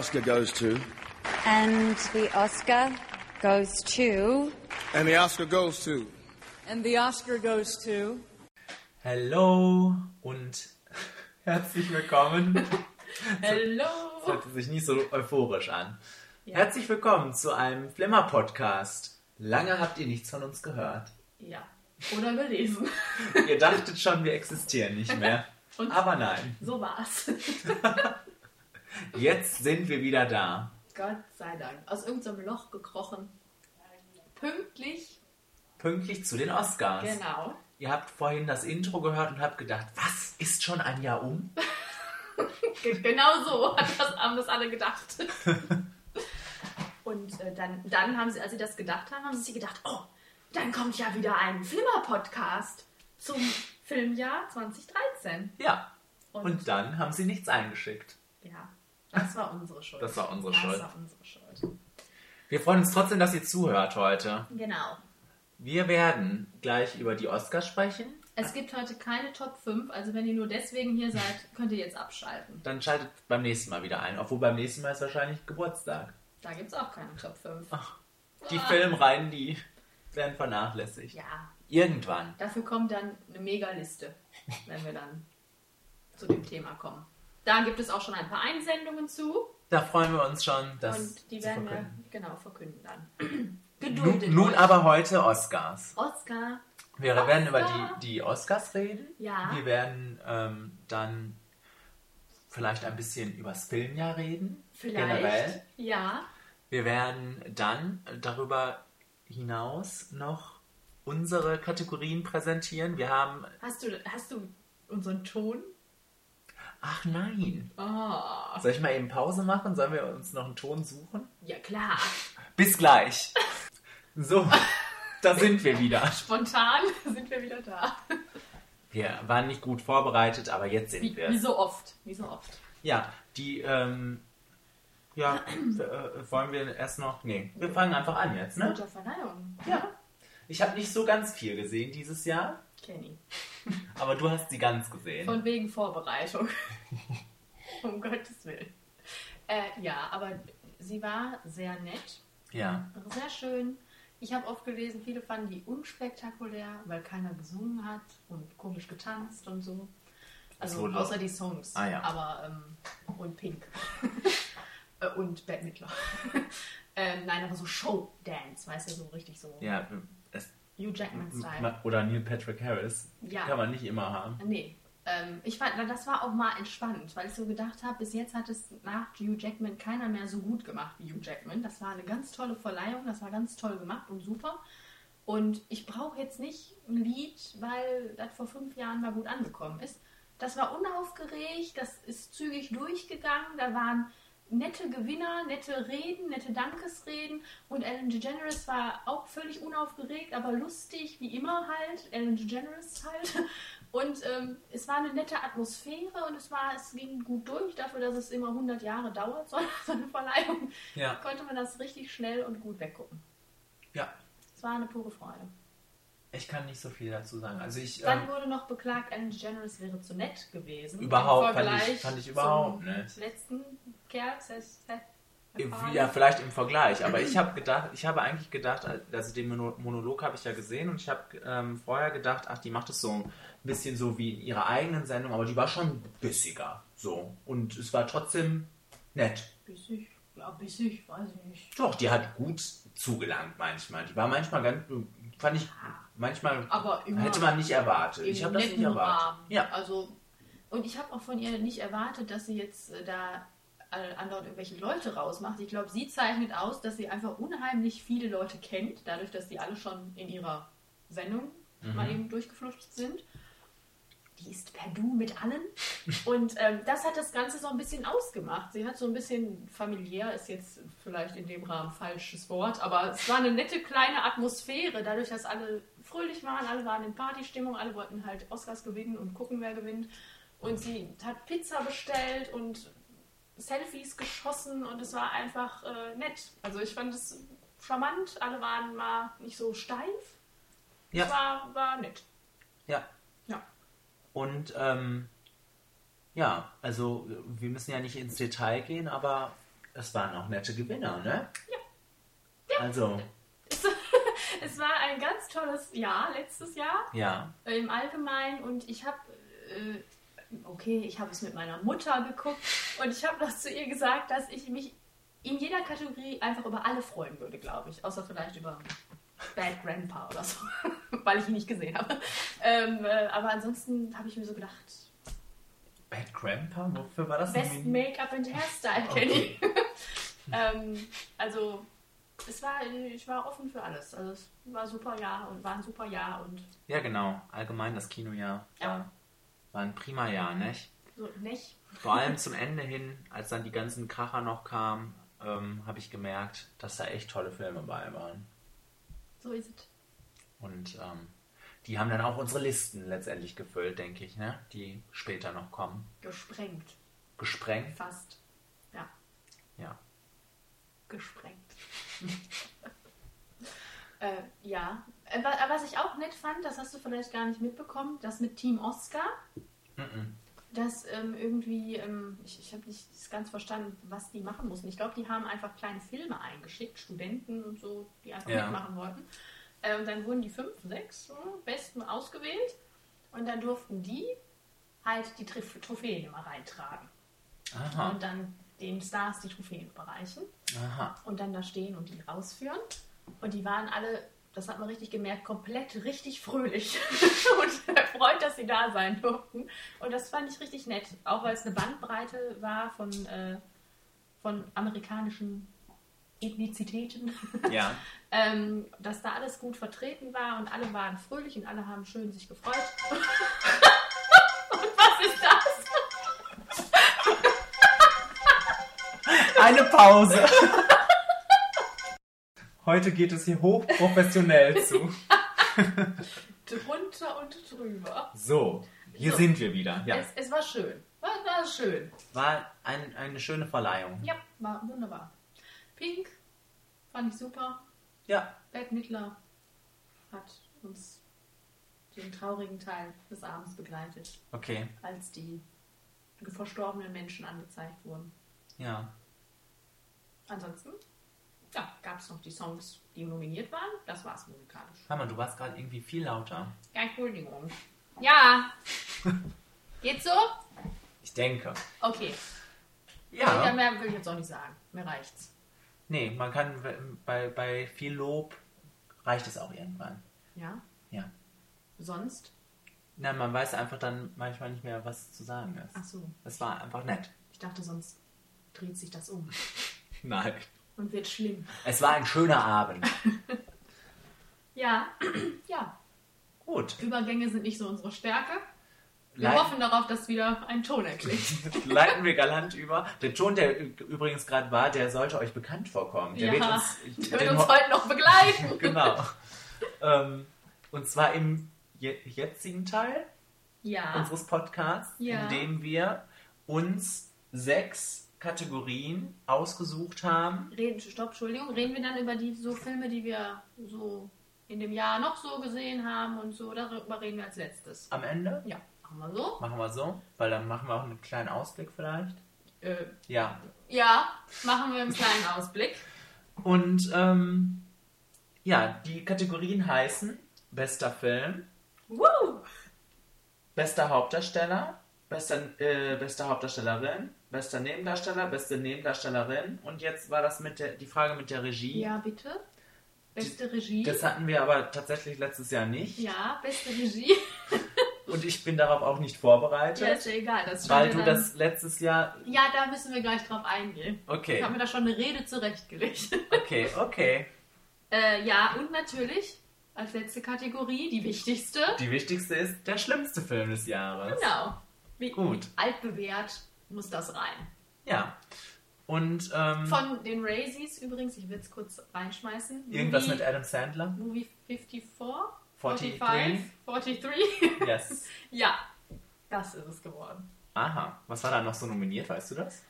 [0.00, 0.80] And the Oscar goes to.
[1.44, 2.90] And the Oscar
[3.42, 4.50] goes to.
[4.94, 6.06] And the Oscar goes to.
[6.66, 8.18] And the Oscar goes to.
[9.04, 10.68] Hello und
[11.44, 12.54] herzlich willkommen.
[13.42, 13.84] Hello.
[14.24, 15.98] Das hört sich nicht so euphorisch an.
[16.46, 19.20] Herzlich willkommen zu einem Flimmer-Podcast.
[19.36, 21.10] Lange habt ihr nichts von uns gehört.
[21.40, 21.58] Ja.
[22.16, 22.88] Oder gelesen.
[23.48, 25.44] Ihr dachtet schon, wir existieren nicht mehr.
[25.76, 27.30] Und- Aber nein, So war's.
[29.16, 30.70] Jetzt sind wir wieder da.
[30.94, 31.78] Gott sei Dank.
[31.86, 33.28] Aus irgendeinem Loch gekrochen.
[34.34, 35.20] Pünktlich.
[35.78, 37.04] Pünktlich zu den Oscars.
[37.04, 37.54] Genau.
[37.78, 41.50] Ihr habt vorhin das Intro gehört und habt gedacht, was, ist schon ein Jahr um?
[42.82, 45.16] Ge- Genau so das, haben das alle gedacht.
[47.04, 49.80] Und äh, dann, dann haben sie, als sie das gedacht haben, haben sie sich gedacht,
[49.84, 50.00] oh,
[50.52, 52.86] dann kommt ja wieder ein Flimmer-Podcast
[53.18, 53.36] zum
[53.82, 55.52] Filmjahr 2013.
[55.58, 55.90] Ja.
[56.32, 58.16] Und- Und dann haben sie nichts eingeschickt.
[58.42, 58.68] Ja,
[59.12, 60.02] das war unsere Schuld.
[60.02, 60.78] Das war unsere das Schuld.
[60.80, 61.78] war unsere Schuld.
[62.48, 64.46] Wir freuen uns trotzdem, dass ihr zuhört heute.
[64.50, 64.96] Genau.
[65.58, 68.06] Wir werden gleich über die Oscars sprechen.
[68.34, 71.78] Es gibt heute keine Top 5, also wenn ihr nur deswegen hier seid, könnt ihr
[71.78, 72.60] jetzt abschalten.
[72.62, 74.18] Dann schaltet beim nächsten Mal wieder ein.
[74.18, 76.14] Obwohl beim nächsten Mal ist wahrscheinlich Geburtstag.
[76.40, 77.68] Da gibt es auch keine Top 5.
[78.50, 79.58] Die Filmreihen, die
[80.14, 81.14] werden vernachlässigt.
[81.14, 82.34] Ja, Irgendwann.
[82.38, 84.14] dafür kommt dann eine Mega-Liste,
[84.66, 85.26] wenn wir dann
[86.16, 87.04] zu dem Thema kommen.
[87.50, 90.98] Da gibt es auch schon ein paar Einsendungen zu Da freuen wir uns schon, das
[91.00, 93.10] und die werden wir genau verkünden dann.
[93.80, 94.58] Nun, Geduldet nun euch.
[94.58, 95.94] aber heute Oscars.
[95.96, 96.60] Oscar.
[96.98, 97.96] Wir werden über Oscar.
[98.00, 99.06] die, die Oscars reden.
[99.18, 99.50] Ja.
[99.54, 101.34] Wir werden ähm, dann
[102.50, 104.62] vielleicht ein bisschen übers Filmjahr reden.
[104.74, 104.98] Vielleicht.
[104.98, 105.62] Generell.
[105.76, 106.26] Ja.
[106.68, 108.84] Wir werden dann darüber
[109.24, 110.60] hinaus noch
[111.04, 112.98] unsere Kategorien präsentieren.
[112.98, 113.46] Wir haben.
[113.62, 114.46] Hast du, hast du
[114.88, 115.64] unseren Ton?
[116.80, 117.70] Ach nein.
[117.76, 118.58] Oh.
[118.60, 119.74] Soll ich mal eben Pause machen?
[119.76, 121.28] Sollen wir uns noch einen Ton suchen?
[121.42, 121.98] Ja, klar.
[122.56, 123.34] Bis gleich.
[124.16, 124.46] So,
[125.22, 126.10] da sind wir wieder.
[126.12, 127.96] Spontan sind wir wieder da.
[128.90, 131.28] Wir waren nicht gut vorbereitet, aber jetzt sind Wie, wir.
[131.30, 131.94] wie so oft.
[132.04, 132.50] Wie so oft.
[132.82, 134.20] Ja, die, ähm,
[135.14, 138.68] ja, äh, wollen wir erst noch, nee, wir fangen einfach an jetzt, ne?
[138.68, 139.58] Guter Verleihung.
[139.66, 139.88] Ja.
[140.48, 143.16] Ich habe nicht so ganz viel gesehen dieses Jahr, Kenny.
[143.98, 145.24] aber du hast sie ganz gesehen.
[145.26, 146.48] Von wegen Vorbereitung.
[147.82, 148.72] um Gottes Willen.
[149.46, 150.38] Äh, ja, aber
[150.78, 152.20] sie war sehr nett,
[152.52, 153.76] ja, sehr schön.
[154.22, 159.46] Ich habe oft gelesen, viele fanden die unspektakulär, weil keiner gesungen hat und komisch getanzt
[159.48, 159.88] und so.
[160.58, 161.74] Also wurde- außer die Songs.
[161.74, 162.02] Ah, ja.
[162.02, 162.76] Aber ähm,
[163.18, 163.66] und Pink.
[165.02, 165.88] Äh, und Bette Midler.
[166.94, 169.56] ähm, nein, aber so Show-Dance, weißt du, so richtig so.
[169.60, 169.88] ja,
[170.80, 171.80] Hugh Jackman-Style.
[171.84, 173.46] oder Neil Patrick Harris, Ja.
[173.46, 174.38] kann man nicht immer haben.
[174.46, 174.76] Nee.
[175.06, 178.34] Ähm, ich fand, das war auch mal entspannt, weil ich so gedacht habe, bis jetzt
[178.34, 181.62] hat es nach Hugh Jackman keiner mehr so gut gemacht wie Hugh Jackman.
[181.62, 184.58] Das war eine ganz tolle Verleihung, das war ganz toll gemacht und super.
[185.24, 189.80] Und ich brauche jetzt nicht ein Lied, weil das vor fünf Jahren mal gut angekommen
[189.80, 190.00] ist.
[190.38, 194.06] Das war unaufgeregt, das ist zügig durchgegangen, da waren
[194.50, 201.18] nette Gewinner, nette Reden, nette Dankesreden und Ellen DeGeneres war auch völlig unaufgeregt, aber lustig,
[201.20, 203.46] wie immer halt, Ellen DeGeneres halt.
[203.92, 207.98] Und ähm, es war eine nette Atmosphäre und es war, es ging gut durch, dafür,
[207.98, 212.44] dass es immer 100 Jahre dauert, so eine Verleihung, Ja, konnte man das richtig schnell
[212.44, 213.20] und gut weggucken.
[213.92, 214.12] ja,
[214.54, 215.40] Es war eine pure Freude.
[216.30, 217.58] ich kann nicht so viel dazu sagen.
[217.60, 221.00] Also ich, Dann ähm, wurde noch beklagt, Ellen DeGeneres wäre zu nett gewesen.
[221.00, 223.16] Überhaupt fand ich- fand ich überhaupt nicht.
[223.16, 223.64] letzten
[224.86, 225.00] Seth
[225.56, 225.96] Im- MacFarlane.
[225.96, 227.04] Ja, vielleicht im Vergleich.
[227.04, 230.52] Aber ich habe gedacht, ich habe eigentlich gedacht, also den Mono- Monolog habe ich ja
[230.52, 233.32] gesehen und ich habe ähm, vorher gedacht, ach, die macht es so ein
[233.64, 236.82] bisschen so wie in ihrer eigenen Sendung, aber die war schon bissiger.
[236.94, 237.34] So.
[237.46, 238.68] Und es war trotzdem
[239.14, 239.42] nett.
[239.66, 241.78] Bissig, ja, bissig, weiß ich nicht.
[241.78, 242.62] Doch, die hat gut
[242.94, 244.06] zugelangt manchmal.
[244.06, 244.84] Die war manchmal ganz,
[245.38, 245.68] fand ich,
[246.16, 246.64] manchmal
[247.16, 248.24] hätte man nicht erwartet.
[248.26, 249.26] Ich habe das nicht erwartet.
[249.26, 249.46] Rahmen.
[249.48, 249.68] Ja.
[249.70, 250.08] Also,
[250.70, 253.46] und ich habe auch von ihr nicht erwartet, dass sie jetzt äh, da
[253.90, 255.60] äh, andauernd irgendwelche Leute rausmacht.
[255.60, 259.58] Ich glaube, sie zeichnet aus, dass sie einfach unheimlich viele Leute kennt, dadurch, dass die
[259.58, 260.68] alle schon in ihrer
[261.08, 261.50] Sendung
[261.82, 261.96] Mhm.
[261.96, 263.24] mal eben durchgeflutscht sind.
[264.38, 265.60] Die ist per Du mit allen.
[266.24, 268.72] Und ähm, das hat das Ganze so ein bisschen ausgemacht.
[268.72, 273.10] Sie hat so ein bisschen familiär, ist jetzt vielleicht in dem Rahmen falsches Wort, aber
[273.12, 277.76] es war eine nette kleine Atmosphäre, dadurch, dass alle fröhlich waren, alle waren in Partystimmung,
[277.76, 280.08] alle wollten halt Oscars gewinnen und gucken, wer gewinnt.
[280.58, 282.90] Und sie hat Pizza bestellt und
[283.60, 286.50] Selfies geschossen und es war einfach äh, nett.
[286.62, 287.44] Also ich fand es
[287.80, 290.38] charmant, alle waren mal nicht so steif.
[291.12, 291.24] Ja.
[291.24, 292.22] Es war, war nett.
[292.86, 293.04] Ja.
[293.46, 293.62] Ja.
[294.32, 295.28] Und ähm,
[296.34, 299.52] ja, also wir müssen ja nicht ins Detail gehen, aber
[299.94, 301.48] es waren auch nette Gewinner, ne?
[302.68, 302.78] Ja.
[302.78, 303.20] Also,
[304.60, 307.52] Es war ein ganz tolles Jahr letztes Jahr ja.
[307.64, 309.18] im Allgemeinen und ich habe,
[309.68, 310.02] äh,
[310.64, 312.60] okay, ich habe es mit meiner Mutter geguckt
[313.02, 314.94] und ich habe das zu ihr gesagt, dass ich mich
[315.42, 318.04] in jeder Kategorie einfach über alle freuen würde, glaube ich.
[318.04, 318.78] Außer vielleicht über
[319.56, 320.60] Bad Grandpa oder so,
[321.24, 322.20] weil ich ihn nicht gesehen habe.
[322.62, 324.70] Ähm, äh, aber ansonsten habe ich mir so gedacht,
[326.10, 326.90] Bad Grandpa?
[326.92, 327.52] Wofür war das?
[327.52, 327.84] Best?
[327.86, 329.60] Make-up and Hairstyle kenne ich.
[330.52, 331.06] ähm,
[331.38, 331.86] also
[332.48, 334.14] es war, ich war offen für alles.
[334.14, 337.40] Also es war ein super Jahr und war ein super Jahr und Ja, genau.
[337.52, 339.08] Allgemein das Kinojahr ja,
[339.72, 340.90] war ein prima Jahr, nicht?
[341.16, 341.76] so nicht.
[341.94, 346.10] Vor allem zum Ende hin, als dann die ganzen Kracher noch kamen, ähm, habe ich
[346.10, 348.46] gemerkt, dass da echt tolle Filme bei waren.
[349.42, 349.88] So ist es.
[350.58, 351.28] Und ähm,
[351.86, 354.58] die haben dann auch unsere Listen letztendlich gefüllt, denke ich, ne?
[354.72, 356.06] die später noch kommen.
[356.20, 356.94] Gesprengt.
[357.38, 357.96] Gesprengt.
[357.96, 358.38] Fast.
[358.92, 359.08] Ja,
[359.78, 359.98] Ja.
[361.08, 361.56] gesprengt.
[364.20, 365.06] äh, ja.
[365.30, 368.40] Äh, wa- Was ich auch nett fand, das hast du vielleicht gar nicht mitbekommen, das
[368.40, 369.24] mit Team Oscar.
[369.96, 370.36] Mhm.
[370.72, 374.86] dass ähm, irgendwie, ähm, ich, ich habe nicht ganz verstanden, was die machen mussten.
[374.86, 378.62] Ich glaube, die haben einfach kleine Filme eingeschickt, Studenten und so, die einfach Ja.
[378.70, 379.26] mitmachen wollten.
[379.82, 381.34] Äh, und dann wurden die fünf, sechs so,
[381.64, 382.76] besten ausgewählt
[383.32, 384.24] und dann durften die
[385.04, 387.08] halt die Trif- Trophäen immer reintragen.
[387.74, 388.10] Aha.
[388.10, 390.44] Und dann den Stars die Trophäen überreichen
[390.84, 391.16] Aha.
[391.24, 392.78] und dann da stehen und die rausführen.
[393.40, 394.22] Und die waren alle,
[394.54, 396.98] das hat man richtig gemerkt, komplett richtig fröhlich
[397.60, 399.68] und erfreut, dass sie da sein durften.
[400.00, 403.58] Und das fand ich richtig nett, auch weil es eine Bandbreite war von, äh,
[404.42, 405.68] von amerikanischen
[406.40, 407.32] Ethnizitäten,
[407.70, 407.94] Ja.
[408.30, 412.32] ähm, dass da alles gut vertreten war und alle waren fröhlich und alle haben schön
[412.32, 412.74] sich gefreut.
[413.10, 413.20] und
[414.96, 415.80] was ist das?
[419.62, 420.44] Eine Pause.
[422.86, 425.12] Heute geht es hier hochprofessionell zu.
[426.66, 428.30] Drunter und drüber.
[428.34, 429.36] So, hier So.
[429.38, 430.02] sind wir wieder.
[430.06, 430.16] Ja.
[430.16, 431.02] Es, es war schön.
[431.20, 432.10] War, war schön.
[432.32, 434.22] War ein, eine schöne Verleihung.
[434.22, 435.30] Ja, war wunderbar.
[435.96, 436.28] Pink
[437.12, 437.82] fand ich super.
[438.26, 438.54] Ja.
[438.72, 439.36] Bette Midler
[440.32, 440.50] hat
[440.82, 441.20] uns
[442.16, 444.88] den traurigen Teil des Abends begleitet, Okay.
[445.02, 445.60] als die
[446.48, 448.32] verstorbenen Menschen angezeigt wurden.
[448.78, 449.12] Ja.
[450.48, 450.90] Ansonsten,
[451.74, 453.90] ja, gab es noch die Songs, die nominiert waren.
[454.06, 455.00] Das war's musikalisch.
[455.08, 456.70] Hör mal, du warst gerade irgendwie viel lauter.
[456.94, 457.70] Ja, Entschuldigung.
[458.20, 458.72] Ja.
[460.02, 460.30] Geht's so?
[461.22, 461.72] Ich denke.
[462.00, 462.34] Okay.
[463.30, 463.66] Ja.
[463.66, 463.72] Ja.
[463.72, 464.74] mehr will ich jetzt auch nicht sagen.
[464.92, 465.52] Mir reicht's.
[466.08, 466.74] Nee, man kann
[467.24, 468.56] bei, bei viel Lob
[469.24, 470.22] reicht es auch irgendwann.
[470.56, 470.80] Ja.
[471.10, 471.30] Ja.
[471.98, 472.52] Sonst?
[473.16, 475.94] Na, man weiß einfach dann manchmal nicht mehr, was zu sagen ist.
[475.94, 476.28] Ach so.
[476.44, 477.30] Es war einfach nett.
[477.52, 478.18] Ich dachte, sonst
[478.72, 479.48] dreht sich das um
[480.22, 480.54] Nein.
[481.00, 481.66] Und wird schlimm.
[481.84, 483.06] Es war ein schöner Abend.
[484.74, 485.06] Ja,
[485.68, 485.98] ja.
[486.64, 486.96] Gut.
[487.02, 488.52] Übergänge sind nicht so unsere Stärke.
[489.34, 491.50] Wir Leit- hoffen darauf, dass wieder ein Ton erklingt.
[491.86, 493.06] Leiten wir galant über.
[493.20, 496.36] Der Ton, der übrigens gerade war, der sollte euch bekannt vorkommen.
[496.36, 496.96] Der ja, wird uns,
[497.30, 498.78] der wird uns heute noch begleiten.
[498.78, 499.22] Genau.
[500.00, 500.46] ähm,
[500.92, 503.26] und zwar im je jetzigen Teil
[503.82, 505.42] Ja, unseres Podcasts, Ja.
[505.42, 506.24] in dem wir
[506.66, 510.72] uns sechs Kategorien ausgesucht haben.
[510.76, 511.70] reden, stopp, Entschuldigung.
[511.70, 514.28] Reden wir dann über die so Filme, die wir so
[514.68, 516.72] in dem Jahr noch so gesehen haben und so.
[516.74, 518.10] Darüber reden wir als letztes.
[518.10, 519.58] Am Ende Ja, machen wir so.
[519.60, 522.36] machen wir so, weil dann machen wir auch einen kleinen Ausblick vielleicht.
[522.80, 522.96] Äh,
[523.28, 523.60] Ja.
[523.88, 524.28] ja,
[524.64, 525.94] machen wir einen kleinen Ausblick.
[526.64, 527.84] Und ähm,
[528.64, 530.38] ja, die Kategorien heißen
[530.70, 531.66] bester Film,
[532.08, 532.60] Woo!
[533.74, 539.78] bester Hauptdarsteller, bester, äh, beste Hauptdarstellerin, bester Nebendarsteller, beste Nebendarstellerin.
[539.82, 542.00] Und jetzt war das mit der, die Frage mit der Regie.
[542.00, 542.60] Ja, bitte.
[543.34, 544.02] Beste Regie.
[544.02, 546.18] Das hatten wir aber tatsächlich letztes Jahr nicht.
[546.18, 547.32] ja, beste Regie.
[548.26, 550.06] Und ich bin darauf auch nicht vorbereitet.
[550.06, 550.62] Ja, ist ja egal.
[550.68, 552.36] Das weil du dann- das letztes Jahr.
[552.46, 554.20] Ja, da müssen wir gleich drauf eingehen.
[554.24, 556.28] Ich Okay, habe mir da schon eine Rede zurechtgelegt.
[556.52, 557.46] okay, okay.
[558.12, 559.58] äh, ja, und natürlich
[559.94, 561.80] als letzte Kategorie die wichtigste.
[561.98, 564.40] Die wichtigste ist der schlimmste Film des Jahres.
[564.40, 564.74] Genau.
[565.18, 565.66] Wie, Gut.
[565.66, 567.66] wie altbewährt muss das rein.
[568.04, 568.36] Ja.
[569.06, 572.92] Und ähm, Von den Raisies übrigens, ich will es kurz reinschmeißen.
[572.92, 574.06] irgendwas Movie, mit Adam Sandler.
[574.10, 575.08] Movie 54?
[575.80, 576.60] 43?
[576.84, 577.20] 45?
[577.20, 577.88] 43?
[577.88, 578.26] Yes.
[578.50, 578.78] ja,
[579.48, 580.48] das ist es geworden.
[580.74, 581.20] Aha.
[581.26, 582.84] Was war da noch so nominiert, weißt du das?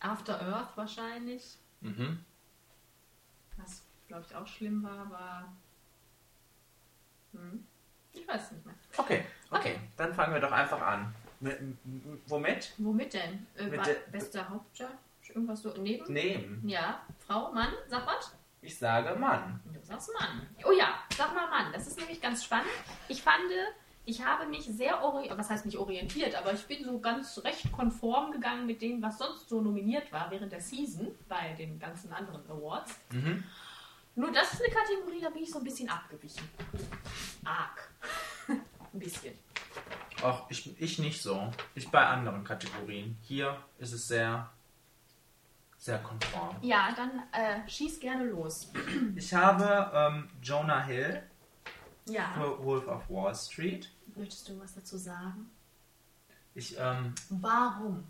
[0.00, 1.58] After Earth wahrscheinlich.
[1.80, 2.24] Mhm.
[3.56, 5.56] Was, glaube ich, auch schlimm war, war.
[7.32, 7.66] Hm,
[8.12, 8.74] ich weiß es nicht mehr.
[8.96, 9.78] Okay, okay.
[9.96, 11.12] Dann fangen wir doch einfach an.
[11.40, 11.58] Mit,
[12.26, 12.72] womit?
[12.78, 13.46] Womit denn?
[13.56, 14.98] Äh, Mit bester Hauptdarsteller?
[15.28, 16.10] Irgendwas so neben?
[16.12, 16.66] Neben.
[16.66, 18.34] Ja, Frau, Mann, sag was?
[18.62, 19.60] Ich sage Mann.
[19.72, 20.46] Du sagst Mann.
[20.64, 21.72] Oh ja, sag mal Mann.
[21.72, 22.70] Das ist nämlich ganz spannend.
[23.08, 23.44] Ich fand,
[24.04, 27.70] ich habe mich sehr orientiert, was heißt nicht orientiert, aber ich bin so ganz recht
[27.72, 32.12] konform gegangen mit dem, was sonst so nominiert war während der Season bei den ganzen
[32.12, 32.98] anderen Awards.
[33.12, 33.44] Mhm.
[34.16, 36.42] Nur das ist eine Kategorie, da bin ich so ein bisschen abgewichen.
[37.44, 37.92] Arg.
[38.48, 39.34] ein bisschen.
[40.22, 41.52] Auch ich, ich nicht so.
[41.74, 43.16] Ich bei anderen Kategorien.
[43.22, 44.48] Hier ist es sehr,
[45.78, 46.56] sehr konform.
[46.60, 48.70] Ja, dann äh, schieß gerne los.
[49.14, 51.22] Ich habe ähm, Jonah Hill
[52.06, 52.32] Ja.
[52.34, 53.90] für Wolf of Wall Street.
[54.16, 55.50] Möchtest du was dazu sagen?
[56.54, 58.04] Ich, ähm, Warum?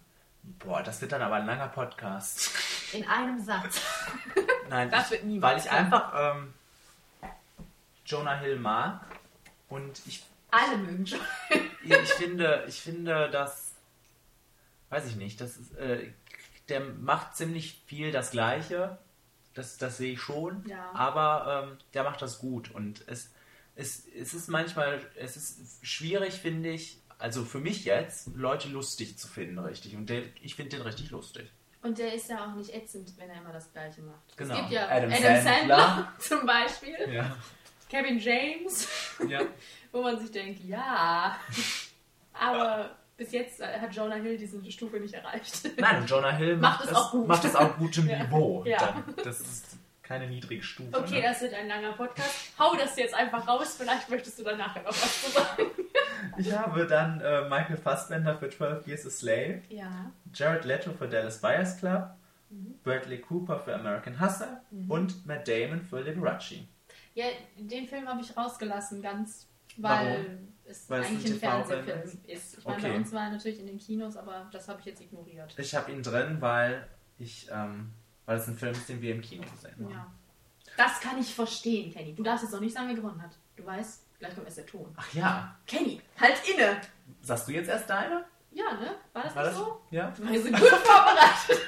[0.64, 2.50] boah, das wird dann aber ein langer Podcast.
[2.94, 3.82] In einem Satz.
[4.70, 6.54] Nein, Das ich, wird niemals weil ich einfach ähm,
[8.06, 9.04] Jonah Hill mag
[9.68, 11.20] und ich, Alle mögen schon.
[11.82, 13.72] ich finde, ich finde, dass,
[14.90, 16.10] weiß ich nicht, das ist, äh,
[16.68, 18.98] der macht ziemlich viel das Gleiche.
[19.54, 20.64] Das, das sehe ich schon.
[20.68, 20.90] Ja.
[20.94, 23.30] Aber ähm, der macht das gut und es,
[23.74, 29.18] es, es ist manchmal, es ist schwierig, finde ich, also für mich jetzt, Leute lustig
[29.18, 29.96] zu finden, richtig.
[29.96, 31.50] Und der, ich finde den richtig lustig.
[31.82, 34.36] Und der ist ja auch nicht ätzend, wenn er immer das Gleiche macht.
[34.36, 34.54] Genau.
[34.54, 35.42] Es gibt ja Adam Adam, Sandler.
[35.42, 37.36] Sandler, zum Beispiel, Ja.
[37.88, 38.86] Kevin James,
[39.26, 39.40] ja.
[39.92, 41.36] wo man sich denkt, ja,
[42.32, 45.68] aber bis jetzt hat Jonah Hill diese Stufe nicht erreicht.
[45.80, 47.26] Nein, Jonah Hill Macht macht, es auch gut.
[47.28, 48.22] macht es auf gutem Ja.
[48.24, 48.64] Niveau.
[48.64, 48.78] Ja.
[48.78, 49.14] Dann.
[49.24, 50.96] Das ist keine niedrige Stufe.
[50.96, 51.22] Okay, ne?
[51.22, 52.52] das wird ein langer Podcast.
[52.58, 55.64] Hau das jetzt einfach raus, vielleicht möchtest du dann nachher noch was zu sagen.
[56.38, 61.08] Ich habe dann äh, Michael Fassbender für 12 Years a Slave, Ja, Jared Leto für
[61.08, 62.10] Dallas Buyers Club,
[62.50, 62.76] Mhm.
[62.82, 66.54] Bradley Cooper für American Hustle und Matt Damon für Liberace.
[67.14, 67.26] ja
[67.58, 69.46] den Film habe ich rausgelassen, ganz,
[69.78, 70.48] weil Warum?
[70.66, 72.58] es Weil es eigentlich ein ein TV-Film Fernsehfilm ist.
[72.58, 72.96] Ich meine, bei Okay.
[72.98, 75.54] uns war er natürlich in den Kinos, aber das habe ich jetzt ignoriert.
[75.58, 76.86] Ich habe ihn drin, weil
[77.18, 77.90] ich, ähm,
[78.26, 79.90] weil es ein Film ist, den wir im Kino haben.
[79.90, 80.06] Ja.
[80.76, 82.14] Das kann ich verstehen, Kenny.
[82.14, 83.30] Du darfst jetzt noch nicht sagen, wer gewonnen hat.
[83.56, 84.92] Du weißt, gleich kommt erst der Ton.
[84.96, 86.80] Ach ja, Kenny, halt inne!
[87.22, 88.24] sagst du jetzt erst deine?
[88.52, 88.94] Ja, ne?
[89.12, 89.64] War das War nicht das?
[89.64, 89.80] so?
[89.90, 90.12] Ja.
[90.18, 91.66] Wir sind gut vorbereitet.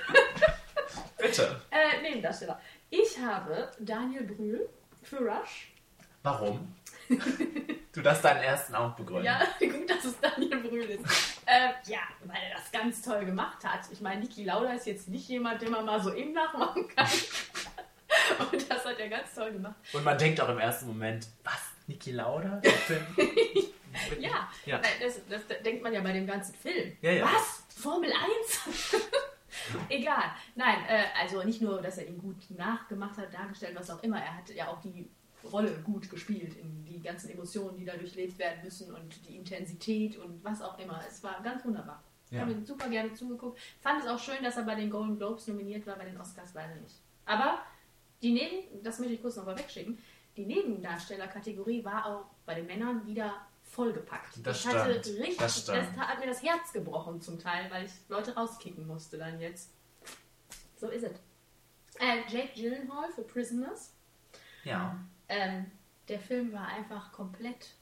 [1.18, 1.60] Bitte.
[1.70, 2.60] äh, Nebendarsteller.
[2.90, 4.68] Ich habe Daniel Brühl
[5.02, 5.72] für Rush.
[6.22, 6.74] Warum?
[7.92, 9.24] du darfst deinen ersten auch begründen.
[9.24, 11.04] Ja, gut, dass es Daniel Brühl ist.
[11.46, 13.80] ähm, ja, weil er das ganz toll gemacht hat.
[13.90, 17.08] Ich meine, Niki Lauda ist jetzt nicht jemand, den man mal so eben nachmachen kann.
[18.52, 19.74] Und das hat er ganz toll gemacht.
[19.92, 21.60] Und man denkt auch im ersten Moment, was?
[21.86, 22.60] Niki Lauda?
[24.18, 24.80] Ja, Ja.
[25.00, 26.96] Das, das denkt man ja bei dem ganzen Film.
[27.02, 27.24] Ja, ja.
[27.24, 27.64] Was?
[27.82, 28.96] Formel 1?
[29.88, 30.24] Egal.
[30.54, 34.20] Nein, äh, also nicht nur, dass er ihn gut nachgemacht hat, dargestellt, was auch immer.
[34.20, 35.08] Er hat ja auch die
[35.44, 40.16] Rolle gut gespielt, in die ganzen Emotionen, die da durchlebt werden müssen und die Intensität
[40.18, 41.02] und was auch immer.
[41.08, 42.02] Es war ganz wunderbar.
[42.26, 42.42] Ich Ja.
[42.42, 43.58] habe ihm super gerne zugeguckt.
[43.80, 46.54] Fand es auch schön, dass er bei den Golden Globes nominiert war, bei den Oscars
[46.54, 46.94] leider nicht.
[47.26, 47.60] Aber
[48.22, 49.98] die Neben, das möchte ich kurz noch mal wegschicken,
[50.36, 54.44] die Nebendarstellerkategorie war auch bei den Männern wieder vollgepackt.
[54.44, 55.18] Das ich hatte stimmt.
[55.20, 59.18] richtig, Das es hat mir das Herz gebrochen zum Teil, weil ich Leute rauskicken musste
[59.18, 59.70] dann jetzt.
[60.76, 61.12] So ist es.
[61.98, 63.92] Äh, Jake Gyllenhaal für Prisoners.
[64.64, 64.96] Ja.
[65.30, 65.70] Ähm,
[66.08, 67.74] der Film war einfach komplett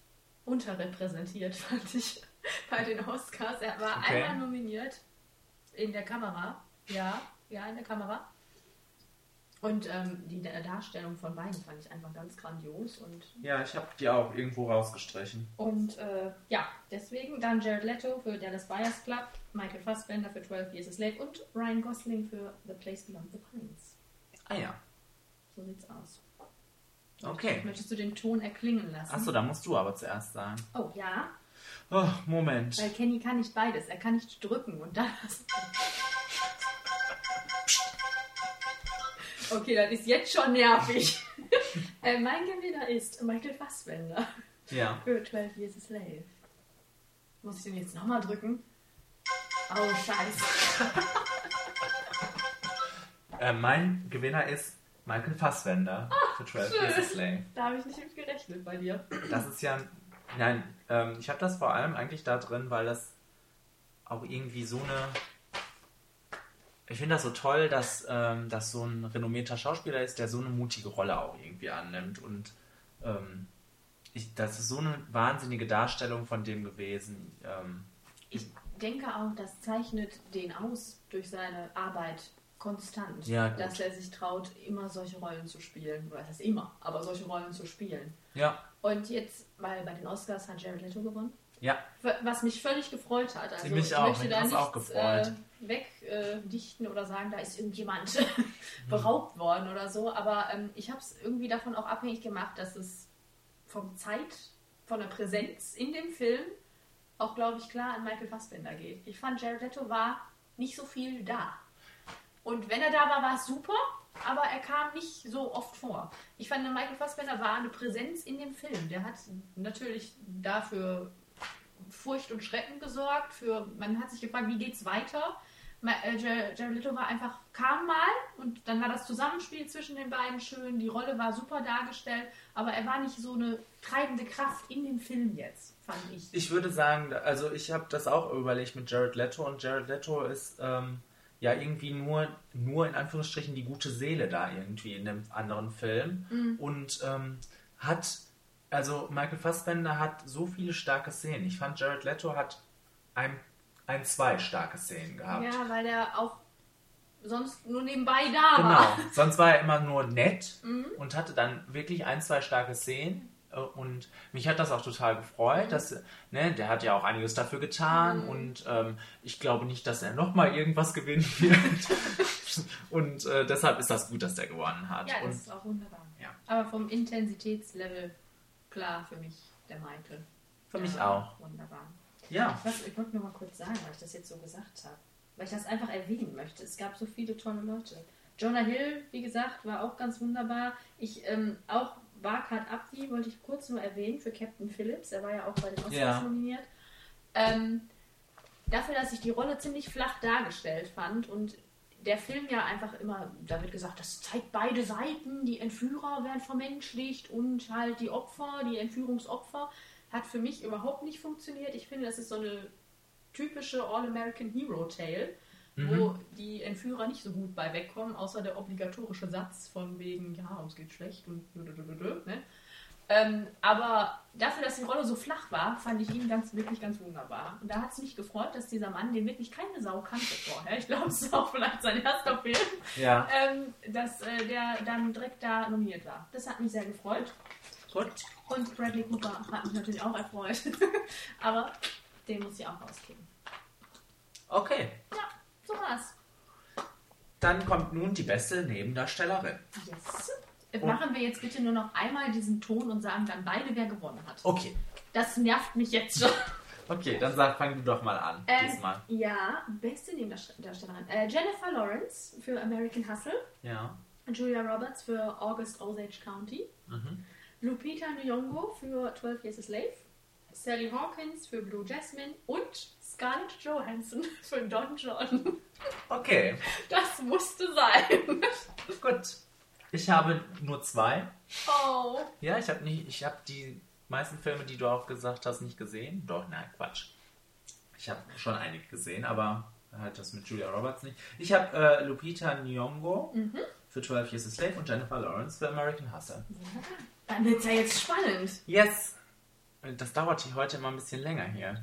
[0.44, 2.22] unterrepräsentiert, fand ich,
[2.70, 3.60] bei den Oscars.
[3.62, 4.22] Er war Okay.
[4.22, 5.00] einmal nominiert
[5.72, 6.62] in der Kamera.
[6.88, 8.28] Ja, ja, in der Kamera.
[9.60, 12.98] Und ähm, die Da- Darstellung von beiden fand ich einfach ganz grandios.
[12.98, 15.48] Und, Ja, ich habe die auch irgendwo rausgestrichen.
[15.56, 20.74] und äh, ja, deswegen dann Jared Leto für Dallas Buyers Club, Michael Fassbender für 12
[20.74, 23.96] Years a Slave und Ryan Gosling für The Place Beyond the Pines.
[24.48, 24.74] Ah ja.
[25.56, 26.20] So sieht's aus.
[27.22, 27.62] Okay.
[27.64, 29.14] Möchtest du den Ton erklingen lassen?
[29.14, 30.56] Achso, da musst du aber zuerst sagen.
[30.74, 31.28] Oh ja,
[31.90, 32.76] Oh, Moment.
[32.78, 33.86] Weil Kenny kann nicht beides.
[33.86, 35.06] Er kann nicht drücken und dann.
[39.50, 41.22] Okay, das ist jetzt schon nervig.
[42.02, 44.28] äh, mein Gewinner ist Michael Fassbender
[44.70, 45.00] Ja.
[45.04, 46.24] für 12 Years a Slave.
[47.42, 48.62] Muss ich den jetzt nochmal drücken?
[49.70, 50.44] Oh, scheiße.
[53.40, 54.76] Äh, mein Gewinner ist
[55.08, 56.82] Michael Fassbender für 12 schön.
[56.82, 57.42] Years a Slave.
[57.54, 59.04] Da habe ich nicht mit gerechnet bei dir.
[59.30, 59.78] Das ist ja.
[60.36, 63.14] Nein, ähm, ich habe das vor allem eigentlich da drin, weil das
[64.04, 65.08] auch irgendwie so eine.
[66.90, 70.40] Ich finde das so toll, dass ähm, das so ein renommierter Schauspieler ist, der so
[70.40, 72.18] eine mutige Rolle auch irgendwie annimmt.
[72.18, 72.52] Und
[73.02, 73.46] ähm,
[74.12, 77.32] ich, das ist so eine wahnsinnige Darstellung von dem gewesen.
[77.44, 77.84] Ähm,
[78.30, 78.46] Ich
[78.80, 83.26] denke auch, das zeichnet den aus durch seine Arbeit konstant.
[83.26, 83.60] Ja, gut.
[83.60, 86.08] dass er sich traut, immer solche Rollen zu spielen.
[86.10, 88.14] Oder das heißt immer, aber solche Rollen zu spielen.
[88.34, 91.32] ja, Und jetzt, weil bei den Oscars hat Jared Leto gewonnen.
[91.60, 91.76] Ja,
[92.22, 93.52] Was mich völlig gefreut hat.
[93.52, 95.26] Also Mich ich auch, möchte mich da nichts auch gefreut.
[95.26, 95.32] Äh,
[95.68, 98.24] wegdichten oder sagen, da ist irgendjemand
[98.88, 100.12] beraubt worden oder so.
[100.12, 103.08] Aber ähm, ich habe es irgendwie davon auch abhängig gemacht, dass es
[103.66, 104.36] vom Zeit,
[104.86, 106.42] von der Präsenz in dem Film
[107.18, 109.04] auch, glaube ich, klar an Michael Fassbender geht.
[109.06, 110.20] Ich fand, Jared Leto war
[110.56, 111.58] nicht so viel da.
[112.48, 113.74] Und wenn er da war, war es super,
[114.26, 116.10] aber er kam nicht so oft vor.
[116.38, 118.88] Ich fand, Michael Fassbender war eine Präsenz in dem Film.
[118.88, 119.14] Der hat
[119.56, 121.12] natürlich dafür
[121.90, 123.32] Furcht und Schrecken gesorgt.
[123.34, 125.36] Für, man hat sich gefragt, wie geht's weiter?
[125.84, 130.10] Äh, Jar- Jared Leto war einfach, kam mal und dann war das Zusammenspiel zwischen den
[130.10, 130.78] beiden schön.
[130.80, 134.98] Die Rolle war super dargestellt, aber er war nicht so eine treibende Kraft in dem
[134.98, 136.28] Film jetzt, fand ich.
[136.32, 140.24] ich würde sagen, also ich habe das auch überlegt mit Jared Leto und Jared Leto
[140.24, 140.98] ist ähm,
[141.40, 146.26] ja irgendwie nur, nur in Anführungsstrichen die gute Seele da irgendwie in dem anderen Film
[146.58, 147.38] und ähm,
[147.78, 148.18] hat,
[148.70, 151.46] also Michael Fassbender hat so viele starke Szenen.
[151.46, 152.60] Ich fand Jared Leto hat
[153.14, 153.38] ein,
[153.86, 155.44] ein zwei starke Szenen gehabt.
[155.44, 156.36] Ja, weil er auch
[157.22, 158.98] sonst nur nebenbei da Genau, war.
[159.12, 160.58] sonst war er immer nur nett
[160.98, 163.28] und hatte dann wirklich ein, zwei starke Szenen.
[163.52, 167.34] Äh, Und mich hat das auch total gefreut, dass, ne, der hat ja auch einiges
[167.34, 171.88] dafür getan und ähm, ich glaube nicht, dass er nochmal irgendwas gewinnen wird.
[172.90, 175.08] und äh, deshalb ist das gut, dass der gewonnen hat.
[175.08, 176.06] Ja, das und, ist auch wunderbar.
[176.20, 176.28] Ja.
[176.46, 178.14] Aber vom Intensitätslevel
[178.70, 179.34] klar für mich
[179.68, 180.24] der Michael.
[180.70, 181.40] Für mich Ja, auch.
[181.40, 181.86] Wunderbar.
[182.30, 184.96] ja, Was, ich wollte nur mal kurz sagen, weil ich das jetzt so gesagt habe.
[185.36, 186.62] Weil ich das einfach erwähnen möchte.
[186.64, 187.96] Es gab so viele tolle Leute.
[188.38, 190.72] Jonah Hill, wie gesagt, war auch ganz wunderbar.
[190.98, 195.12] Ich ähm, auch Barkhard Abdi wollte ich kurz nur erwähnen für Captain Phillips.
[195.12, 196.20] Er war ja auch bei den Oscars Ja.
[196.20, 196.64] nominiert.
[197.34, 197.82] Ähm,
[198.66, 201.56] dafür, dass ich die Rolle ziemlich flach dargestellt fand und
[202.04, 206.40] der Film ja einfach immer, da wird gesagt, das zeigt beide Seiten, die Entführer werden
[206.40, 209.70] vermenschlicht und halt die Opfer, die Entführungsopfer,
[210.12, 211.74] hat für mich überhaupt nicht funktioniert.
[211.74, 212.68] Ich finde, das ist so eine
[213.32, 215.34] typische All-American Hero Tale,
[215.86, 220.56] wo die Entführer nicht so gut bei wegkommen, außer der obligatorische Satz von wegen, ja,
[220.56, 222.42] uns geht schlecht und ne?
[223.10, 227.00] Ähm, aber dafür, dass die Rolle so flach war, fand ich ihn ganz, wirklich ganz
[227.00, 227.58] wunderbar.
[227.62, 230.78] Und da hat es mich gefreut, dass dieser Mann, den wirklich keine Sau kannte vorher,
[230.78, 232.56] ich glaube, es ist auch vielleicht sein erster Film,
[232.96, 233.26] ja.
[233.32, 236.28] ähm, dass äh, der dann direkt da nominiert war.
[236.32, 237.32] Das hat mich sehr gefreut.
[237.92, 238.12] Gut.
[238.50, 240.60] Und Bradley Cooper hat mich natürlich auch erfreut.
[241.40, 241.72] aber
[242.26, 243.26] den muss ich auch rauskicken.
[244.48, 244.90] Okay.
[245.14, 245.28] Ja,
[245.68, 246.14] so war's.
[247.40, 249.58] Dann kommt nun die beste Nebendarstellerin.
[249.86, 250.30] Yes.
[250.72, 253.86] Äh, Machen wir jetzt bitte nur noch einmal diesen Ton und sagen dann beide, wer
[253.86, 254.40] gewonnen hat.
[254.42, 254.74] Okay.
[255.12, 256.30] Das nervt mich jetzt schon.
[256.88, 258.42] Okay, dann sag, fang du doch mal an.
[258.46, 259.02] Ähm, diesmal.
[259.08, 261.06] Ja, beste Nebendarstellerin.
[261.08, 263.34] Äh, Jennifer Lawrence für American Hustle.
[263.62, 263.94] Ja.
[264.32, 266.64] Julia Roberts für August Osage County.
[266.86, 267.24] Mhm.
[267.60, 269.92] Lupita Nyong'o für 12 Years a Slave.
[270.52, 272.34] Sally Hawkins für Blue Jasmine.
[272.46, 275.58] Und Scarlett Johansson für Don John.
[276.08, 276.56] Okay.
[276.88, 278.40] Das musste sein.
[279.00, 279.36] Gut.
[279.90, 281.26] Ich habe nur zwei.
[281.66, 282.20] Oh.
[282.40, 285.76] Ja, ich habe nicht, ich habe die meisten Filme, die du auch gesagt hast, nicht
[285.76, 286.22] gesehen.
[286.26, 287.08] Doch, nein, Quatsch.
[287.96, 291.16] Ich habe schon einige gesehen, aber halt das mit Julia Roberts nicht.
[291.38, 293.34] Ich habe äh, Lupita Nyong'o
[293.88, 296.44] für 12 Years a Slave und Jennifer Lawrence für American Hustle.
[297.26, 298.50] Dann wird's ja jetzt spannend.
[298.66, 299.16] Yes!
[299.96, 301.80] Das dauert hier heute immer ein bisschen länger hier.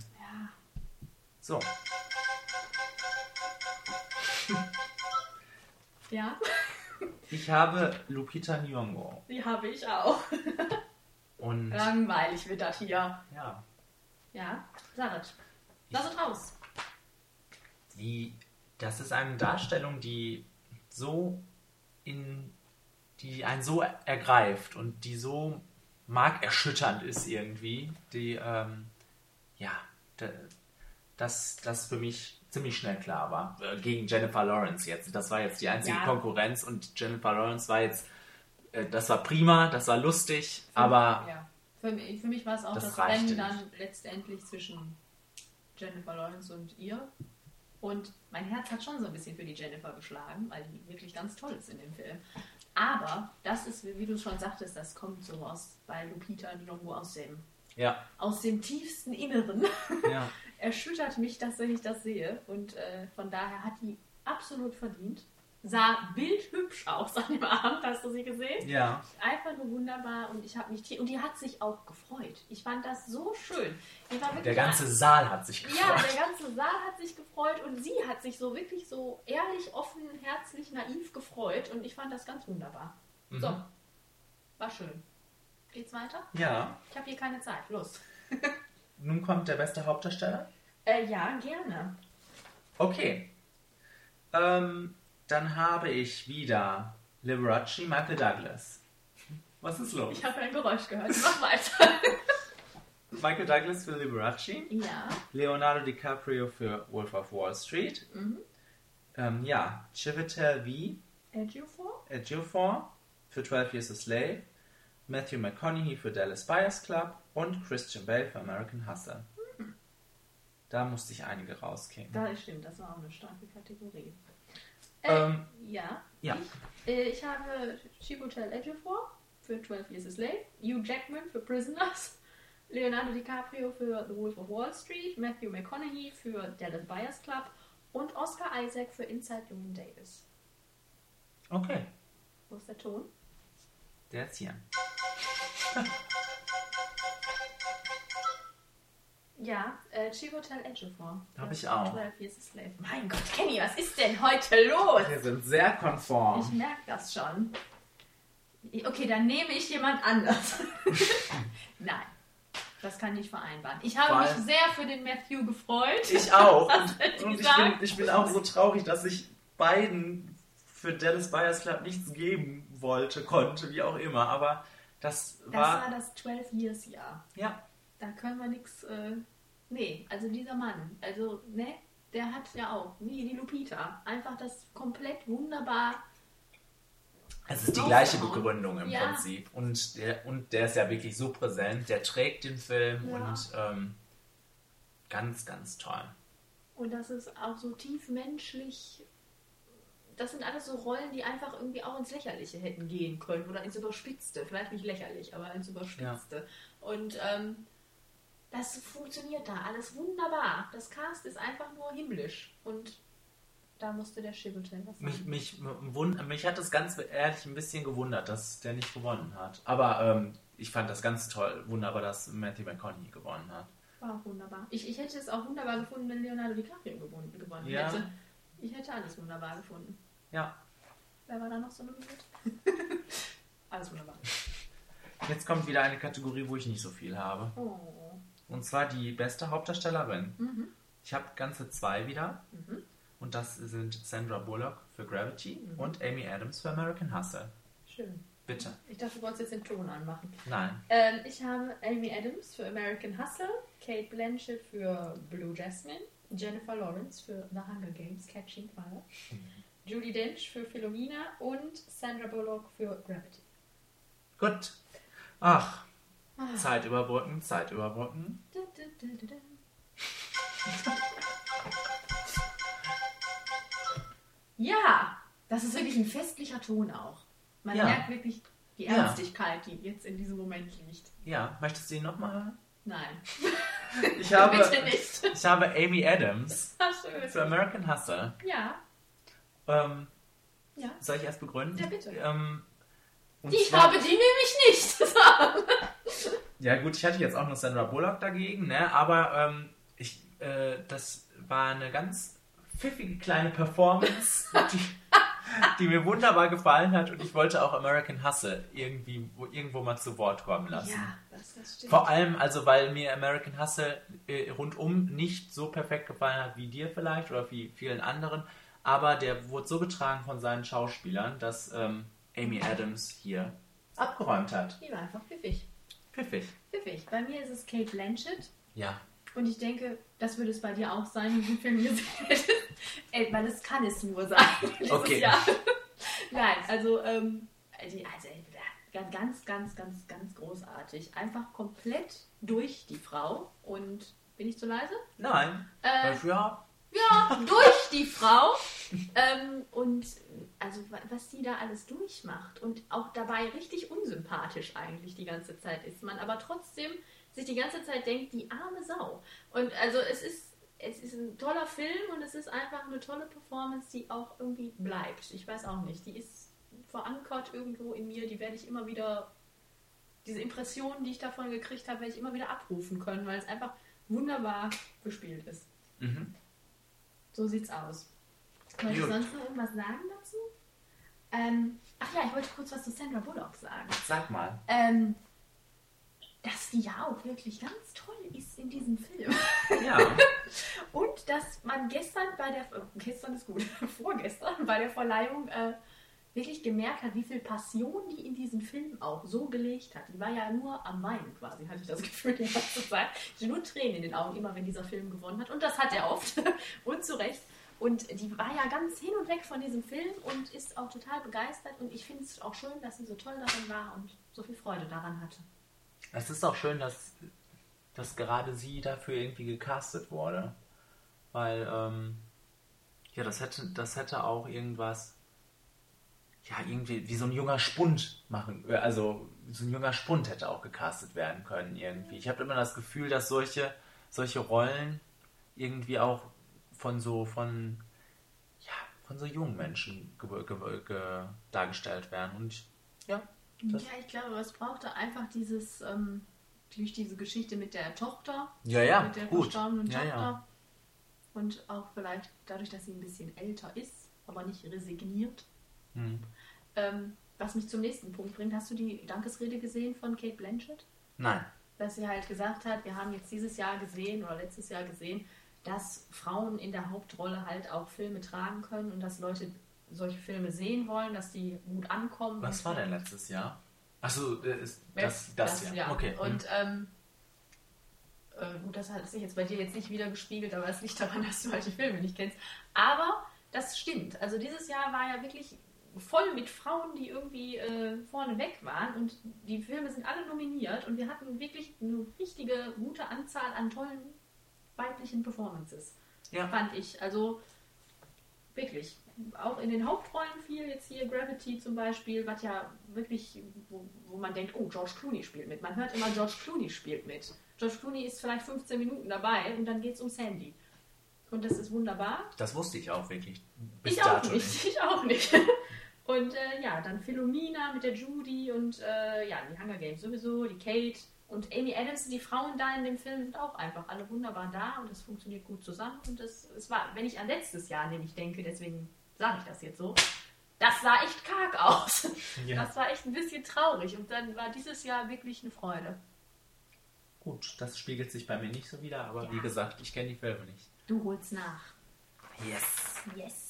[1.45, 1.59] So,
[6.09, 6.39] Ja,
[7.29, 10.23] ich habe Lupita Nyong'o die habe ich auch.
[11.37, 12.87] und Langweilig wird das hier.
[13.31, 13.63] ja,
[14.33, 15.35] Ja, Sarat.
[15.91, 16.57] Lass es raus.
[17.95, 18.33] die,
[18.79, 20.45] das ist eine Darstellung, die
[20.89, 21.39] so
[22.05, 22.51] in,
[23.19, 25.61] die einen so ergreift und die so
[26.07, 28.87] markerschütternd ist irgendwie, die, ähm,
[29.57, 29.71] ja,
[30.17, 30.29] da-
[31.17, 33.57] dass das für mich ziemlich schnell klar war.
[33.61, 35.13] Äh, Gegen Jennifer Lawrence jetzt.
[35.13, 36.05] Das war jetzt die einzige Ja.
[36.05, 38.05] Konkurrenz und Jennifer Lawrence war jetzt,
[38.71, 41.49] äh, das war prima, das war lustig, aber Ja.
[41.81, 44.95] Für, mich- für mich war es auch Das das, Rennen dann letztendlich zwischen
[45.77, 47.07] Jennifer Lawrence und ihr.
[47.81, 51.13] Und mein Herz hat schon so ein bisschen für die Jennifer geschlagen, weil die wirklich
[51.13, 52.17] ganz toll ist in dem Film.
[52.73, 57.13] Aber das ist, wie du schon sagtest, das kommt so aus bei Lupita Nyong'o aus
[57.13, 57.37] dem,
[57.75, 59.65] ja, aus dem tiefsten Inneren.
[60.09, 60.27] ja.
[60.65, 62.41] Erschüttert mich, dass wenn ich das sehe.
[62.47, 65.21] Und äh, von daher hat die absolut verdient.
[65.61, 68.67] Sah bildhübsch aus an dem Abend, hast du sie gesehen?
[68.67, 69.03] ja.
[69.19, 72.43] einfach nur wunderbar und ich habe mich und die hat sich auch gefreut.
[72.49, 73.77] Ich fand das so schön.
[74.43, 76.11] Der ganze Saal hat sich ja, gefreut.
[76.11, 80.01] der ganze Saal hat sich gefreut und sie hat sich so wirklich so ehrlich, offen,
[80.21, 82.95] herzlich, naiv gefreut und ich fand das ganz wunderbar.
[83.31, 83.55] So,
[84.57, 85.03] war schön.
[85.71, 86.23] Geht's weiter?
[86.33, 86.79] Ja.
[86.89, 87.69] Ich habe hier keine Zeit.
[87.69, 87.99] Los.
[88.97, 90.49] nun kommt der beste Hauptdarsteller.
[90.85, 91.95] Äh, ja, gerne.
[92.77, 93.29] Okay.
[94.33, 94.95] Ähm,
[95.27, 98.81] dann habe ich wieder Liberace, Michael Douglas.
[99.61, 100.17] Was ist los?
[100.17, 101.09] Ich habe ein Geräusch gehört.
[101.23, 101.91] Mach weiter.
[103.11, 105.09] Michael Douglas für Liberace, ja.
[105.33, 108.05] Leonardo DiCaprio für Wolf of Wall Street.
[109.17, 111.39] Ähm, ja, Chiwetel V.
[111.39, 112.05] Ejiofor?
[112.09, 112.91] Ejiofor
[113.29, 114.43] für 12 Years a Slave,
[115.07, 119.23] Matthew McConaughey für Dallas Buyers Club und Christian Bale für American Hustle.
[120.69, 122.11] Da musste ich einige rauskicken.
[122.11, 124.13] Da stimmt, das war auch eine starke Kategorie.
[125.03, 126.01] Äh, Ähm, ja.
[126.21, 126.37] ja.
[126.85, 132.19] Ich, äh, ich habe Chiwetel Ejiofor für 12 Years a Slave, Hugh Jackman für Prisoners,
[132.69, 137.45] Leonardo DiCaprio für The Wolf of Wall Street, Matthew McConaughey für Dallas Buyers Club
[137.93, 140.27] und Oscar Isaac für Inside Llewyn Davis.
[141.51, 141.85] Okay,
[142.49, 143.05] Wo ist der Ton?
[144.11, 144.53] Der ist hier.
[149.37, 151.23] Ja, äh, Chiwetel Ejiofor.
[151.37, 151.91] Hab ich auch.
[151.91, 152.71] 12 Years a Slave.
[152.79, 155.01] Mein Gott, Kenny, was ist denn heute los?
[155.09, 156.57] Wir sind sehr Ich konform.
[156.57, 157.51] merke das schon.
[158.85, 160.59] Okay, dann nehme ich jemand anders.
[161.79, 162.05] Nein,
[162.81, 163.77] das kann ich vereinbaren.
[163.83, 166.09] Ich habe Weil- mich sehr für den Matthew gefreut.
[166.09, 166.67] Ich auch.
[166.73, 171.61] Und, und ich, bin, ich bin auch so traurig, dass ich beiden für Dallas Buyers
[171.61, 174.27] Club nichts geben wollte, konnte, wie auch immer.
[174.29, 174.63] Aber
[174.99, 175.81] das Das war.
[175.83, 177.23] war das 12 Years Jahr.
[177.35, 177.61] ja,
[177.99, 178.83] Da können wir nichts.
[178.83, 179.17] Äh,
[179.69, 181.75] nee, also dieser Mann, also, ne,
[182.13, 185.95] der hat ja auch, wie die Lupita, einfach das komplett wunderbar.
[187.47, 188.17] es ist die gleiche.
[188.17, 189.07] Begründung im Ja.
[189.07, 189.49] Prinzip.
[189.53, 191.89] Und der, und der ist ja wirklich so präsent.
[191.89, 193.15] Der trägt den Film Ja.
[193.17, 193.95] und ähm,
[195.09, 196.03] ganz, ganz toll.
[196.75, 199.03] Und das ist auch so tief menschlich.
[200.17, 203.63] Das sind alles so Rollen, die einfach irgendwie auch ins Lächerliche hätten gehen können oder
[203.63, 204.45] ins Überspitzte.
[204.45, 206.47] Vielleicht nicht lächerlich, aber ins Überspitzte.
[206.81, 207.65] Und ähm,
[208.51, 210.69] das funktioniert da alles wunderbar.
[210.71, 212.55] Das Cast ist einfach nur himmlisch.
[212.63, 212.97] Und
[213.79, 215.61] da musste der Chivetel was Mich, mich,
[216.27, 219.61] mich hat es ganz ehrlich ein bisschen gewundert, dass der nicht gewonnen hat.
[219.65, 223.67] Aber ähm, ich fand das ganz toll, wunderbar, dass Matthew McConaughey gewonnen hat.
[223.99, 224.67] War auch wunderbar.
[224.69, 227.91] Ich, ich hätte es auch wunderbar gefunden, wenn Leonardo DiCaprio gewonnen, gewonnen Ja.
[227.91, 228.09] hätte.
[228.61, 229.97] Ich hätte alles wunderbar gefunden.
[230.31, 230.55] Ja,
[231.27, 232.23] Wer war da noch so nominiert?
[233.69, 234.15] alles wunderbar.
[235.27, 237.51] jetzt kommt wieder eine Kategorie, wo ich nicht so viel habe.
[237.55, 238.11] Oh.
[238.47, 240.35] Und zwar die beste Hauptdarstellerin.
[240.37, 240.67] Mhm.
[241.03, 242.43] Ich habe ganze zwei wieder.
[242.51, 242.83] Mhm.
[243.19, 247.49] Und das sind Sandra Bullock für Gravity und Amy Adams für American Hustle.
[247.87, 248.23] Schön.
[248.45, 248.71] Bitte.
[248.87, 250.31] Ich dachte, du wolltest jetzt den Ton anmachen.
[250.47, 250.69] Nein.
[250.89, 253.49] Ähm, ich habe Amy Adams für American Hustle,
[253.83, 259.03] Kate Blanchett für Blue Jasmine, Jennifer Lawrence für The Hunger Games Catching Fire,
[259.85, 263.41] Judy Dench für Philomena und Sandra Bullock für Gravity.
[264.37, 264.73] Gut.
[265.39, 265.85] Ach.
[266.57, 268.43] Zeit überbrücken, Zeit überbrücken.
[268.53, 269.35] Da, da, da.
[274.57, 275.17] Ja,
[275.49, 277.23] das ist wirklich ein festlicher Ton auch.
[277.63, 277.85] Man Ja.
[277.85, 278.41] merkt wirklich
[278.77, 278.87] die.
[278.87, 281.09] Ernstigkeit, die jetzt in diesem Moment liegt.
[281.23, 282.57] Ja, möchtest du ihn nochmal hören?
[282.83, 283.17] Nein,
[284.19, 285.23] Ich habe, bitte nicht.
[285.23, 287.29] ich habe Amy Adams Ach, schön.
[287.29, 288.33] für American Hustle.
[288.45, 288.75] Ja,
[289.67, 290.07] Ähm,
[290.75, 290.89] ja.
[290.99, 291.77] soll ich erst begründen?
[291.77, 292.11] Ja, bitte.
[292.11, 292.61] Ähm,
[293.43, 294.95] Ich zwar- habe die nämlich nicht.
[296.59, 298.91] Ja gut, ich hatte jetzt auch noch Sandra Bullock dagegen, ne?
[298.93, 302.39] aber ähm, ich, äh, das war eine ganz
[302.77, 304.79] pfiffige kleine Performance, die,
[305.79, 309.97] die mir wunderbar gefallen hat und ich wollte auch American Hustle irgendwie wo, irgendwo mal
[309.97, 310.91] zu Wort kommen lassen.
[310.91, 311.89] Ja, das, das stimmt.
[311.89, 316.67] Vor allem, also weil mir American Hustle äh, rundum nicht so perfekt gefallen hat wie
[316.67, 318.43] dir vielleicht oder wie vielen anderen,
[318.85, 322.05] aber der wurde so getragen von seinen Schauspielern, dass ähm,
[322.37, 323.51] Amy Adams hier
[323.95, 324.79] abgeräumt hat.
[324.79, 325.67] Die war einfach pfiffig.
[326.13, 326.45] Pfiffig.
[326.69, 327.03] Pfiffig.
[327.09, 328.51] Bei mir ist es Kate Blanchett.
[328.75, 329.01] Ja.
[329.33, 332.47] Und ich denke, das würde es bei dir auch sein, wenn du Film gesehen hättest.
[333.11, 334.39] Ey, weil es kann es nur sein.
[334.91, 335.19] Okay.
[335.19, 335.43] Jahr.
[336.29, 337.47] Nein, also, ähm,
[337.91, 338.27] die, also
[338.93, 341.17] ganz, ganz, ganz, ganz, ganz großartig.
[341.17, 343.51] Einfach komplett durch die Frau.
[343.63, 344.93] Und bin ich zu leise?
[345.17, 345.67] Nein.
[345.81, 346.63] Äh, ja.
[346.95, 348.53] Ja, durch die Frau.
[349.15, 350.05] Ähm, und
[350.59, 355.57] also wa- was sie da alles durchmacht und auch dabei richtig unsympathisch eigentlich die ganze
[355.57, 356.91] Zeit ist man, aber trotzdem
[357.33, 359.23] sich die ganze Zeit denkt, die arme Sau.
[359.51, 363.25] Und also es ist, es ist ein toller Film und es ist einfach eine tolle
[363.25, 365.31] Performance, die auch irgendwie bleibt.
[365.31, 366.53] Ich weiß auch nicht, die ist
[366.87, 369.31] verankert irgendwo in mir, die werde ich immer wieder,
[370.25, 373.47] diese Impressionen, die ich davon gekriegt habe, werde ich immer wieder abrufen können, weil es
[373.47, 373.73] einfach
[374.07, 374.69] wunderbar
[375.03, 375.67] gespielt ist.
[375.99, 376.35] Mhm.
[377.35, 378.07] So sieht's aus.
[378.79, 379.11] Wollte ich Gut.
[379.11, 380.37] sonst noch irgendwas sagen dazu?
[381.33, 383.89] Ähm, ach ja, ich wollte kurz was zu Sandra Bullock sagen.
[384.07, 384.57] Sag mal.
[384.69, 385.15] Ähm,
[386.41, 389.33] dass die ja auch wirklich ganz toll ist in diesem Film.
[389.83, 389.97] Ja.
[390.93, 393.63] Und dass man gestern bei der, äh, gestern ist gut,
[393.97, 395.73] vorgestern bei der Verleihung äh,
[396.35, 400.03] wirklich gemerkt hat, wie viel Passion die in diesen Film auch so gelegt hat.
[400.13, 403.07] Die war ja nur am Weinen quasi, hatte ich das Gefühl die ganze Zeit.
[403.15, 405.49] Ich hatte nur Tränen in den Augen, immer wenn dieser Film gewonnen hat.
[405.49, 406.35] Und das hat er oft.
[406.85, 407.41] und zu Recht.
[407.79, 411.21] Und die war ja ganz hin und weg von diesem Film und ist auch total
[411.21, 411.73] begeistert.
[411.79, 414.55] Und ich finde es auch schön, dass sie so toll darin war und so viel
[414.55, 415.37] Freude daran hatte.
[416.11, 417.13] Es ist auch schön, dass,
[417.93, 420.53] dass gerade sie dafür irgendwie gecastet wurde.
[421.31, 422.17] Weil, ähm,
[423.13, 425.14] ja, das hätte, das hätte auch irgendwas,
[426.45, 428.63] ja, irgendwie wie so ein junger Spund machen.
[428.69, 432.17] Also, so ein junger Spund hätte auch gecastet werden können irgendwie.
[432.17, 433.73] Ich habe immer das Gefühl, dass solche,
[434.09, 434.99] solche Rollen
[435.55, 436.23] irgendwie auch
[436.73, 437.77] von so, von,
[438.59, 438.73] ja,
[439.07, 442.35] von so jungen Menschen ge ge ge dargestellt werden.
[442.37, 442.63] Und
[443.07, 443.21] ja,
[443.61, 446.21] ja, ich glaube, es brauchte einfach dieses, ähm,
[446.75, 448.51] durch diese Geschichte mit der Tochter.
[448.63, 449.43] Ja, ja, Mit der gut.
[449.53, 450.15] verstorbenen Ja, Tochter.
[450.15, 450.47] ja.
[451.33, 455.45] Und auch vielleicht dadurch, dass sie ein bisschen älter ist, aber nicht resigniert.
[455.95, 456.19] Hm.
[456.75, 458.53] Ähm, was mich zum nächsten Punkt bringt.
[458.53, 460.85] Hast du die Dankesrede gesehen von Kate Blanchett?
[461.17, 461.43] Nein.
[461.77, 465.25] Dass sie halt gesagt hat, wir haben jetzt dieses Jahr gesehen oder letztes Jahr gesehen,
[465.63, 469.51] dass Frauen in der Hauptrolle halt auch Filme tragen können und dass Leute
[469.91, 472.41] solche Filme sehen wollen, dass die gut ankommen.
[472.41, 473.61] Was war denn letztes Jahr?
[474.01, 475.91] Achso, ist das, das, Jahr.
[475.91, 476.11] Okay.
[476.11, 476.19] hm.
[476.19, 476.87] Und ähm,
[478.39, 480.99] äh, gut, das hat sich jetzt bei dir jetzt nicht wieder gespiegelt, aber es liegt
[480.99, 482.37] daran, dass du halt die Filme nicht kennst.
[482.73, 484.21] Aber das stimmt.
[484.21, 485.57] Also dieses Jahr war ja wirklich
[485.97, 489.15] voll mit Frauen, die irgendwie äh, vorne weg waren und
[489.47, 494.01] die Filme sind alle nominiert und wir hatten wirklich eine richtige gute Anzahl an tollen
[494.75, 495.95] weiblichen Performances,
[496.31, 496.47] ja.
[496.47, 497.01] fand ich.
[497.01, 497.41] Also
[498.55, 498.97] wirklich.
[499.41, 504.17] Auch in den Hauptrollen viel, jetzt hier Gravity zum Beispiel, was ja wirklich, wo, wo
[504.17, 505.61] man denkt, oh, George Clooney spielt mit.
[505.61, 507.33] Man hört immer, George Clooney spielt mit.
[507.57, 510.53] George Clooney ist vielleicht 15 Minuten dabei und dann geht es um Sandy.
[511.31, 512.29] Und das ist wunderbar.
[512.37, 513.41] Das wusste ich auch wirklich.
[513.83, 515.33] Bis ich auch nicht, ich auch nicht.
[516.05, 520.45] Und äh, ja, dann Philomena mit der Judy und äh, ja, die Hunger Games sowieso,
[520.45, 524.07] die Kate und Amy Adams, die Frauen da in dem Film sind auch einfach alle
[524.09, 525.99] wunderbar da und es funktioniert gut zusammen.
[526.07, 529.61] Und es, es war, wenn ich an letztes Jahr nämlich denke, deswegen sage ich das
[529.63, 529.95] jetzt so,
[530.59, 532.07] das sah echt karg aus.
[532.45, 532.63] Ja.
[532.63, 535.97] Das war echt ein bisschen traurig und dann war dieses Jahr wirklich eine Freude.
[537.19, 539.31] Gut, das spiegelt sich bei mir nicht so wieder, aber Ja.
[539.31, 540.69] wie gesagt, ich kenne die Filme nicht.
[540.85, 541.63] Du holst nach.
[542.47, 543.01] Yes.
[543.15, 543.44] Yes.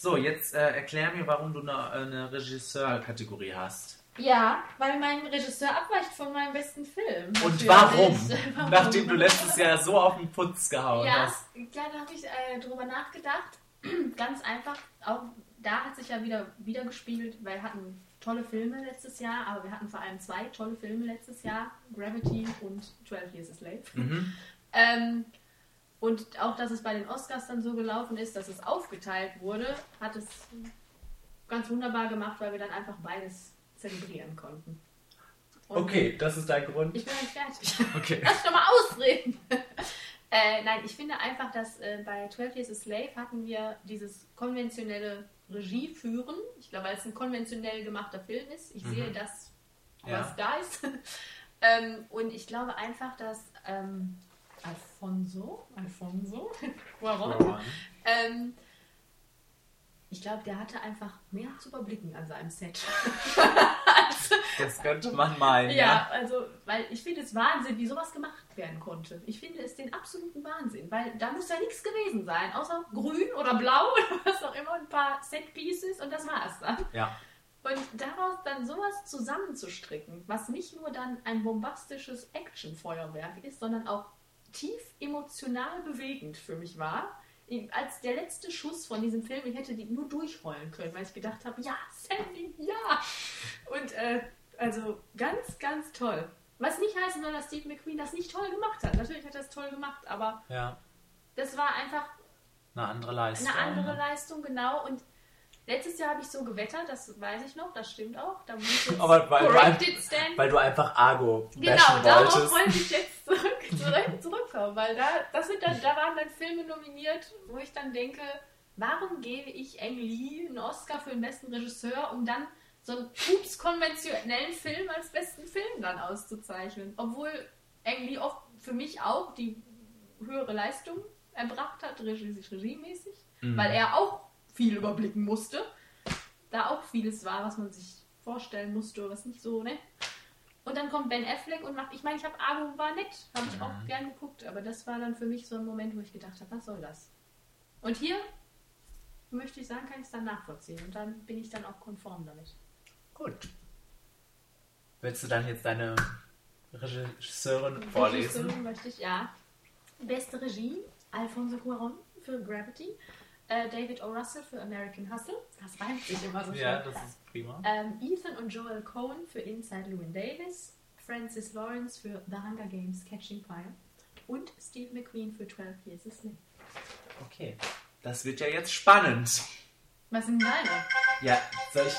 [0.00, 4.02] So, jetzt äh, erklär mir, warum du eine, eine Regisseur-Kategorie hast.
[4.16, 7.30] Ja, weil mein Regisseur abweicht von meinem besten Film.
[7.44, 8.18] Und warum?
[8.56, 8.70] Warum?
[8.70, 11.44] Nachdem du letztes Jahr so auf den Putz gehauen Ja, hast.
[11.54, 13.58] ja da habe ich äh, drüber nachgedacht.
[14.16, 15.20] Ganz einfach, auch
[15.58, 19.64] da hat sich ja wieder, wieder gespiegelt, weil wir hatten tolle Filme letztes Jahr, aber
[19.64, 23.82] wir hatten vor allem zwei tolle Filme letztes Jahr, Gravity und 12 Years a Slave.
[23.92, 24.32] Mhm.
[24.72, 25.24] Ähm,
[26.00, 29.74] und auch, dass es bei den Oscars dann so gelaufen ist, dass es aufgeteilt wurde,
[30.00, 30.26] hat es
[31.48, 34.80] ganz wunderbar gemacht, weil wir dann einfach beides zelebrieren konnten.
[35.68, 36.96] Und Okay, das ist dein Grund.
[36.96, 37.74] Ich bin dann fertig.
[37.96, 38.20] Okay.
[38.24, 39.38] Lass doch mal ausreden.
[40.30, 44.26] äh, nein, ich finde einfach, dass äh, bei 12 Years a Slave hatten wir dieses
[44.36, 46.34] konventionelle Regie führen.
[46.58, 48.74] Ich glaube, weil es ein konventionell gemachter Film ist.
[48.74, 48.94] Ich Mhm.
[48.94, 49.52] sehe das,
[50.06, 50.20] Ja.
[50.20, 50.82] was da ist.
[51.60, 54.16] ähm, und ich glaube einfach, dass ähm,
[54.62, 56.50] Alfonso, Alfonso,
[57.00, 57.58] Cuarón,
[58.04, 58.54] ähm,
[60.12, 62.80] ich glaube, der hatte einfach mehr zu überblicken an seinem Set.
[64.58, 66.08] Das könnte man meinen, Ja, ja.
[66.12, 69.22] also, weil ich finde es Wahnsinn, wie sowas gemacht werden konnte.
[69.26, 73.32] Ich finde es den absoluten Wahnsinn, weil da muss ja nichts gewesen sein, außer grün
[73.38, 76.84] oder blau oder was auch immer, ein paar Set-Pieces und das war's dann.
[76.92, 77.16] Ja.
[77.62, 84.06] Und daraus dann sowas zusammenzustricken, was nicht nur dann ein bombastisches Actionfeuerwerk ist, sondern auch
[84.52, 87.20] tief emotional bewegend für mich war.
[87.72, 91.12] Als der letzte Schuss von diesem Film, ich hätte die nur durchheulen können, weil ich
[91.12, 93.00] gedacht habe, ja, Sandy, ja.
[93.76, 94.20] Und äh,
[94.56, 96.30] also ganz, ganz toll.
[96.58, 98.94] Was nicht heißen soll, dass Steve McQueen das nicht toll gemacht hat.
[98.94, 100.78] Natürlich hat er es toll gemacht, aber Ja.
[101.34, 102.08] das war einfach
[102.76, 103.48] Eine andere Leistung.
[103.50, 104.86] eine andere Leistung, genau.
[104.86, 105.02] Und
[105.66, 108.42] letztes Jahr habe ich so gewettert, das weiß ich noch, das stimmt auch.
[108.46, 110.38] Da muss jetzt Aber weil, corrected weil, stand.
[110.38, 112.52] weil du einfach Argo Genau, darauf wolltest.
[112.52, 116.64] wollte ich jetzt zurück, zurück, zurückkommen, weil da, das sind dann, da waren dann Filme
[116.64, 118.22] nominiert, wo ich dann denke,
[118.76, 122.46] warum gebe ich Ang Lee einen Oscar für den besten Regisseur, um dann
[122.82, 126.94] so einen pups konventionellen Film als besten Film dann auszuzeichnen?
[126.96, 127.30] Obwohl
[127.84, 129.62] Ang Lee oft für mich auch die
[130.24, 130.98] höhere Leistung
[131.32, 133.56] erbracht hat, regie- regiemäßig, Mhm.
[133.56, 134.20] weil er auch
[134.60, 135.64] viel überblicken musste.
[136.50, 139.78] Da auch vieles war, was man sich vorstellen musste, was nicht so, ne?
[140.66, 143.46] Und dann kommt Ben Affleck und macht, ich meine, ich habe Argo war nett, habe
[143.50, 143.86] ich auch Mhm.
[143.86, 146.50] gern geguckt, aber das war dann für mich so ein Moment, wo ich gedacht habe,
[146.50, 147.08] was soll das?
[147.80, 148.16] Und hier
[149.30, 152.26] möchte ich sagen, kann ich es dann nachvollziehen und dann bin ich dann auch konform
[152.26, 152.54] damit.
[153.14, 153.48] Gut.
[155.00, 155.96] Willst du dann jetzt deine
[156.74, 158.42] Regisseurin vorlesen?
[158.42, 159.34] Regisseurin möchte ich, ja.
[160.00, 160.76] Beste Regie,
[161.12, 162.90] Alfonso Cuarón für Gravity,
[163.50, 164.12] äh, David O.
[164.12, 166.62] Russell für American Hustle, das reimt sich immer so schön.
[166.62, 167.60] Ja, das ist prima.
[167.64, 173.04] Ähm, Ethan und Joel Cohen für Inside Llewyn Davis, Francis Lawrence für The Hunger Games
[173.04, 173.74] Catching Fire
[174.28, 176.36] und Steve McQueen für 12 Years a Slave.
[177.26, 177.56] Okay.
[178.02, 179.28] Das wird ja jetzt spannend.
[180.10, 180.84] Was sind deine?
[181.20, 181.38] Ja,
[181.72, 181.94] soll ich.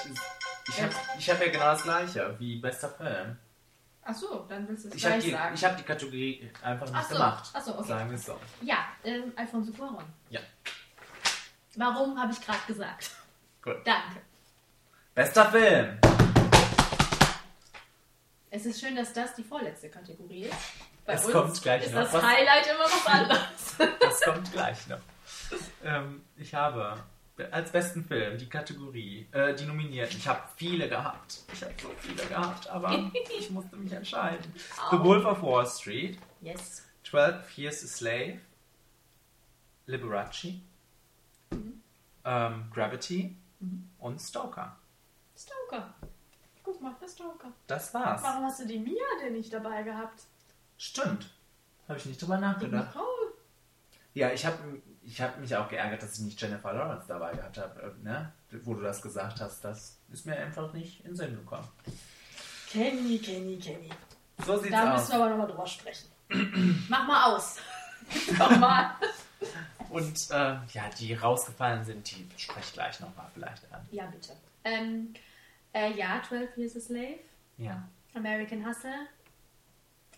[0.69, 3.37] Ich habe hab ja genau das gleiche wie bester Film.
[4.03, 5.55] Achso, dann willst du es Ich habe gleich die, sagen.
[5.55, 7.49] ich hab die Kategorie einfach nicht Ach so, gemacht.
[7.53, 7.87] ach so, okay.
[7.87, 8.39] Sagen wir es so.
[8.61, 10.03] Ja, ähm, Alfonso Cuarón.
[10.29, 10.39] Ja.
[11.75, 13.11] Warum habe ich gerade gesagt?
[13.61, 13.77] Gut.
[13.85, 14.21] Danke.
[15.15, 15.99] Bester Film.
[18.49, 20.55] Es ist schön, dass das die vorletzte Kategorie ist.
[21.05, 22.23] Bei Es uns kommt gleich ist noch das was.
[22.23, 23.97] Highlight immer was anderes.
[23.99, 24.99] Das kommt gleich noch.
[25.83, 27.01] Ähm, ich habe
[27.51, 30.17] als besten Film die Kategorie, äh, die Nominierten.
[30.17, 31.39] Ich habe viele gehabt.
[31.53, 32.91] Ich habe so viele gehabt, aber
[33.39, 34.53] ich musste mich entscheiden.
[34.91, 36.85] The Wolf of Wall Street, yes.
[37.05, 38.39] 12 Years a Slave,
[39.87, 40.55] Liberace,
[42.25, 43.35] ähm, Gravity
[43.99, 44.75] und Stoker.
[45.37, 45.93] Stoker.
[46.63, 47.51] Guck mal, der Stoker.
[47.67, 48.21] Das war's.
[48.23, 50.23] Warum hast du die Mia denn nicht dabei gehabt?
[50.77, 51.29] Stimmt.
[51.87, 52.95] Habe ich nicht drüber nachgedacht.
[52.95, 53.33] Nicole.
[54.13, 54.57] Ja, ich habe
[55.03, 58.31] ich hab mich auch geärgert, dass ich nicht Jennifer Lawrence dabei gehabt habe, äh, ne?
[58.63, 59.63] wo du das gesagt hast.
[59.63, 61.67] Das ist mir einfach nicht in den Sinn gekommen.
[62.69, 63.89] Kenny, Kenny, Kenny.
[64.45, 65.01] So sieht's Da aus.
[65.01, 66.09] müssen wir aber nochmal drüber sprechen.
[66.89, 67.57] Mach mal aus.
[68.37, 68.91] Nochmal.
[69.91, 73.87] Und äh, ja, die rausgefallen sind, die spreche ich gleich nochmal vielleicht an.
[73.91, 74.35] Ja, bitte.
[74.63, 75.13] Ähm,
[75.73, 77.19] äh, ja, 12 Years a Slave.
[77.57, 79.07] Ja, American Hustle.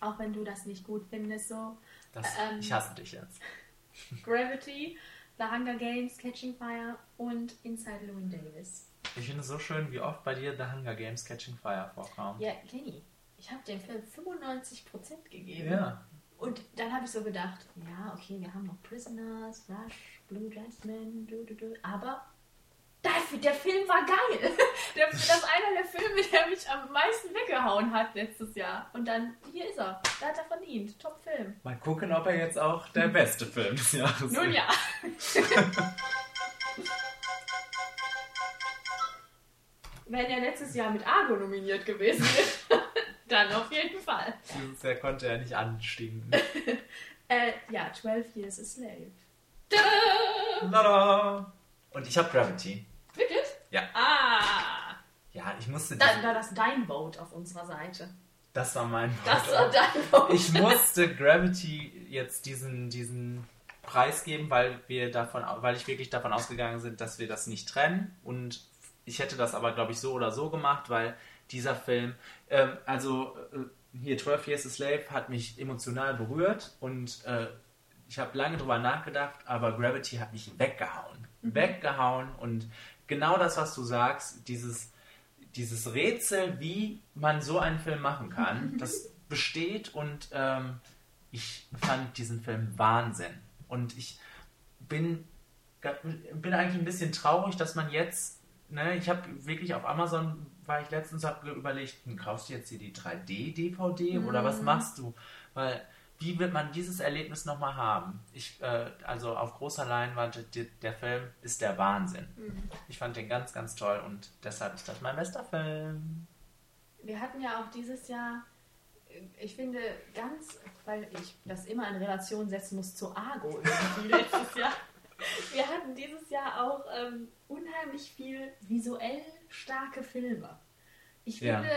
[0.00, 1.76] Auch wenn du das nicht gut findest, so.
[2.12, 2.60] das, Ähm.
[2.60, 3.40] ich hasse dich jetzt.
[4.22, 4.98] Gravity,
[5.38, 8.88] The Hunger Games, Catching Fire und Inside Llewyn Davis.
[9.16, 12.40] Ich finde es so schön, wie oft bei dir The Hunger Games Catching Fire vorkam.
[12.40, 13.02] Ja, Kenny,
[13.38, 15.70] ich habe dem Film 95% gegeben.
[15.70, 16.04] Ja.
[16.38, 21.24] Und dann habe ich so gedacht, ja, okay, wir haben noch Prisoners, Rush, Blue Jasmine,
[21.26, 22.24] du, du, du, aber
[23.04, 24.50] der, der Film war geil.
[24.94, 28.88] Der, das ist einer der Filme, der mich am meisten weggehauen hat letztes Jahr.
[28.92, 30.00] Und dann, hier ist er.
[30.20, 30.96] Da hat er verdient.
[31.00, 31.56] Top-Film.
[31.64, 34.54] Mal gucken, ob er jetzt auch der beste Film des Jahres Nun ist.
[34.54, 34.68] ja.
[40.06, 42.24] Wenn er letztes Jahr mit Argo nominiert gewesen
[42.68, 42.83] wäre,
[43.34, 44.32] dann auf jeden Fall.
[44.82, 46.30] Jahr konnte er nicht anstinken.
[47.26, 49.10] Äh, ja, 12 Years a Slave.
[50.60, 51.52] Tada!
[51.90, 52.84] Und ich habe Gravity.
[53.14, 53.46] Wirklich?
[53.70, 53.82] Ja.
[53.94, 54.96] Ah,
[55.32, 55.96] Ja, ich musste.
[55.96, 58.08] da, da das dein Vote auf unserer Seite.
[58.52, 59.56] das war mein Das Vote.
[59.56, 60.34] war dein Vote.
[60.34, 63.46] Ich musste Gravity jetzt diesen, diesen
[63.82, 67.68] Preis geben, weil wir davon, weil ich wirklich davon ausgegangen sind, dass wir das nicht
[67.68, 68.14] trennen.
[68.22, 68.60] Und
[69.06, 71.16] ich hätte das aber, glaube ich, so oder so gemacht, weil
[71.50, 72.14] dieser Film,
[72.50, 77.46] ähm, also äh, hier 12 Years a Slave hat mich emotional berührt und äh,
[78.08, 81.26] ich habe lange drüber nachgedacht, aber Gravity hat mich weggehauen.
[81.42, 82.68] Weggehauen und
[83.06, 84.92] genau das, was du sagst, dieses,
[85.54, 90.80] dieses Rätsel, wie man so einen Film machen kann, das besteht und ähm,
[91.30, 93.34] ich fand diesen Film Wahnsinn.
[93.68, 94.20] Und ich
[94.78, 95.24] bin,
[96.34, 100.80] bin eigentlich ein bisschen traurig, dass man jetzt, ne, ich habe wirklich auf Amazon, war
[100.80, 105.14] ich letztens, habe überlegt, hm, kaufst du jetzt hier die 3D-DVD oder was machst du?
[105.54, 105.80] Weil,
[106.18, 108.20] wie wird man dieses Erlebnis nochmal haben?
[108.32, 112.26] Ich, äh, also auf großer Leinwand, der, der Film ist der Wahnsinn.
[112.88, 116.26] Ich fand den ganz, ganz toll und deshalb ist das mein bester Film.
[117.02, 118.44] Wir hatten ja auch dieses Jahr,
[119.38, 119.80] ich finde
[120.14, 124.72] ganz, weil ich das immer in Relation setzen muss zu Argo irgendwie letztes Jahr.
[125.52, 129.22] Wir hatten dieses Jahr auch ähm, unheimlich viel visuell
[129.54, 130.58] starke Filme.
[131.24, 131.60] Ich Ja.
[131.60, 131.74] finde,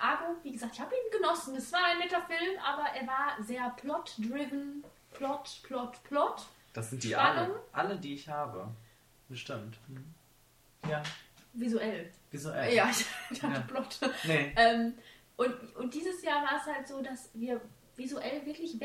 [0.00, 1.56] Argo, wie gesagt, ich habe ihn genossen.
[1.56, 4.84] Es war ein netter Film, aber er war sehr plot-driven.
[5.12, 6.46] Plot, Plot, Plot.
[6.72, 7.54] Das sind die Spannung.
[7.72, 8.68] alle, alle, die ich habe.
[9.28, 9.78] Bestimmt.
[9.86, 10.12] Hm.
[10.90, 11.02] Ja,
[11.52, 12.10] Visuell.
[12.30, 12.74] visuell.
[12.74, 12.90] Ja,
[13.30, 13.60] ich dachte Ja.
[13.60, 14.00] Plot.
[14.24, 14.52] Nee.
[14.56, 14.94] Ähm,
[15.36, 17.60] und, und dieses Jahr war es halt so, dass wir
[17.96, 18.80] visuell wirklich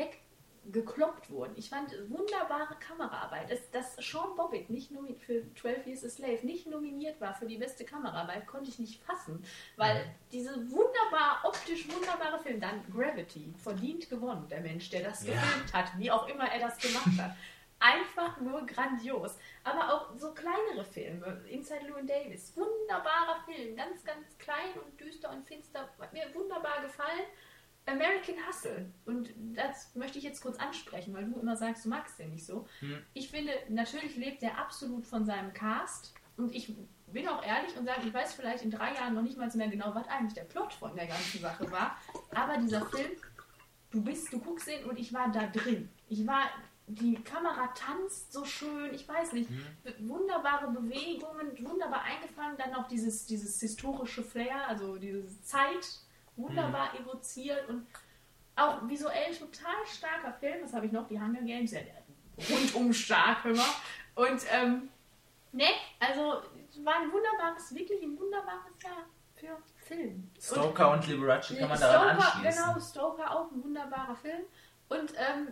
[0.64, 1.54] weggekloppt wurden.
[1.56, 3.50] Ich fand wunderbare Kameraarbeit.
[3.50, 7.46] Es, dass Sean Bobbitt nicht nomi- für 12 Years a Slave nicht nominiert war für
[7.46, 9.44] die beste Kameraarbeit, konnte ich nicht fassen.
[9.76, 15.34] Weil diese wunderbar, optisch wunderbare Film, dann Gravity, verdient gewonnen, der Mensch, der das Ja.
[15.34, 17.34] gefilmt hat, wie auch immer er das gemacht hat.
[17.82, 19.38] einfach nur grandios.
[19.64, 21.42] Aber auch so kleinere Filme.
[21.48, 22.54] Inside Llewyn Davis.
[22.54, 23.74] Wunderbarer Film.
[23.74, 25.88] Ganz, ganz klein und düster und finster.
[25.98, 27.24] Hat mir wunderbar gefallen.
[27.86, 28.92] American Hustle.
[29.04, 32.46] Und das möchte ich jetzt kurz ansprechen, weil du immer sagst, du magst den nicht
[32.46, 32.66] so.
[33.14, 36.14] Ich finde, natürlich lebt er absolut von seinem Cast.
[36.36, 36.74] Und ich
[37.06, 39.68] bin auch ehrlich und sage, ich weiß vielleicht in drei Jahren noch nicht mal mehr
[39.68, 41.96] genau, was eigentlich der Plot von der ganzen Sache war.
[42.34, 43.10] Aber dieser Film,
[43.90, 45.88] du bist, du guckst ihn und ich war da drin.
[46.08, 46.44] Ich war,
[46.86, 49.50] die Kamera tanzt so schön, ich weiß nicht,
[50.00, 56.00] wunderbare Bewegungen, wunderbar eingefangen, dann noch dieses, dieses historische Flair, also diese Zeit,
[56.40, 57.86] wunderbar evoziert und
[58.56, 60.62] auch visuell total starker Film.
[60.62, 61.06] Was habe ich noch?
[61.08, 61.80] Die Hunger Games, ja,
[62.50, 63.66] rundum stark immer.
[64.14, 64.88] Und, ähm,
[65.52, 65.66] ne,
[65.98, 66.42] also
[66.84, 70.30] war ein wunderbares, wirklich ein wunderbares Jahr für Film.
[70.34, 72.64] Und- Stoker und Liberace kann man daran Stoker, anschließen.
[72.64, 74.42] Genau, Stoker auch ein wunderbarer Film.
[74.88, 75.48] Und ähm,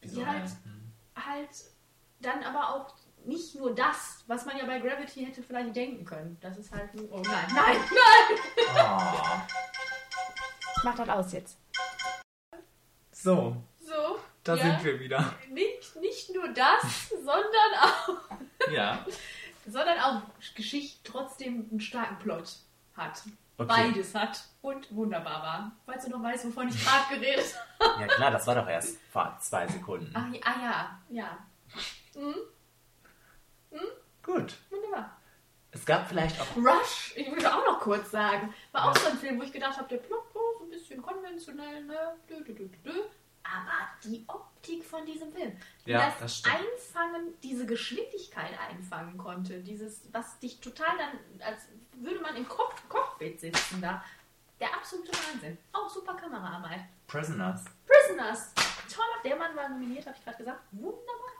[0.00, 0.44] Wieso ja, halt?
[0.44, 0.92] Hm.
[1.26, 1.50] halt
[2.20, 6.38] dann aber auch nicht nur das, was man ja bei Gravity hätte vielleicht denken können.
[6.40, 7.10] Das ist halt nur.
[7.12, 8.38] Oh nein, nein, nein!
[8.76, 9.69] Oh.
[10.84, 11.58] Mach das aus jetzt.
[13.12, 14.18] So, So.
[14.44, 15.34] da ja, sind wir wieder.
[15.50, 19.04] Nicht, nicht nur das, sondern auch, Ja.
[19.66, 20.22] sondern auch
[20.54, 22.56] Geschichte trotzdem einen starken Plot
[22.96, 23.22] hat.
[23.58, 23.68] Okay.
[23.68, 25.72] Beides hat und wunderbar war.
[25.84, 28.00] Falls du noch weißt, wovon ich gerade geredet habe.
[28.00, 30.12] Ja klar, das war doch erst vor zwei Sekunden.
[30.14, 31.38] Ach, ah ja, ja.
[34.22, 34.54] Gut.
[34.70, 35.19] Wunderbar.
[35.72, 36.56] Es gab vielleicht auch.
[36.56, 39.76] Rush, ich würde auch noch kurz sagen, war auch so ein Film, wo ich gedacht
[39.76, 42.16] habe, der Plot so ein bisschen konventionell, ne?
[42.28, 43.02] Dö, dö, dö, dö.
[43.42, 45.56] Aber die Optik von diesem Film,
[45.86, 46.52] Ja, das, das.
[46.52, 51.62] Einfangen, diese Geschwindigkeit einfangen konnte, dieses, was dich total dann, als
[51.94, 54.04] würde man im Cock Cockpit sitzen da,
[54.60, 55.56] der absolute Wahnsinn.
[55.72, 56.80] Auch super Kameraarbeit.
[57.06, 57.64] Prisoners.
[57.86, 58.52] Prisoners,
[58.94, 60.60] toller, der Mann war nominiert, habe ich gerade gesagt.
[60.72, 61.30] Wunderbar.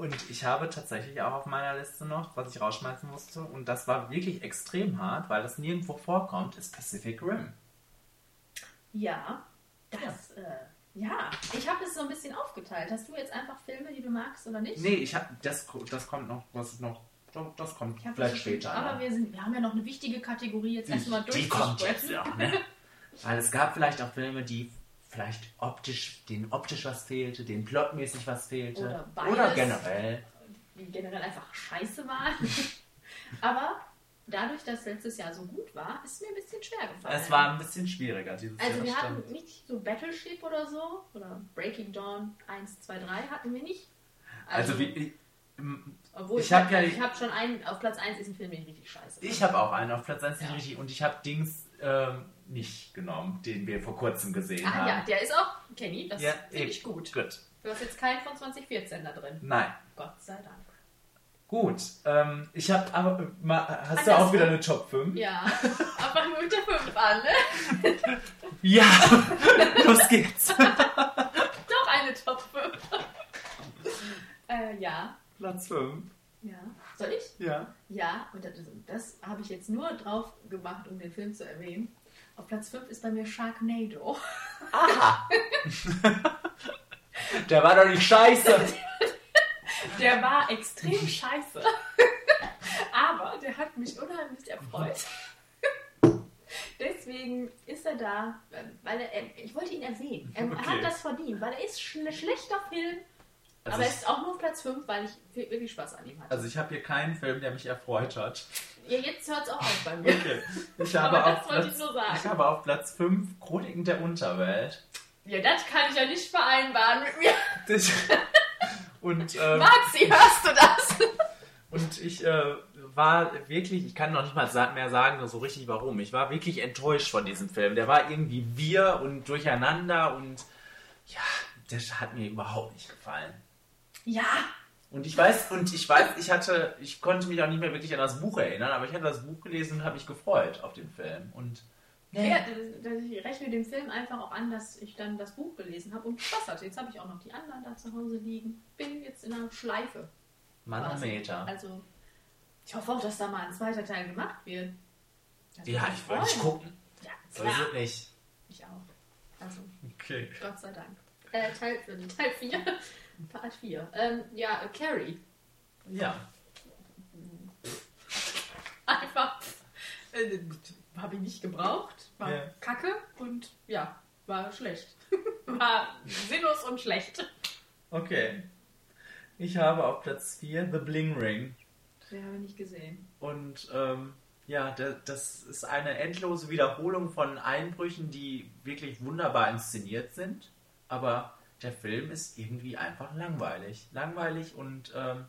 [0.00, 3.86] Und ich habe tatsächlich auch auf meiner Liste noch, was ich rausschmeißen musste, und das
[3.86, 7.52] war wirklich extrem hart, weil das nirgendwo vorkommt, ist Pacific Rim.
[8.94, 9.42] Ja,
[9.90, 10.42] das, ja.
[10.42, 10.56] Äh,
[10.94, 11.30] ja.
[11.52, 12.90] Ich habe es so ein bisschen aufgeteilt.
[12.90, 14.78] Hast du jetzt einfach Filme, die du magst oder nicht?
[14.78, 17.02] Nee, ich hab, das, das kommt noch, was ist noch,
[17.58, 18.72] das kommt vielleicht später.
[18.72, 22.08] Aber wir, sind, wir haben ja noch eine wichtige Kategorie jetzt erstmal die kommt jetzt
[22.08, 22.54] noch, ne?
[23.22, 24.72] Weil es gab vielleicht auch Filme, die
[25.10, 28.82] vielleicht optisch, denen optisch was fehlte, denen plotmäßig was fehlte.
[28.82, 29.32] Oder beides.
[29.32, 30.22] Oder generell.
[30.76, 32.34] Die generell einfach scheiße waren.
[33.40, 33.80] Aber
[34.26, 37.20] dadurch, dass letztes Jahr so gut war, ist es mir ein bisschen schwer gefallen.
[37.20, 38.84] Es war ein bisschen schwieriger dieses Also Jahr.
[38.84, 39.32] wir das hatten stimmt.
[39.32, 41.04] nicht so Battleship oder so.
[41.12, 43.88] Oder Breaking Dawn 1, 2, 3 hatten wir nicht.
[44.46, 45.12] Also wie, ich,
[45.58, 48.28] ähm, Obwohl ich ich, hab hab ja- ich habe schon einen, auf Platz 1 ist
[48.28, 50.54] ein Film, den ich richtig scheiße ich habe auch einen auf Platz 1 nicht Ja.
[50.56, 54.88] richtig und ich habe Dings ähm, nicht genommen, den wir vor kurzem gesehen Ah haben.
[54.88, 57.12] ja, der ist auch, Kenny, das Ja, finde ich gut.
[57.12, 57.38] Gut.
[57.62, 59.38] Du hast jetzt keinen von 2014 da drin.
[59.42, 59.72] Nein.
[59.96, 60.56] Gott sei Dank.
[61.46, 61.82] Gut.
[62.04, 63.22] Ähm, ich habe aber.
[63.22, 64.14] äh, Mal, hast du Andersrum.
[64.28, 65.16] auch wieder eine Top 5?
[65.16, 65.42] Ja,
[65.98, 67.98] einfach nur mit der 5 an, ne?
[68.62, 68.84] Ja!
[69.84, 70.48] Los geht's!
[70.48, 72.72] Doch eine Top 5.
[74.48, 75.16] äh, ja.
[75.38, 76.04] Platz 5.
[76.42, 76.54] Ja.
[76.96, 77.38] Soll ich?
[77.46, 77.66] Ja.
[77.88, 78.52] Ja, und das,
[78.86, 81.88] das habe ich jetzt nur drauf gemacht, um den Film zu erwähnen.
[82.40, 84.16] Auf Platz 5 ist bei mir Sharknado.
[87.50, 88.58] Der war doch nicht scheiße!
[89.98, 91.62] Der war extrem scheiße.
[92.94, 95.04] Aber der hat mich unheimlich erfreut.
[96.78, 98.40] Deswegen ist er da,
[98.84, 100.32] weil er, ich wollte ihn erwähnen.
[100.34, 100.66] Er Okay.
[100.66, 102.96] hat das verdient, weil er ist ein schlechter Film,
[103.64, 105.10] Also aber er ist auch nur auf Platz 5, weil ich
[105.50, 106.30] wirklich Spaß an ihm hatte.
[106.30, 108.46] Also ich habe hier keinen Film, der mich erfreut hat.
[108.90, 110.12] Ja, jetzt hört es auch auf bei mir.
[110.12, 110.42] Okay.
[110.78, 114.00] Ich habe, Aber das auf wollte Platz, ich ich habe auf Platz 5 Chroniken der
[114.00, 114.82] Unterwelt.
[115.24, 117.30] Ja, das kann ich ja nicht vereinbaren mit mir.
[117.68, 117.90] Das-
[119.00, 121.08] und, ähm, Maxi, hörst du das?
[121.70, 122.56] und ich äh,
[122.94, 126.00] war wirklich, ich kann noch nicht mal mehr sagen, so richtig warum.
[126.00, 127.76] Ich war wirklich enttäuscht von diesem Film.
[127.76, 130.44] Der war irgendwie wir und durcheinander und
[131.06, 131.20] ja,
[131.70, 133.32] das hat mir überhaupt nicht gefallen.
[134.04, 134.24] Ja,
[134.90, 137.92] Und ich weiß, und ich weiß, ich hatte, ich konnte mich auch nicht mehr wirklich
[137.92, 140.72] an das Buch erinnern, aber ich hatte das Buch gelesen und habe mich gefreut auf
[140.72, 141.30] den Film.
[141.32, 141.62] Und
[142.12, 145.54] Ja, das- das- ich rechne dem Film einfach auch an, dass ich dann das Buch
[145.56, 146.64] gelesen habe und Spaß hatte.
[146.64, 148.60] Jetzt habe ich auch noch die anderen da zu Hause liegen.
[148.76, 150.08] Bin jetzt in einer Schleife.
[150.64, 151.46] Manometer.
[151.46, 151.80] Also,
[152.66, 154.72] ich hoffe auch, dass da mal ein zweiter Teil gemacht wird.
[155.56, 156.72] Das Ja, ich wollte nicht gucken.
[157.04, 157.54] Ja, So klar.
[157.54, 158.12] ist es nicht.
[158.48, 158.82] Ich auch.
[159.38, 159.60] Also,
[159.94, 160.28] Okay.
[160.40, 160.88] Gott sei Dank.
[161.32, 161.78] Äh, Teil,
[162.16, 162.60] Teil 4.
[163.28, 163.88] Part 4.
[163.94, 165.18] Ähm, ja, Carrie.
[165.88, 166.28] Ja.
[168.86, 169.40] Einfach.
[170.12, 170.38] Äh,
[170.96, 172.10] habe ich nicht gebraucht.
[172.18, 172.46] War Ja.
[172.60, 173.96] kacke und ja,
[174.26, 174.88] war schlecht.
[175.46, 177.24] war sinnlos und schlecht.
[177.90, 178.42] Okay.
[179.38, 181.54] Ich habe auf Platz 4 The Bling Ring.
[182.10, 183.08] Den habe ich nicht gesehen.
[183.20, 184.14] Und ähm,
[184.46, 190.50] ja, da- das ist eine endlose Wiederholung von Einbrüchen, die wirklich wunderbar inszeniert sind.
[190.88, 193.88] Aber der Film ist irgendwie einfach langweilig.
[193.92, 195.26] Langweilig und ähm,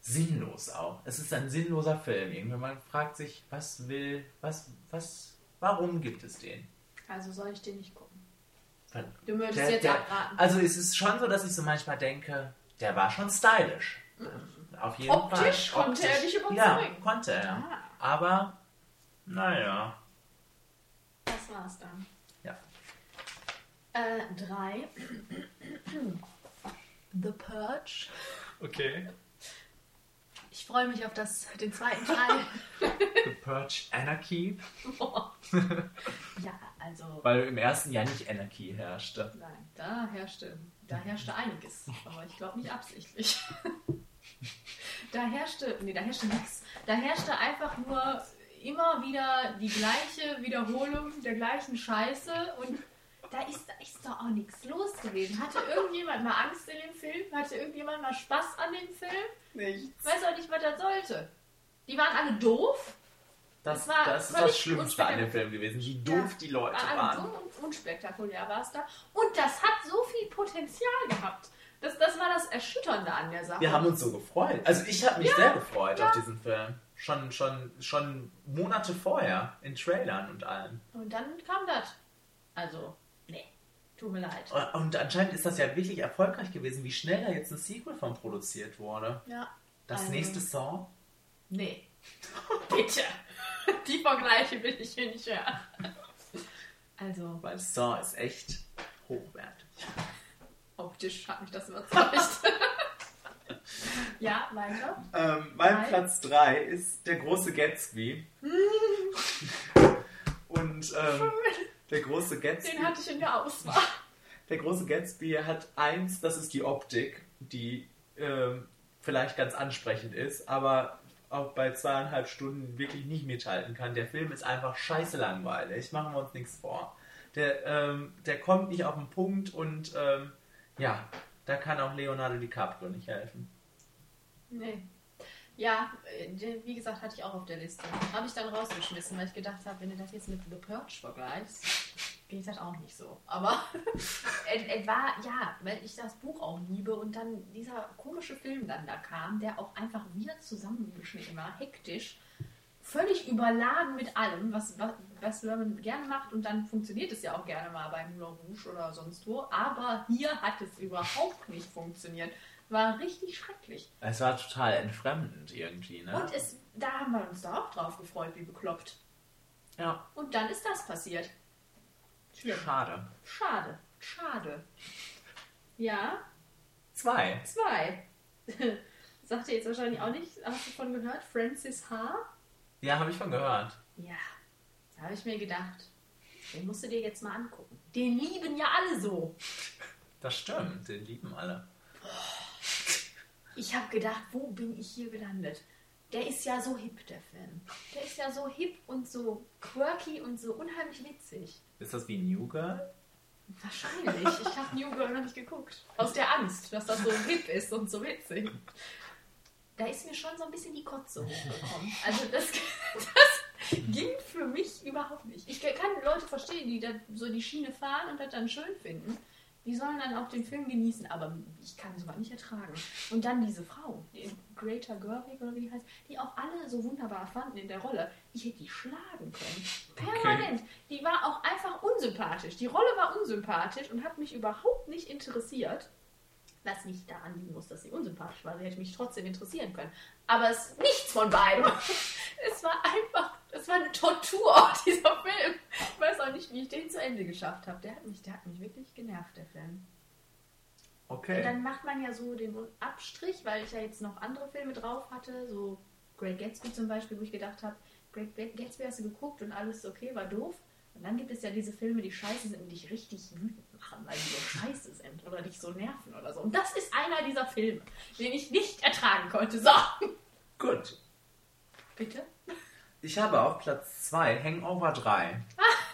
[0.00, 1.00] sinnlos auch.
[1.04, 2.32] Es ist ein sinnloser Film.
[2.32, 6.66] Irgendwie man fragt sich, was will, was, was, warum gibt es den?
[7.08, 8.18] Also soll ich den nicht gucken.
[9.26, 10.38] Du würdest der- jetzt der- abraten.
[10.38, 14.00] Also es ist schon so, dass ich so manchmal denke, der war schon stylisch.
[14.80, 15.84] Auf jeden Optisch Fall.
[15.84, 16.56] konnte er dich überzeugen.
[16.56, 17.56] Ja, konnte er.
[17.56, 17.78] Ah.
[17.98, 18.58] Aber,
[19.26, 19.96] naja.
[21.26, 22.06] Das war's dann.
[23.92, 24.88] Äh, drei.
[27.12, 28.06] The Purge.
[28.60, 29.08] Okay.
[30.52, 32.46] Ich freue mich auf das, den zweiten Teil.
[33.24, 34.58] The Purge Anarchy.
[34.98, 35.34] Boah.
[35.52, 37.20] ja, also.
[37.22, 39.32] Weil im ersten Jahr nicht Anarchy herrschte.
[39.38, 43.40] Nein, da herrschte, da herrschte einiges, aber ich glaube nicht absichtlich.
[45.12, 46.62] da herrschte, nee, da herrschte nichts.
[46.86, 48.22] Da herrschte einfach nur
[48.62, 52.78] immer wieder die gleiche Wiederholung der gleichen Scheiße und
[53.30, 55.40] da ist, da ist doch auch nichts los gewesen.
[55.40, 57.26] Hatte irgendjemand mal Angst in dem Film?
[57.34, 59.12] Hatte irgendjemand mal Spaß an dem Film?
[59.54, 60.04] Nichts.
[60.04, 61.28] Ich weiß auch nicht, was das sollte.
[61.86, 62.94] Die waren alle doof.
[63.62, 66.48] Das, Das war das ist das Schlimmste an dem Film gewesen, wie doof Ja, die
[66.48, 67.16] Leute war waren.
[67.16, 68.86] dumm und unspektakulär war es da.
[69.12, 71.50] Und das hat so viel Potenzial gehabt.
[71.82, 73.60] Das, das war das Erschütternde an der Sache.
[73.60, 74.60] Wir haben uns so gefreut.
[74.64, 76.06] Also ich habe mich Ja, sehr gefreut ja.
[76.08, 76.74] auf diesen Film.
[76.94, 80.80] Schon, schon, schon Monate vorher, in Trailern und allem.
[80.92, 81.94] und dann kam das.
[82.54, 82.94] Also,
[84.00, 84.50] tut mir leid.
[84.72, 88.14] Und anscheinend ist das ja wirklich erfolgreich gewesen, wie schnell da jetzt ein Sequel von
[88.14, 89.20] produziert wurde.
[89.26, 89.48] Ja.
[89.86, 90.86] Das also, nächste Saw?
[91.50, 91.86] Nee.
[92.70, 93.02] Bitte.
[93.86, 95.94] Die Vergleiche will ich hier nicht hören.
[96.96, 98.60] Also, Weil Saw ist echt
[99.08, 99.68] hochwertig.
[100.76, 102.10] optisch hat mich das überzeugt.
[104.20, 105.04] ja, weiter.
[105.12, 105.84] Ähm, mein Drei.
[105.84, 108.26] Platz 3 ist der große Gatsby.
[110.48, 111.32] Und ähm,
[111.90, 112.76] der große Gatsby.
[112.76, 113.82] Den hatte ich in der Auswahl.
[114.48, 118.66] Der große Gatsby hat eins, das ist die Optik, die ähm,
[119.00, 123.94] vielleicht ganz ansprechend ist, aber auch bei zweieinhalb Stunden wirklich nicht mithalten kann.
[123.94, 126.96] Der Film ist einfach scheiße langweilig, machen wir uns nichts vor.
[127.36, 130.32] Der, ähm, der kommt nicht auf den Punkt und ähm,
[130.78, 131.08] ja,
[131.46, 133.48] da kann auch Leonardo DiCaprio nicht helfen.
[134.50, 134.82] Nee.
[135.60, 136.30] Ja, äh,
[136.64, 137.84] wie gesagt, hatte ich auch auf der Liste.
[138.14, 140.94] Habe ich dann rausgeschmissen, weil ich gedacht habe, wenn du das jetzt mit The Purge
[140.98, 141.66] vergleichst,
[142.28, 143.20] geht das auch nicht so.
[143.26, 143.62] Aber
[143.94, 144.24] es,
[144.86, 148.96] war, ja, weil ich das Buch auch liebe und dann dieser komische Film dann da
[148.96, 152.18] kam, der auch einfach wieder zusammengeschnitten war, hektisch,
[152.80, 157.36] völlig überladen mit allem, was, was, was man gerne macht und dann funktioniert es ja
[157.36, 161.66] auch gerne mal bei Moulin Rouge oder sonst wo, aber hier hat es überhaupt nicht
[161.66, 162.32] funktioniert.
[162.70, 163.92] War richtig schrecklich.
[164.00, 166.14] Es war total entfremdend irgendwie, ne?
[166.14, 168.96] Und es, da haben wir uns da auch drauf gefreut, wie bekloppt.
[169.76, 171.28] ja, Und dann ist das passiert.
[172.34, 172.56] Schlimm.
[172.58, 173.06] schade.
[173.24, 173.78] Schade.
[173.98, 174.64] Schade.
[175.76, 176.20] Ja,
[176.92, 177.40] Zwei.
[177.44, 178.06] zwei.
[179.24, 180.32] Sagt ihr jetzt wahrscheinlich auch nicht.
[180.44, 181.22] Hast du von gehört?
[181.24, 182.14] Francis H.
[182.82, 183.76] Ja, habe ich von gehört.
[183.96, 184.14] Ja,
[184.96, 185.88] da habe ich mir gedacht,
[186.52, 187.78] den musst du dir jetzt mal angucken.
[187.94, 189.34] Den lieben ja alle so.
[190.20, 191.66] Das stimmt, den lieben alle.
[193.56, 195.62] Ich habe gedacht, wo bin ich hier gelandet?
[196.12, 197.60] Der ist ja so hip, der Film.
[197.94, 201.62] Der ist ja so hip und so quirky und so unheimlich witzig.
[201.78, 202.92] Ist das wie New Girl?
[203.62, 204.40] Wahrscheinlich.
[204.40, 205.84] Ich habe New Girl noch nicht geguckt.
[205.96, 208.50] Aus der Angst, dass das so hip ist und so witzig.
[209.76, 211.92] Da ist mir schon so ein bisschen die Kotze hochgekommen.
[212.04, 212.48] Also das,
[212.94, 215.48] das ging für mich überhaupt nicht.
[215.48, 219.16] Ich kann Leute verstehen, die da so die Schiene fahren und das dann schön finden.
[219.70, 222.74] Die sollen dann auch den Film genießen, aber ich kann sowas nicht ertragen.
[223.10, 226.82] Und dann diese Frau, die Greater Gerwig oder wie die heißt, die auch alle so
[226.82, 228.10] wunderbar fanden in der Rolle.
[228.32, 229.64] Ich hätte die schlagen können.
[229.94, 230.64] Permanent.
[230.88, 232.56] Die war auch einfach unsympathisch.
[232.56, 235.88] Die Rolle war unsympathisch und hat mich überhaupt nicht interessiert.
[236.64, 238.58] Was nicht daran liegen muss, dass sie unsympathisch war.
[238.58, 239.92] Sie hätte mich trotzdem interessieren können.
[240.26, 241.64] Aber es nichts von beidem.
[242.52, 243.29] Es war einfach,
[243.60, 245.54] es war eine Tortur, dieser Film.
[245.94, 247.80] Ich weiß auch nicht, wie ich den zu Ende geschafft habe.
[247.80, 249.86] Der hat mich, der hat mich wirklich genervt, der Film.
[251.08, 251.42] Und Okay.
[251.42, 255.10] dann macht man ja so den Abstrich, weil ich ja jetzt noch andere Filme drauf
[255.10, 255.76] hatte, so
[256.16, 257.74] Great Gatsby zum Beispiel, wo ich gedacht habe,
[258.12, 260.54] Great Gatsby hast du geguckt und alles okay, war doof.
[260.94, 264.04] Und dann gibt es ja diese Filme, die scheiße sind und dich richtig wütend machen,
[264.06, 266.40] weil die so scheiße sind oder dich so nerven oder so.
[266.40, 267.80] Und das ist einer dieser Filme,
[268.18, 269.58] den ich nicht ertragen konnte.
[269.60, 269.70] So,
[270.58, 270.96] Gut.
[271.96, 272.22] bitte.
[273.02, 275.40] Ich habe auf Platz 2 Hangover 3.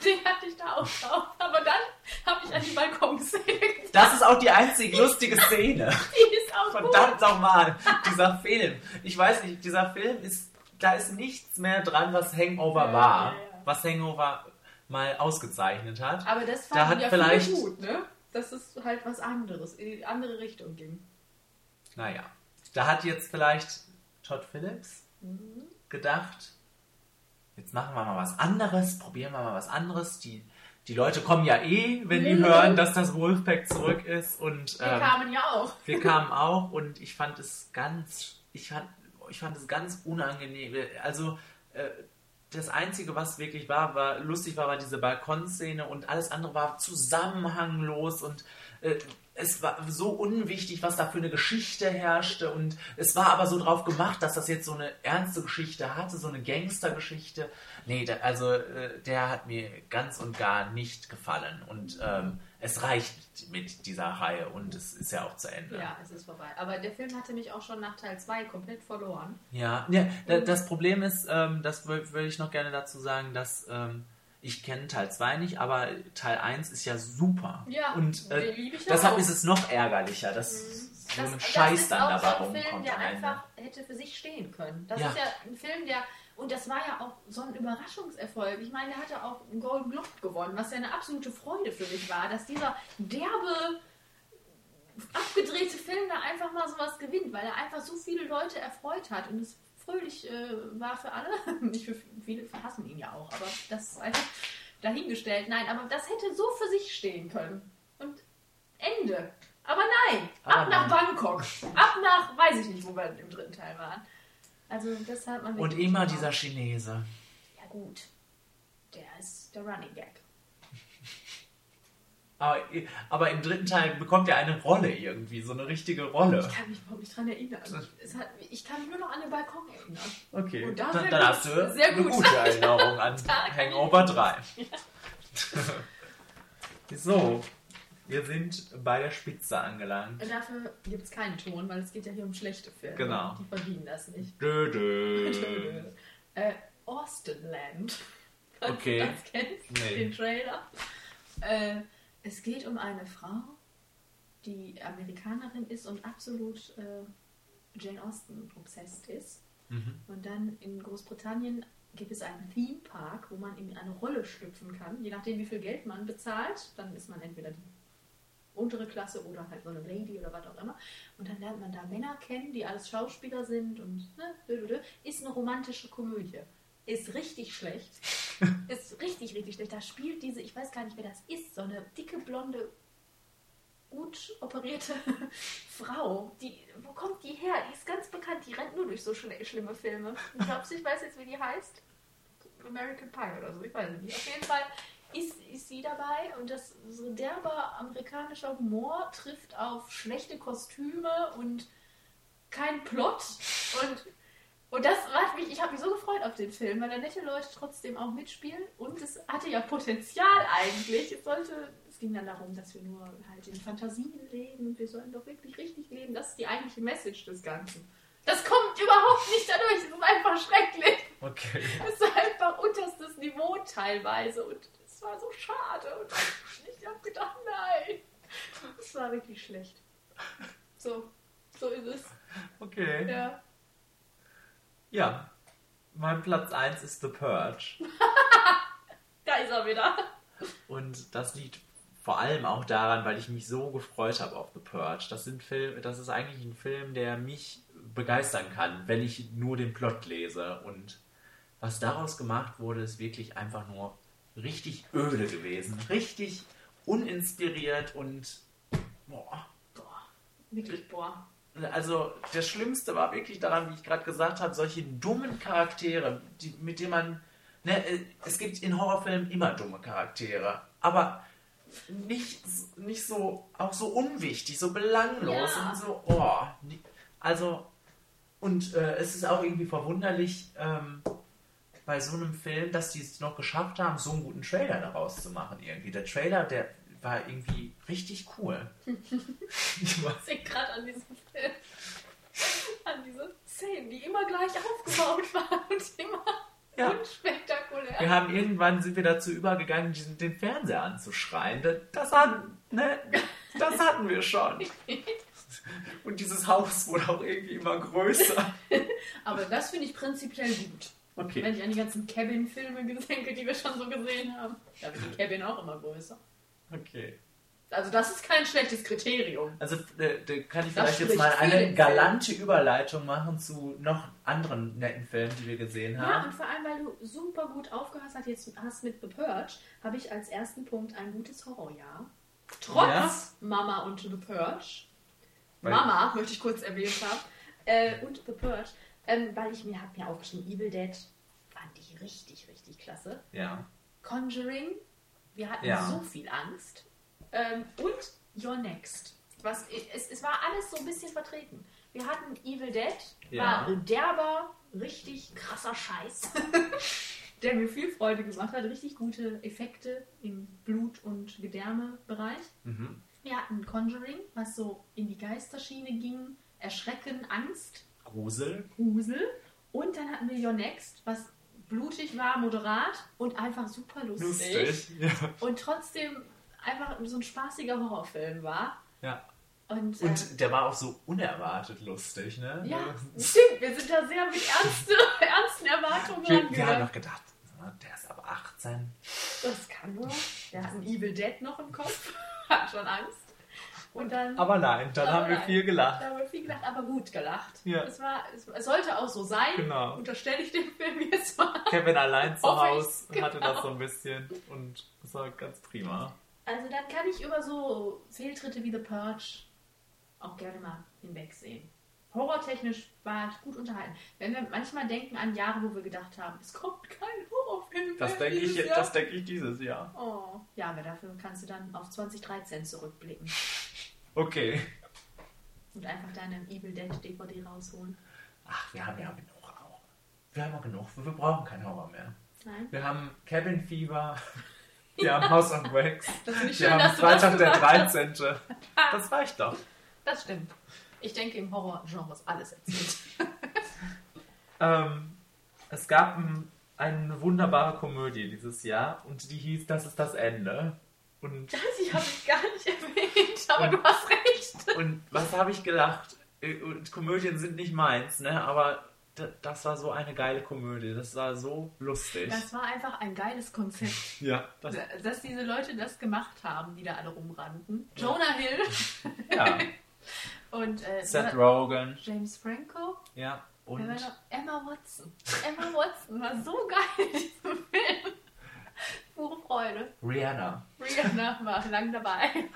[0.05, 1.25] Den hatte ich da auch drauf.
[1.39, 1.81] Aber dann
[2.27, 3.89] habe ich an die Balkonszene gedacht.
[3.93, 5.87] Das ist auch die einzige lustige Szene.
[6.17, 7.77] Die ist auch Verdammt nochmal,
[8.11, 8.81] dieser Film.
[9.03, 13.33] Ich weiß nicht, dieser Film ist, da ist nichts mehr dran, was Hangover Ja, war.
[13.33, 13.61] ja, ja.
[13.65, 14.45] Was Hangover
[14.89, 16.27] mal ausgezeichnet hat.
[16.27, 18.05] Aber das Da fanden hat ja vielleicht- gut, ne?
[18.33, 21.03] Dass es halt was anderes, in die andere Richtung ging.
[21.95, 22.25] Naja,
[22.75, 23.81] da hat jetzt vielleicht
[24.23, 25.63] Todd Phillips Mhm.
[25.89, 26.53] gedacht,
[27.57, 30.19] jetzt machen wir mal was anderes, probieren wir mal was anderes.
[30.21, 30.45] Die,
[30.89, 34.41] die Leute kommen ja eh, wenn die hören, dass das Wolfpack zurück ist.
[34.41, 35.73] Und Wir ähm, kamen ja auch.
[35.87, 38.87] wir kamen auch und ich fand es ganz, ich fand,
[39.29, 40.75] ich fand es ganz unangenehm.
[41.03, 41.39] Also
[41.73, 41.89] äh,
[42.51, 46.79] das Einzige, was wirklich war, war lustig war, war diese Balkonszene und alles andere war
[46.79, 48.45] zusammenhanglos und
[48.83, 48.97] äh,
[49.37, 53.59] es war so unwichtig, was da für eine Geschichte herrschte und es war aber so
[53.59, 57.49] drauf gemacht, dass das jetzt so eine ernste Geschichte hatte, so eine Gangstergeschichte.
[57.87, 62.83] Nee, da, also äh, der hat mir ganz und gar nicht gefallen und ähm, es
[62.83, 63.15] reicht
[63.51, 65.77] mit dieser Reihe und es ist ja auch zu Ende.
[65.77, 66.47] Ja, es ist vorbei.
[66.57, 69.39] Aber der Film hatte mich auch schon nach Teil 2 komplett verloren.
[69.53, 73.35] Ja, ja da, das Problem ist, ähm, das wür- würde ich noch gerne dazu sagen,
[73.35, 74.05] dass ähm,
[74.43, 77.67] ich kenne Teil 2 nicht, aber Teil 1 ist ja super.
[77.69, 79.19] Ja, und äh, deshalb auch.
[79.19, 82.87] ist es noch ärgerlicher, dass so ein Scheiß ist dann dabei so ein Film, rumkommt
[82.87, 84.87] der einfach hätte für sich stehen können.
[84.89, 85.09] Das Ja.
[85.09, 86.03] ist ja ein Film, der,
[86.37, 88.61] und das war ja auch so ein Überraschungserfolg.
[88.61, 91.87] Ich meine, der hatte auch einen Golden Globe gewonnen, was ja eine absolute Freude für
[91.87, 93.81] mich war, dass dieser derbe,
[95.13, 99.29] abgedrehte Film da einfach mal sowas gewinnt, weil er einfach so viele Leute erfreut hat
[99.31, 101.31] und es fröhlich äh, war für alle.
[101.63, 104.23] Nicht für viele hassen ihn ja auch, aber das ist einfach
[104.83, 105.49] dahingestellt.
[105.49, 107.63] Nein, aber das hätte so für sich stehen können.
[107.99, 108.23] Und
[108.79, 109.33] Ende.
[109.65, 111.07] Aber nein, Aber ab nach nein.
[111.07, 111.41] Bangkok.
[111.75, 114.03] Ab nach, weiß ich nicht, wo wir im dritten Teil waren.
[114.69, 117.05] Also das hat man Und immer dieser Chinese.
[117.57, 118.03] Ja gut,
[118.95, 120.21] der ist der Running Gag.
[122.39, 122.59] Aber,
[123.09, 126.41] aber im dritten Teil bekommt er eine Rolle irgendwie, so eine richtige Rolle.
[126.41, 127.63] Ich kann mich überhaupt nicht dran erinnern.
[127.63, 130.11] Hat, ich kann mich nur noch an den Balkon erinnern.
[130.33, 132.13] Okay, da dann, dann hast du Sehr eine gut.
[132.13, 133.17] gute Erinnerung an
[133.57, 134.37] Hangover 3.
[136.95, 137.43] so,
[138.07, 140.23] wir sind bei der Spitze angelangt.
[140.23, 142.97] Und dafür gibt es keinen Ton, weil es geht ja hier um schlechte Filme.
[142.97, 143.37] Genau.
[143.41, 144.41] Die verdienen das nicht.
[144.41, 145.83] Dö, dö.
[146.35, 146.53] äh,
[146.85, 147.99] Austinland.
[148.59, 149.01] Okay.
[149.01, 149.99] das kennst, Nee.
[149.99, 150.67] den Trailer.
[151.43, 151.77] Äh,
[152.27, 153.43] es geht um eine Frau,
[154.45, 157.05] die Amerikanerin ist und absolut äh,
[157.79, 159.43] Jane Austen obsessed ist.
[159.69, 159.95] Mhm.
[160.09, 161.65] Und dann in Großbritannien
[161.95, 165.03] gibt es einen Theme Park, wo man in eine Rolle schlüpfen kann.
[165.05, 167.63] Je nachdem, wie viel Geld man bezahlt, dann ist man entweder die
[168.55, 170.77] untere Klasse oder halt so eine Lady oder was auch immer.
[171.19, 175.33] Und dann lernt man da Männer kennen, die alles Schauspieler sind und ne, ist eine
[175.33, 176.41] romantische Komödie.
[176.87, 177.91] Ist richtig schlecht.
[178.69, 179.73] ist richtig, richtig schlecht.
[179.73, 182.71] Da spielt diese, ich weiß gar nicht, wer das ist, so eine dicke, blonde,
[183.91, 184.95] gut operierte
[185.71, 186.35] Frau.
[186.41, 187.55] Die, wo kommt die her?
[187.69, 188.47] Die ist ganz bekannt.
[188.47, 190.15] Die rennt nur durch so schle schlimme Filme.
[190.39, 191.83] Ich glaube, ich weiß jetzt, wie die heißt.
[192.67, 194.17] American Pie oder so, ich weiß es nicht.
[194.17, 194.63] Auf jeden Fall
[195.13, 201.69] ist, ist sie dabei und das so derber amerikanischer Humor trifft auf schlechte Kostüme und
[202.51, 203.23] kein Plot
[203.83, 204.07] und
[204.71, 207.21] und das macht mich, ich habe mich so gefreut auf den Film, weil da nette
[207.21, 211.13] Leute trotzdem auch mitspielen und es hatte ja Potenzial eigentlich.
[211.13, 213.01] Es sollte, es ging dann darum, dass wir nur
[213.31, 216.15] halt in Fantasien leben und wir sollen doch wirklich richtig leben.
[216.15, 217.89] Das ist die eigentliche Message des Ganzen.
[218.25, 220.99] Das kommt überhaupt nicht dadurch, es ist einfach schrecklich.
[221.21, 221.63] Okay.
[221.89, 225.97] Es ist einfach unterstes Niveau teilweise und es war so schade.
[226.01, 226.11] Und
[226.77, 228.01] ich habe gedacht, nein.
[228.81, 229.81] Es war wirklich schlecht.
[230.77, 231.09] So,
[231.59, 232.05] so ist es.
[232.59, 233.09] Okay.
[233.09, 233.43] Ja.
[234.97, 235.31] Ja.
[235.95, 237.75] Mein Platz 1 ist The Purge.
[239.27, 239.97] Da ist er wieder.
[240.69, 241.59] Und das liegt
[242.05, 245.07] vor allem auch daran, weil ich mich so gefreut habe auf The Purge.
[245.11, 247.61] Das, sind Film, das ist eigentlich ein Film, der mich
[247.93, 250.61] begeistern kann, wenn ich nur den Plot lese.
[250.61, 251.01] Und
[251.59, 253.99] was daraus gemacht wurde, ist wirklich einfach nur
[254.37, 255.77] richtig öde gewesen.
[255.91, 256.45] Richtig
[256.85, 258.39] uninspiriert und
[259.09, 259.45] boah.
[259.75, 260.03] Boah,
[260.53, 261.27] wirklich, boah.
[261.73, 266.55] Also das Schlimmste war wirklich daran, wie ich gerade gesagt habe, solche dummen Charaktere, die,
[266.61, 267.21] mit denen man...
[267.65, 271.25] Ne, äh, es gibt in Horrorfilmen immer dumme Charaktere, aber
[271.89, 272.45] nicht,
[272.77, 275.71] nicht so, auch so unwichtig, so belanglos Ja.
[275.71, 276.47] und so, oh.
[277.21, 277.67] Also,
[278.41, 281.03] und äh, es ist auch irgendwie verwunderlich ähm,
[281.85, 285.23] bei so einem Film, dass die es noch geschafft haben, so einen guten Trailer daraus
[285.23, 285.91] zu machen irgendwie.
[285.91, 286.69] Der Trailer, der
[287.07, 288.69] war irgendwie richtig cool.
[288.87, 289.13] ich
[289.81, 291.03] Ich denke gerade an diesen
[291.33, 291.53] Film.
[292.85, 296.25] An diese Szenen, die immer gleich aufgebaut waren und immer
[296.77, 296.89] Ja.
[296.91, 298.01] unspektakulär.
[298.01, 301.63] Wir haben irgendwann sind wir dazu übergegangen, den Fernseher anzuschreien.
[301.63, 302.43] Das, das hat,
[302.73, 302.99] ne,
[303.59, 304.67] das hatten wir schon.
[306.05, 308.55] Und dieses Haus wurde auch irgendwie immer größer.
[309.25, 310.91] Aber das finde ich prinzipiell gut.
[311.15, 311.51] Wenn Okay.
[311.51, 315.17] ich an die ganzen Cabin-Filme denke, die wir schon so gesehen haben, da wird die
[315.17, 316.19] Cabin auch immer größer.
[316.73, 317.19] Okay.
[317.71, 319.53] Also das ist kein schlechtes Kriterium.
[319.59, 324.79] Also äh, da kann ich vielleicht jetzt mal eine galante Überleitung machen zu noch anderen
[324.79, 326.27] netten Filmen, die wir gesehen Ja, haben.
[326.27, 329.97] und vor allem, weil du super gut aufgehört hast, jetzt hast mit The Purge, habe
[329.97, 332.07] ich als ersten Punkt ein gutes Horrorjahr.
[332.61, 333.11] Trotz Ja?
[333.41, 334.85] Mama und The Purge.
[335.63, 337.19] Weil- Mama, möchte ich kurz erwähnt haben.
[337.65, 338.69] Äh, und The Purge.
[339.09, 340.97] Ähm, weil ich mir habe mir aufgeschrieben, Evil Dead
[341.51, 343.21] fand ich richtig, richtig klasse.
[343.33, 343.65] Ja.
[344.03, 344.71] Conjuring,
[345.37, 345.87] wir hatten Ja.
[345.89, 346.85] so viel Angst.
[347.33, 349.15] Ähm, und Your Next.
[349.43, 351.65] Was, es, es war alles so ein bisschen vertreten.
[351.93, 352.95] Wir hatten Evil Dead,
[353.31, 353.67] Ja.
[353.69, 356.33] war derber, richtig krasser Scheiß,
[357.43, 358.65] der mir viel Freude gemacht hat.
[358.65, 362.43] Richtig gute Effekte im Blut- und Gedärmebereich.
[362.65, 363.03] Mhm.
[363.23, 366.37] Wir hatten Conjuring, was so in die Geisterschiene ging.
[366.59, 368.69] Erschrecken, Angst, Grusel.
[368.77, 369.21] Grusel.
[369.73, 371.33] Und dann hatten wir Your Next, was
[371.69, 374.91] blutig war, moderat und einfach super lustig.
[374.99, 375.11] Ja.
[375.41, 376.23] Und trotzdem
[376.65, 378.83] einfach so ein spaßiger Horrorfilm war.
[379.03, 379.23] ja.
[379.69, 382.63] Und, äh, Und der war auch so unerwartet lustig, ne?
[382.67, 382.79] ja,
[383.19, 387.23] stimmt, wir sind da sehr mit ernste, ernsten Erwartungen Wir, wir haben noch gedacht,
[387.83, 388.93] der ist aber 18.
[389.43, 390.09] Das kann nur.
[390.53, 392.15] Der hat ein Evil Dead noch im Kopf,
[392.49, 393.26] hat schon Angst.
[393.97, 395.47] Und dann Aber nein, dann Aber haben wir nein.
[395.47, 396.03] viel gelacht.
[396.03, 397.61] da haben wir viel gelacht, aber gut gelacht.
[397.65, 397.83] Ja.
[397.83, 399.57] Es, war, es, es sollte auch so sein.
[399.57, 399.97] Genau.
[399.97, 401.65] Unterstelle ich dem Film jetzt mal.
[401.71, 403.63] Kevin allein zu Hause hatte das genau.
[403.63, 406.13] so ein bisschen und das war ganz prima.
[406.45, 409.45] Also dann kann ich über so Fehltritte wie The Purge
[410.21, 411.69] auch gerne mal hinwegsehen.
[412.15, 413.95] Horrortechnisch war ich gut unterhalten.
[414.19, 417.46] Wenn wir manchmal denken an Jahre, wo wir gedacht haben, es kommt kein Horrorfilm
[417.99, 418.77] Das denke ich, dieses Jahr.
[418.79, 419.95] das denke ich dieses Jahr.
[419.99, 423.29] Oh, ja, aber dafür kannst du dann auf 2013 zurückblicken
[424.15, 424.61] Okay.
[425.75, 427.97] und einfach deine Evil Dead DVD rausholen.
[428.47, 429.81] Ach, wir haben ja genug auch.
[430.33, 430.87] Wir haben auch genug.
[430.97, 432.13] Wir brauchen keinen Horror mehr.
[432.45, 432.67] Nein?
[432.71, 434.17] Wir haben Cabin Fever.
[434.99, 436.07] Wir haben House of Wax.
[436.25, 437.95] Das Wir haben Freitag der gesagt hast.
[437.95, 438.15] 13.
[438.93, 439.55] Das reicht doch.
[440.07, 440.51] Das stimmt.
[441.03, 442.97] Ich denke, im Horrorgenre ist alles erzählt.
[444.59, 445.13] Ähm,
[445.69, 450.77] es gab ein, eine wunderbare Komödie dieses Jahr und die hieß Das ist das Ende.
[451.23, 454.77] Und, Das ich habe ich gar nicht erwähnt, aber Und- du hast recht.
[454.77, 456.17] und was habe ich gedacht?
[456.41, 458.43] Äh, Und Komödien sind nicht meins, ne?
[458.45, 458.85] Aber
[459.41, 460.93] das war so eine geile Komödie.
[460.95, 462.29] Das war so lustig.
[462.29, 463.93] Das war einfach ein geiles Konzept.
[464.21, 467.91] ja, das, dass diese Leute das gemacht haben, die da alle rumrannten.
[467.97, 468.59] Jonah Hill
[469.35, 469.59] ja.
[470.51, 471.97] und äh, Seth Rogen.
[472.03, 473.43] James Franco Ja.
[473.67, 473.81] Und?
[474.31, 475.13] Emma Watson.
[475.45, 478.15] Emma Watson war so geil in diesem Film.
[479.15, 479.95] Pure Freude.
[480.03, 480.65] Rihanna.
[480.81, 482.49] Rihanna war lang dabei.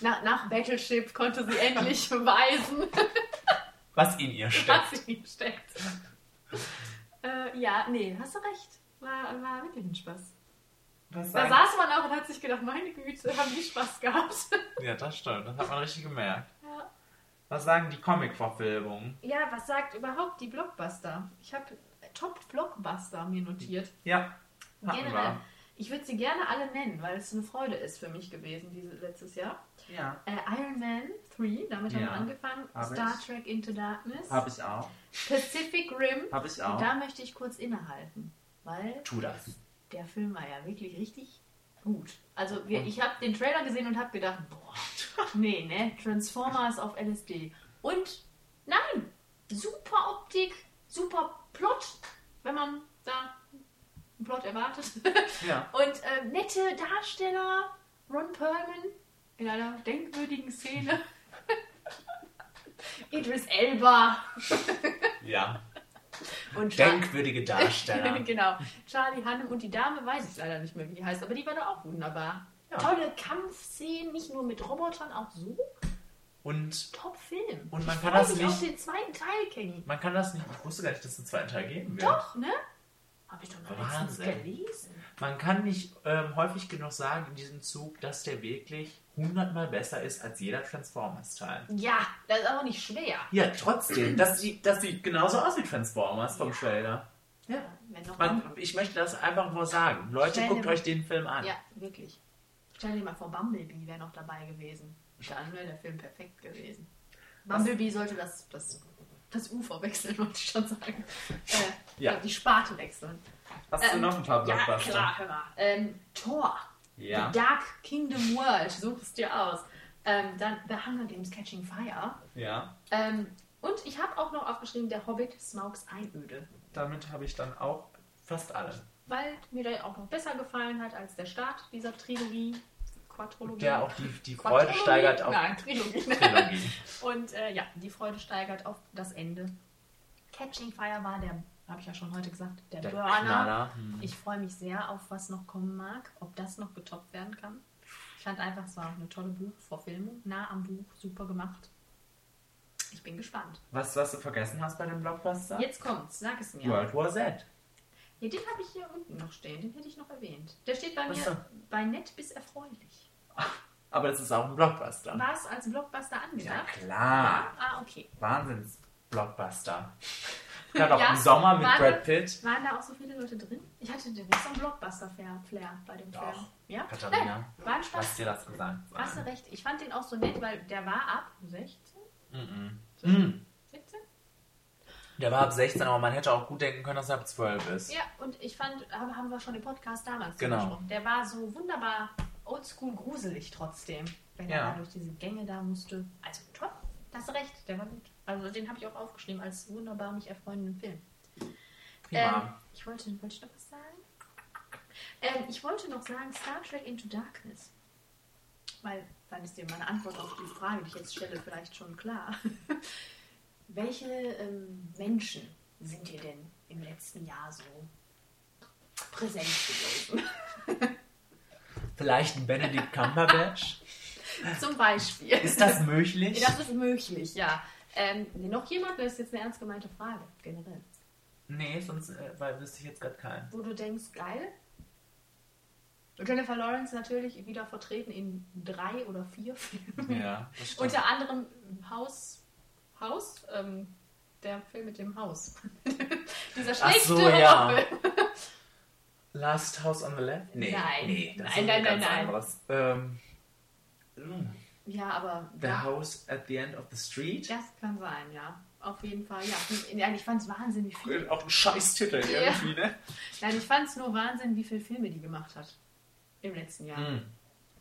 [0.00, 2.88] nach, nach Battleship konnte sie endlich beweisen,
[3.94, 4.68] Was in ihr steckt.
[4.92, 5.80] was in ihm steckt.
[7.22, 8.68] äh, ja, nee, hast du recht.
[9.00, 10.34] War, war wirklich ein Spaß.
[11.10, 14.34] Was Da saß man auch und hat sich gedacht, meine Güte, haben die Spaß gehabt.
[14.80, 15.46] Ja, das stimmt.
[15.46, 16.50] Das hat man richtig gemerkt.
[17.48, 19.16] Was sagen die Comic-Verfilmungen?
[19.22, 21.30] Ja, was sagt überhaupt die Blockbuster?
[21.40, 21.64] Ich habe
[22.14, 23.90] Top-Blockbuster mir notiert.
[24.04, 24.34] Ja,
[24.82, 25.12] Generell.
[25.12, 25.40] wir.
[25.76, 29.00] Ich würde sie gerne alle nennen, weil es eine Freude ist für mich gewesen dieses
[29.00, 29.62] letztes Jahr.
[29.88, 30.20] Ja.
[30.26, 31.02] Äh, Iron Man
[31.36, 32.68] 3, damit haben Ja, wir angefangen.
[32.74, 33.24] hab Star ich.
[33.26, 34.28] Trek Into Darkness.
[34.30, 34.90] Hab ich auch.
[35.28, 36.24] Pacific Rim.
[36.32, 36.80] Hab ich Und auch.
[36.80, 38.32] da möchte ich kurz innehalten,
[38.64, 39.56] weil Tu das.
[39.92, 41.40] der Film war ja wirklich richtig
[41.84, 42.10] gut.
[42.38, 44.72] Also wir, ich habe den Trailer gesehen und habe gedacht, boah,
[45.34, 47.52] nee, ne, Transformers auf LSD.
[47.82, 48.22] Und
[48.64, 49.12] nein,
[49.50, 50.54] super Optik,
[50.86, 51.98] super Plot,
[52.44, 54.84] wenn man da einen Plot erwartet.
[55.46, 55.68] Ja.
[55.72, 57.76] Und äh, nette Darsteller,
[58.08, 58.84] Ron Perlman
[59.38, 61.00] in einer denkwürdigen Szene.
[63.10, 64.16] Idris Elba
[65.24, 65.60] Ja.
[66.54, 68.18] und Char- Denkwürdige Darsteller.
[68.24, 68.56] genau.
[68.86, 71.44] Charlie Hannem und die Dame weiß ich leider nicht mehr, wie die heißt, aber die
[71.46, 72.46] war da auch wunderbar.
[72.70, 72.76] Ja.
[72.78, 75.56] Tolle Kampfszenen, nicht nur mit Robotern, auch so.
[76.42, 77.68] Und Top-Film.
[77.70, 79.82] Und man Ich kann das nicht- auf den zweiten Teil, Kenny.
[79.86, 80.44] man kann das nicht.
[80.58, 82.02] Ich wusste gar nicht, dass es einen zweiten Teil geben wird.
[82.08, 82.46] Doch, ne?
[83.28, 84.42] Hab ich doch letztens Wahnsinn.
[84.42, 84.94] gelesen.
[85.20, 90.02] Man kann nicht ähm, häufig genug sagen in diesem Zug, dass der wirklich hundertmal besser
[90.02, 91.64] ist als jeder Transformers-Teil.
[91.76, 93.16] Ja, das ist auch nicht schwer.
[93.32, 94.16] Ja, trotzdem.
[94.16, 97.06] Das sieht, das sieht genauso aus wie Transformers vom Trailer.
[97.46, 97.58] Ja.
[97.90, 100.10] Wenn noch Man, ich möchte das einfach nur sagen.
[100.12, 101.44] Leute, guckt euch den Film an.
[101.44, 102.20] Ja, wirklich.
[102.76, 104.94] Stell dir mal vor, Bumblebee wäre noch dabei gewesen.
[105.28, 106.86] Dann wäre der Film perfekt gewesen.
[107.44, 108.80] Bumblebee sollte das, das,
[109.30, 111.04] das Ufer wechseln, wollte ich schon sagen.
[111.48, 112.16] Äh, Ja.
[112.20, 113.18] Die Sparte wechseln.
[113.72, 114.90] Hast du Ähm, noch ein paar Ja, Blockbuster?
[114.92, 115.42] klar, hör mal.
[115.56, 116.56] Ähm, Thor.
[116.98, 117.30] Ja.
[117.32, 118.70] The Dark Kingdom World.
[118.70, 119.60] Such es dir aus.
[120.04, 122.14] Ähm, dann The Hunger Games Catching Fire.
[122.34, 122.76] Ja.
[122.90, 123.26] Ähm,
[123.60, 126.46] und ich habe auch noch aufgeschrieben, der Hobbit Smaugs Einöde.
[126.72, 127.88] Damit habe ich dann auch
[128.24, 128.72] fast alle.
[129.06, 132.56] Weil mir der auch noch besser gefallen hat als der Start dieser Trilogie.
[133.08, 133.60] Quadrologie.
[133.60, 136.00] Der auch die, die Freude steigert auf Nein, Trilogie.
[136.02, 136.70] Trilogie.
[137.00, 139.46] Und äh, ja, die Freude steigert auf das Ende.
[140.32, 143.20] Catching Fire war der, habe ich ja schon heute gesagt, der, Der Burner.
[143.20, 143.74] Knaller.
[143.74, 143.98] Hm.
[144.00, 147.58] Ich freue mich sehr auf was noch kommen mag, ob das noch getoppt werden kann.
[148.18, 151.70] Ich fand einfach, es war eine tolle Buchverfilmung, nah am Buch, super gemacht.
[152.90, 153.60] Ich bin gespannt.
[153.70, 155.60] Was, was du vergessen hast bei dem Blockbuster?
[155.60, 156.68] Jetzt kommt's, sag es mir.
[156.70, 157.44] World War Z.
[158.20, 160.56] Ja, den habe ich hier unten noch stehen, den hätte ich noch erwähnt.
[160.66, 161.36] Der steht bei Ach mir so.
[161.70, 163.10] bei nett bis erfreulich.
[163.90, 165.16] Aber das ist auch ein Blockbuster.
[165.18, 166.66] War es als Blockbuster Ja, angedacht?
[166.80, 167.52] klar.
[167.58, 168.08] Ah, okay.
[168.18, 169.92] Wahnsinns-Blockbuster.
[170.72, 172.44] Gerade auch Ja, im Sommer mit Brad Pitt.
[172.44, 173.60] Waren da auch so viele Leute drin?
[173.80, 176.20] Ich hatte den nicht so einen Blockbuster-Flair bei dem Doch.
[176.32, 176.46] Film.
[176.68, 176.82] Ja?
[176.84, 178.16] Katharina, Nein, war ein Lass Spaß.
[178.16, 179.46] dir das gesagt Hast du recht.
[179.50, 182.00] Ich fand den auch so nett, weil der war ab 16,
[182.30, 182.78] Mhm.
[183.02, 183.46] Mhm.
[183.72, 183.98] 17?
[185.16, 187.70] Der war ab 16, aber man hätte auch gut denken können, dass er ab 12
[187.70, 187.92] ist.
[187.92, 190.56] Ja, und ich fand, haben wir schon im Podcast damals Genau.
[190.56, 190.86] besprochen.
[190.88, 192.10] Der war so wunderbar
[192.44, 194.04] oldschool gruselig trotzdem.
[194.36, 194.56] Wenn Ja.
[194.56, 196.04] er da durch diese Gänge da musste.
[196.24, 196.70] Also da
[197.18, 198.02] hast du recht, der war gut.
[198.28, 201.00] Also den habe ich auch aufgeschrieben als wunderbar mich erfreuenden Film.
[202.02, 202.42] Prima.
[202.42, 203.96] Ähm, ich wollte, wollte ich noch was sagen?
[205.22, 207.70] Ähm, ich wollte noch sagen Star Trek Into Darkness.
[208.82, 211.96] Weil dann ist dir meine Antwort auf die Frage, die ich jetzt stelle, vielleicht schon
[211.96, 212.34] klar.
[213.68, 215.48] Welche ähm, Menschen
[215.80, 217.64] sind dir denn im letzten Jahr so
[219.10, 220.22] präsent gewesen?
[221.96, 223.80] Vielleicht ein Benedict Cumberbatch?
[224.60, 225.30] Zum Beispiel.
[225.30, 226.40] Ist das möglich?
[226.40, 227.62] Das ist möglich, ja.
[228.00, 228.96] Ähm, noch jemand?
[228.98, 230.80] Das ist jetzt eine ernst gemeinte Frage, generell.
[231.48, 233.50] Nee, sonst äh, weil wüsste ich jetzt gerade keinen.
[233.50, 234.48] Wo du denkst, geil.
[236.16, 240.20] Jennifer Lawrence natürlich wieder vertreten in drei oder vier Filmen.
[240.20, 240.92] Ja, das stimmt.
[240.92, 241.46] Unter anderem
[241.90, 242.44] Haus,
[243.00, 243.88] Haus, ähm,
[244.44, 245.56] der Film mit dem Haus.
[246.56, 247.76] Dieser schlechte so, ja.
[249.32, 250.54] Last House on the Left?
[250.54, 251.06] Nee, Nein.
[251.06, 252.26] nee das Nein, ist nein, ein ganz nein, nein.
[252.26, 252.60] anderes.
[252.68, 253.18] Ähm,
[254.16, 254.50] mm,
[254.90, 257.50] Ja, aber the ja, House at the End of the Street?
[257.50, 258.58] das kann sein, ja.
[258.80, 259.56] Auf jeden Fall, ja.
[259.94, 261.28] Ja, Ich fand es wahnsinnig viel.
[261.28, 262.40] Auch ein scheiß Titel Ja.
[262.42, 262.94] irgendwie, ne?
[263.42, 265.74] Nein, ich fand es nur Wahnsinn, wie viele Filme die gemacht hat.
[266.40, 266.98] Im letzten Jahr.
[266.98, 267.22] Mm.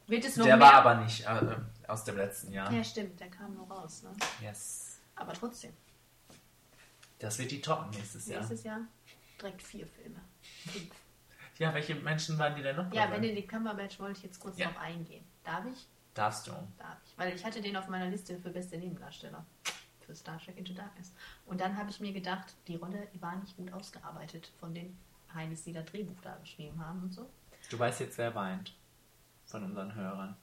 [0.08, 0.66] Wird es noch Der mehr?
[0.66, 1.56] war aber nicht äh,
[1.88, 2.72] aus dem letzten Jahr.
[2.74, 4.04] Ja, stimmt, der kam noch raus.
[4.04, 4.10] Ne?
[4.42, 5.00] Yes.
[5.16, 5.72] Aber trotzdem,
[7.20, 8.40] Das wird die toppen nächstes Jahr.
[8.40, 8.82] nächstes Jahr
[9.40, 10.20] direkt vier Filme.
[10.72, 10.92] Fünf.
[11.60, 12.92] Ja, welche Menschen waren die denn noch?
[12.94, 13.20] Ja, dabei?
[13.20, 14.68] Benedict Cumberbatch wollte ich jetzt kurz Ja.
[14.68, 15.24] drauf eingehen.
[15.44, 15.88] Darf ich?
[16.18, 16.52] Darfst du.
[16.52, 17.18] Darf ich.
[17.18, 19.46] Weil ich hatte den auf meiner Liste für beste Nebendarsteller.
[20.00, 21.14] Für Star Trek Into Darkness.
[21.46, 24.98] Und dann habe ich mir gedacht, die Rolle war nicht gut ausgearbeitet von den
[25.34, 27.30] Heinis, die das Drehbuch da geschrieben haben und so.
[27.70, 28.74] Du weißt jetzt, wer weint.
[29.46, 30.36] Von unseren Hörern.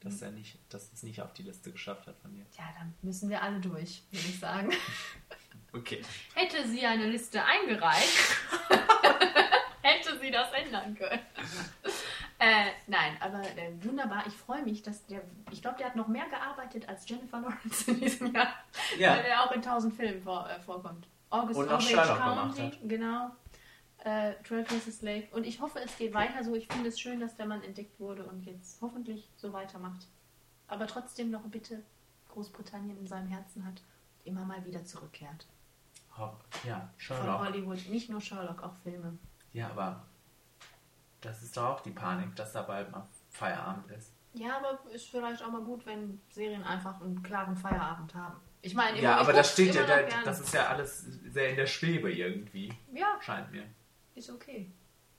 [0.00, 2.46] Dass er nicht, dass es nicht auf die Liste geschafft hat von dir.
[2.56, 4.72] Ja, dann müssen wir alle durch, würde ich sagen.
[5.70, 6.02] Okay.
[6.34, 8.18] Hätte sie eine Liste eingereicht,
[9.82, 11.20] hätte sie das ändern können.
[12.40, 14.24] Äh, nein, aber äh, wunderbar.
[14.26, 15.22] Ich freue mich, dass der.
[15.50, 18.48] Ich glaube, der hat noch mehr gearbeitet als Jennifer Lawrence in diesem Jahr.
[18.96, 19.16] Ja.
[19.16, 21.08] Weil er auch in tausend Filmen vor, äh, vorkommt.
[21.30, 23.30] August Und Sherlock County, gemacht genau.
[24.04, 25.02] Äh, 12 Mrs.
[25.02, 25.34] Lake.
[25.34, 26.54] Und ich hoffe, es geht weiter so.
[26.54, 30.06] Ich finde es schön, dass der Mann entdeckt wurde und jetzt hoffentlich so weitermacht.
[30.68, 31.82] Aber trotzdem noch bitte
[32.28, 33.82] Großbritannien in seinem Herzen hat
[34.18, 35.46] und immer mal wieder zurückkehrt.
[36.64, 37.40] Ja, Von Sherlock.
[37.40, 37.88] Hollywood.
[37.88, 39.18] Nicht nur Sherlock, auch Filme.
[39.52, 40.04] Ja, aber
[41.20, 44.12] das ist doch auch die Panik, dass da bald mal Feierabend ist.
[44.34, 48.36] Ja, aber ist vielleicht auch mal gut, wenn Serien einfach einen klaren Feierabend haben.
[48.62, 51.00] Ich meine, Ja, aber das steht ja, da, das ist ja alles
[51.32, 52.72] sehr in der Schwebe irgendwie.
[52.92, 53.64] Ja, Scheint mir.
[54.14, 54.70] ist okay.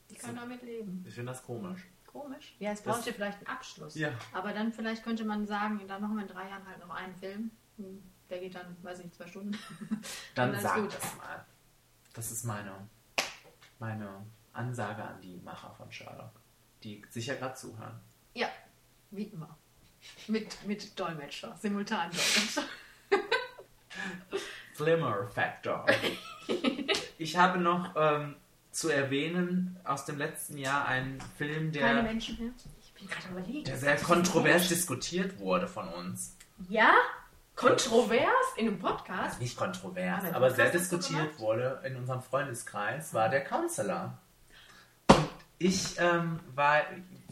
[0.10, 1.04] Ich kann damit leben.
[1.08, 1.86] Ich finde das komisch.
[2.06, 2.56] Komisch.
[2.60, 3.96] Ja, es braucht ja vielleicht einen Abschluss.
[3.96, 4.10] Ja.
[4.34, 7.16] Aber dann vielleicht könnte man sagen, dann machen wir in drei Jahren halt noch einen
[7.16, 7.52] Film.
[7.78, 9.58] Hm, Der geht dann, weiß ich nicht, zwei Stunden.
[10.36, 10.94] Dann ist sag gut.
[10.94, 11.46] das mal.
[12.14, 12.72] Das ist meine,
[13.80, 16.32] meine Ansage an die Macher von Sherlock,
[16.84, 18.00] die sicher gerade zuhören.
[18.34, 18.50] Ja,
[19.12, 19.58] wie immer.
[20.28, 22.64] Mit, mit Dolmetscher, simultan Dolmetscher.
[24.74, 25.86] Flimmer Factor.
[27.18, 28.36] ich habe noch ähm,
[28.72, 32.54] zu erwähnen aus dem letzten Jahr einen Film, Keine der, Menschen mehr.
[32.82, 33.68] Ich bin gerade überlegt.
[33.68, 36.38] der sehr kontrovers diskutiert wurde von uns.
[36.70, 36.94] Ja?
[37.56, 38.30] Kontrovers?
[38.56, 39.42] In einem Podcast?
[39.42, 44.18] Nicht kontrovers, Aber aber sehr diskutiert wurde in unserem Freundeskreis, war der Counselor.
[45.60, 46.82] Ich ähm, war,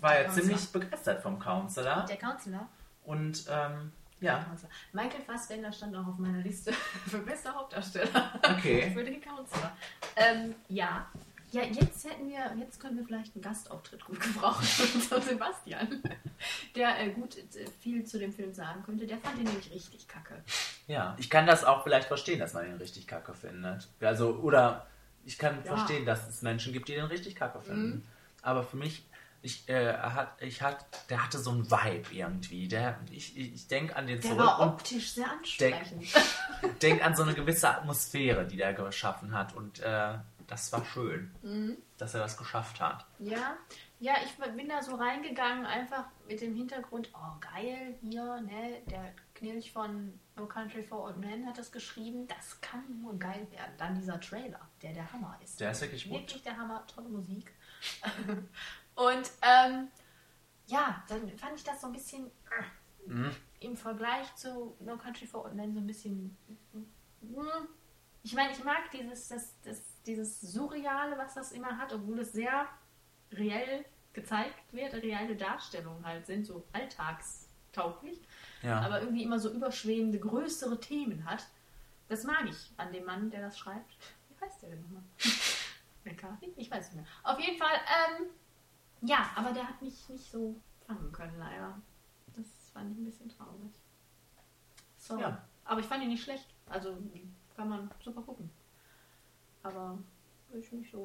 [0.01, 0.45] war ja Counselor.
[0.47, 2.05] ziemlich begeistert vom Counselor.
[2.07, 2.67] Der Counselor?
[3.05, 4.69] Und ähm, ja, Counselor.
[4.93, 6.73] Michael Fassbender stand auch auf meiner Liste
[7.07, 8.39] für bester Hauptdarsteller.
[8.43, 8.91] okay.
[8.93, 9.71] Für den Counselor.
[10.15, 11.07] Ähm, ja.
[11.51, 16.03] Ja, jetzt hätten wir, jetzt können wir vielleicht einen Gastauftritt gut gebrauchen von Sebastian,
[16.75, 19.07] der äh, gut äh, viel zu dem Film sagen könnte.
[19.07, 20.43] Der fand ihn nämlich richtig kacke.
[20.87, 23.87] Ja, ich kann das auch vielleicht verstehen, dass man ihn richtig kacke findet.
[24.01, 24.87] Also, oder
[25.23, 25.77] ich kann Ja.
[25.77, 27.89] verstehen, dass es Menschen gibt, die den richtig kacke finden.
[27.89, 28.03] Mhm.
[28.41, 29.05] Aber für mich,
[29.41, 32.67] ich, äh, hat, ich hat, der hatte so einen Vibe irgendwie.
[32.67, 36.03] Der, ich ich, ich denke an den Der zurück war optisch sehr ansprechend.
[36.81, 39.53] denke an so eine gewisse Atmosphäre, die der geschaffen hat.
[39.55, 40.17] Und äh,
[40.47, 41.77] das war schön, Mhm.
[41.97, 43.05] dass er das geschafft hat.
[43.19, 43.57] Ja,
[43.99, 49.13] ja, ich bin da so reingegangen, einfach mit dem Hintergrund, oh geil, hier, ne, der
[49.33, 53.71] Knilch von No Country for Old Men hat das geschrieben, das kann nur geil werden.
[53.77, 55.59] Dann dieser Trailer, der der Hammer ist.
[55.59, 56.19] Der ist wirklich gut.
[56.21, 57.51] Wirklich der Hammer, tolle Musik.
[58.95, 59.87] Und ähm,
[60.67, 62.63] ja, dann fand ich das so ein bisschen äh,
[63.09, 63.33] Mhm.
[63.61, 66.35] im Vergleich zu No Country for Old Men so ein bisschen.
[68.23, 72.33] Ich meine, ich mag dieses, das, das, dieses Surreale, was das immer hat, obwohl es
[72.33, 72.67] sehr
[73.31, 78.19] reell gezeigt wird, reelle Darstellungen halt sind, so alltagstauglich,
[78.61, 78.81] Ja.
[78.81, 81.47] aber irgendwie immer so überschwebende, größere Themen hat.
[82.09, 83.95] Das mag ich an dem Mann, der das schreibt.
[84.29, 85.03] Wie heißt der denn nochmal?
[86.07, 86.53] McCarthy?
[86.55, 87.05] Ich weiß nicht mehr.
[87.23, 88.27] Auf jeden Fall, ähm,
[89.01, 91.79] ja, aber der hat mich nicht so fangen können, leider.
[92.35, 93.71] Das fand ich ein bisschen traurig.
[94.97, 95.19] So.
[95.19, 95.43] Ja.
[95.65, 96.53] Aber ich fand ihn nicht schlecht.
[96.69, 96.97] Also
[97.55, 98.49] kann man super gucken.
[99.63, 99.97] Aber
[100.53, 101.03] ist nicht so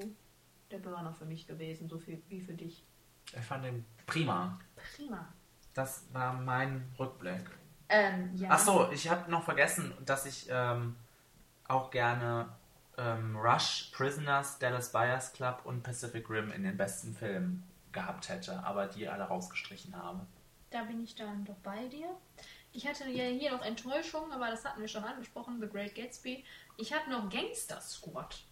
[0.71, 2.85] der Burner für mich gewesen, so viel wie für dich.
[3.27, 4.59] Ich fand den prima.
[4.97, 5.33] Prima.
[5.75, 7.51] Das war mein Rückblick.
[7.89, 8.49] Ähm, ja.
[8.53, 10.97] Ach so, ich habe noch vergessen, dass ich ähm,
[11.69, 12.49] auch gerne
[12.99, 17.63] ähm, Rush, Prisoners, Dallas Buyers Club und Pacific Rim in den besten Filmen
[17.93, 20.27] gehabt hätte, aber die alle rausgestrichen habe.
[20.71, 22.09] Da bin ich dann doch bei dir.
[22.73, 26.43] Ich hatte ja hier noch Enttäuschung, aber das hatten wir schon angesprochen, The Great Gatsby.
[26.79, 28.43] Ich habe noch Gangster Squad.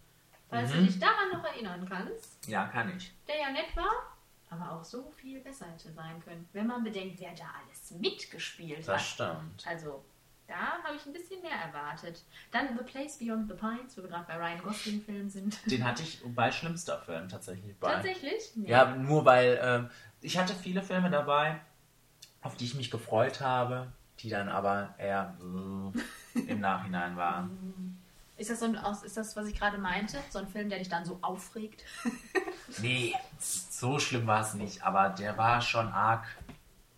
[0.50, 0.86] Falls du Mhm.
[0.86, 3.14] dich daran noch erinnern kannst, Ja, kann ich.
[3.28, 4.16] der ja nett war,
[4.50, 8.80] aber auch so viel besser hätte sein können, wenn man bedenkt, wer da alles mitgespielt
[8.86, 9.00] Das hat.
[9.00, 9.66] stimmt.
[9.66, 10.04] Also,
[10.50, 12.22] da habe ich ein bisschen mehr erwartet.
[12.50, 15.58] Dann The Place Beyond the Pines, wo wir gerade bei Ryan Gosling-Filmen sind.
[15.70, 17.92] Den hatte ich bei schlimmster Film tatsächlich bei.
[17.92, 18.50] Tatsächlich?
[18.56, 18.68] Nee.
[18.68, 19.90] Ja, nur weil ähm,
[20.20, 21.60] ich hatte viele Filme dabei,
[22.42, 25.36] auf die ich mich gefreut habe, die dann aber eher
[26.34, 27.96] äh, im Nachhinein waren.
[28.36, 30.18] Ist das, so ein, ist das, was ich gerade meinte?
[30.30, 31.84] So ein Film, der dich dann so aufregt?
[32.78, 36.24] Nee, so schlimm war es nicht, aber der war schon arg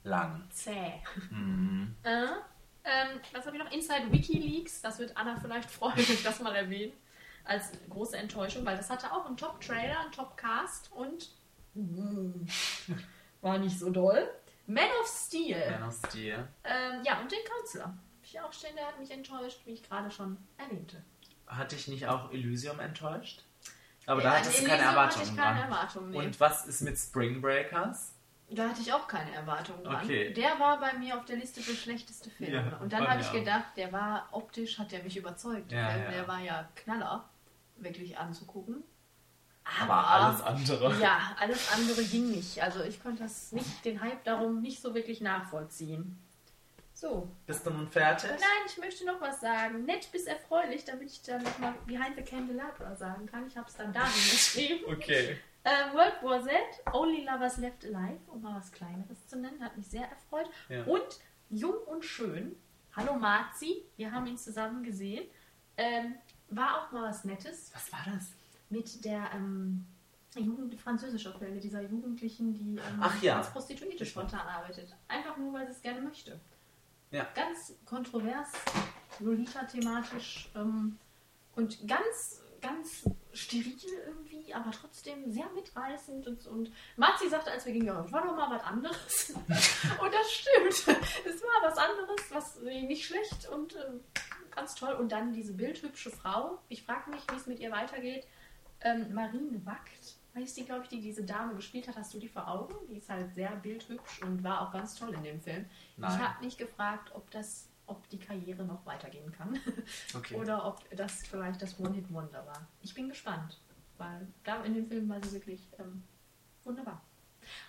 [0.05, 0.43] lang.
[0.51, 0.93] Zäh.
[1.31, 1.95] Mhm.
[2.03, 2.27] Äh,
[2.85, 3.71] ähm, was habe ich noch?
[3.73, 4.81] Inside Wikileaks.
[4.83, 6.93] Das wird Anna vielleicht freuen, wenn ich das mal erwähnen.
[7.45, 11.31] Als große Enttäuschung, weil das hatte auch einen Top-Trailer, einen Top-Cast und
[11.75, 12.47] mm,
[13.41, 14.31] war nicht so doll.
[14.69, 15.71] Man of Steel.
[15.73, 16.47] Man of Steel.
[16.63, 17.85] Ähm, ja, und den Kanzler.
[17.87, 21.03] Hab Ich auch stehen, der hat mich enttäuscht, wie ich gerade schon erwähnte.
[21.49, 23.43] Hatte ich nicht auch Elysium enttäuscht?
[24.07, 25.61] Aber Ja, da an hattest du keine hatte Erwartungen ich keine.
[25.63, 26.19] Erwartungen, nee.
[26.19, 28.13] Und was ist mit Spring Breakers?
[28.55, 30.05] Da hatte ich auch keine Erwartungen dran.
[30.05, 30.33] Okay.
[30.33, 32.55] Der war bei mir auf der Liste für schlechteste Filme.
[32.55, 35.73] Ja, und dann habe ich gedacht, der war optisch, hat der mich überzeugt.
[35.73, 36.11] Ja, der, ja.
[36.11, 37.29] der war ja Knaller,
[37.77, 38.83] wirklich anzugucken.
[39.81, 40.97] Aber alles andere.
[41.01, 42.63] Ja, alles andere ging nicht.
[42.63, 46.19] Also ich konnte das nicht, den Hype darum nicht so wirklich nachvollziehen.
[46.95, 47.29] So.
[47.47, 48.31] Bist du nun fertig?
[48.31, 49.85] Nein, ich möchte noch was sagen.
[49.85, 53.47] Nett bis erfreulich, damit ich dann nochmal Behind the Candelabra sagen kann.
[53.47, 54.85] Ich habe es dann dahin geschrieben.
[54.89, 55.39] Okay.
[55.65, 56.53] Äh, World War Z,
[56.93, 60.49] Only Lovers Left Alive, um mal was Kleineres zu nennen, hat mich sehr erfreut.
[60.69, 60.85] Ja.
[60.85, 62.57] Und Jung und Schön,
[62.95, 65.25] Hallo Marzi, wir haben ihn zusammen gesehen.
[65.77, 66.17] Ähm,
[66.49, 68.33] war auch mal was Nettes Was war das?
[68.69, 69.87] mit der ähm,
[70.37, 73.39] Jugend, französischer Film, mit dieser Jugendlichen, die ähm, ja.
[73.39, 74.95] als Prostituierte spontan arbeitet.
[75.09, 76.41] Einfach nur, weil sie es gerne möchte.
[77.11, 77.27] Ja.
[77.35, 78.49] Ganz kontrovers,
[79.21, 80.99] Lolita-thematisch ähm,
[81.55, 86.27] und ganz, ganz steril irgendwie, aber trotzdem sehr mitreißend.
[86.27, 89.31] Und, und Marzi sagte, als wir gingen, das war doch mal was anderes.
[90.01, 90.99] und das stimmt.
[91.27, 94.01] Es war was anderes, was äh, nicht schlecht und ähm,
[94.51, 94.95] ganz toll.
[94.95, 96.59] Und dann diese bildhübsche Frau.
[96.69, 98.27] Ich frage mich, wie es mit ihr weitergeht.
[98.81, 101.97] Ähm, Marine Wackt, heißt die, glaube ich, die diese Dame gespielt hat.
[101.97, 102.75] Hast du die vor Augen?
[102.89, 105.67] Die ist halt sehr bildhübsch und war auch ganz toll in dem Film.
[105.97, 106.13] Nein.
[106.13, 109.59] Ich habe nicht gefragt, ob das, ob die Karriere noch weitergehen kann.
[110.15, 110.37] Okay.
[110.41, 112.67] Oder ob das vielleicht das One-Hit-Wonder war.
[112.81, 113.61] Ich bin gespannt,
[113.99, 116.03] weil da in dem Film war sie wirklich ähm,
[116.65, 117.01] wunderbar.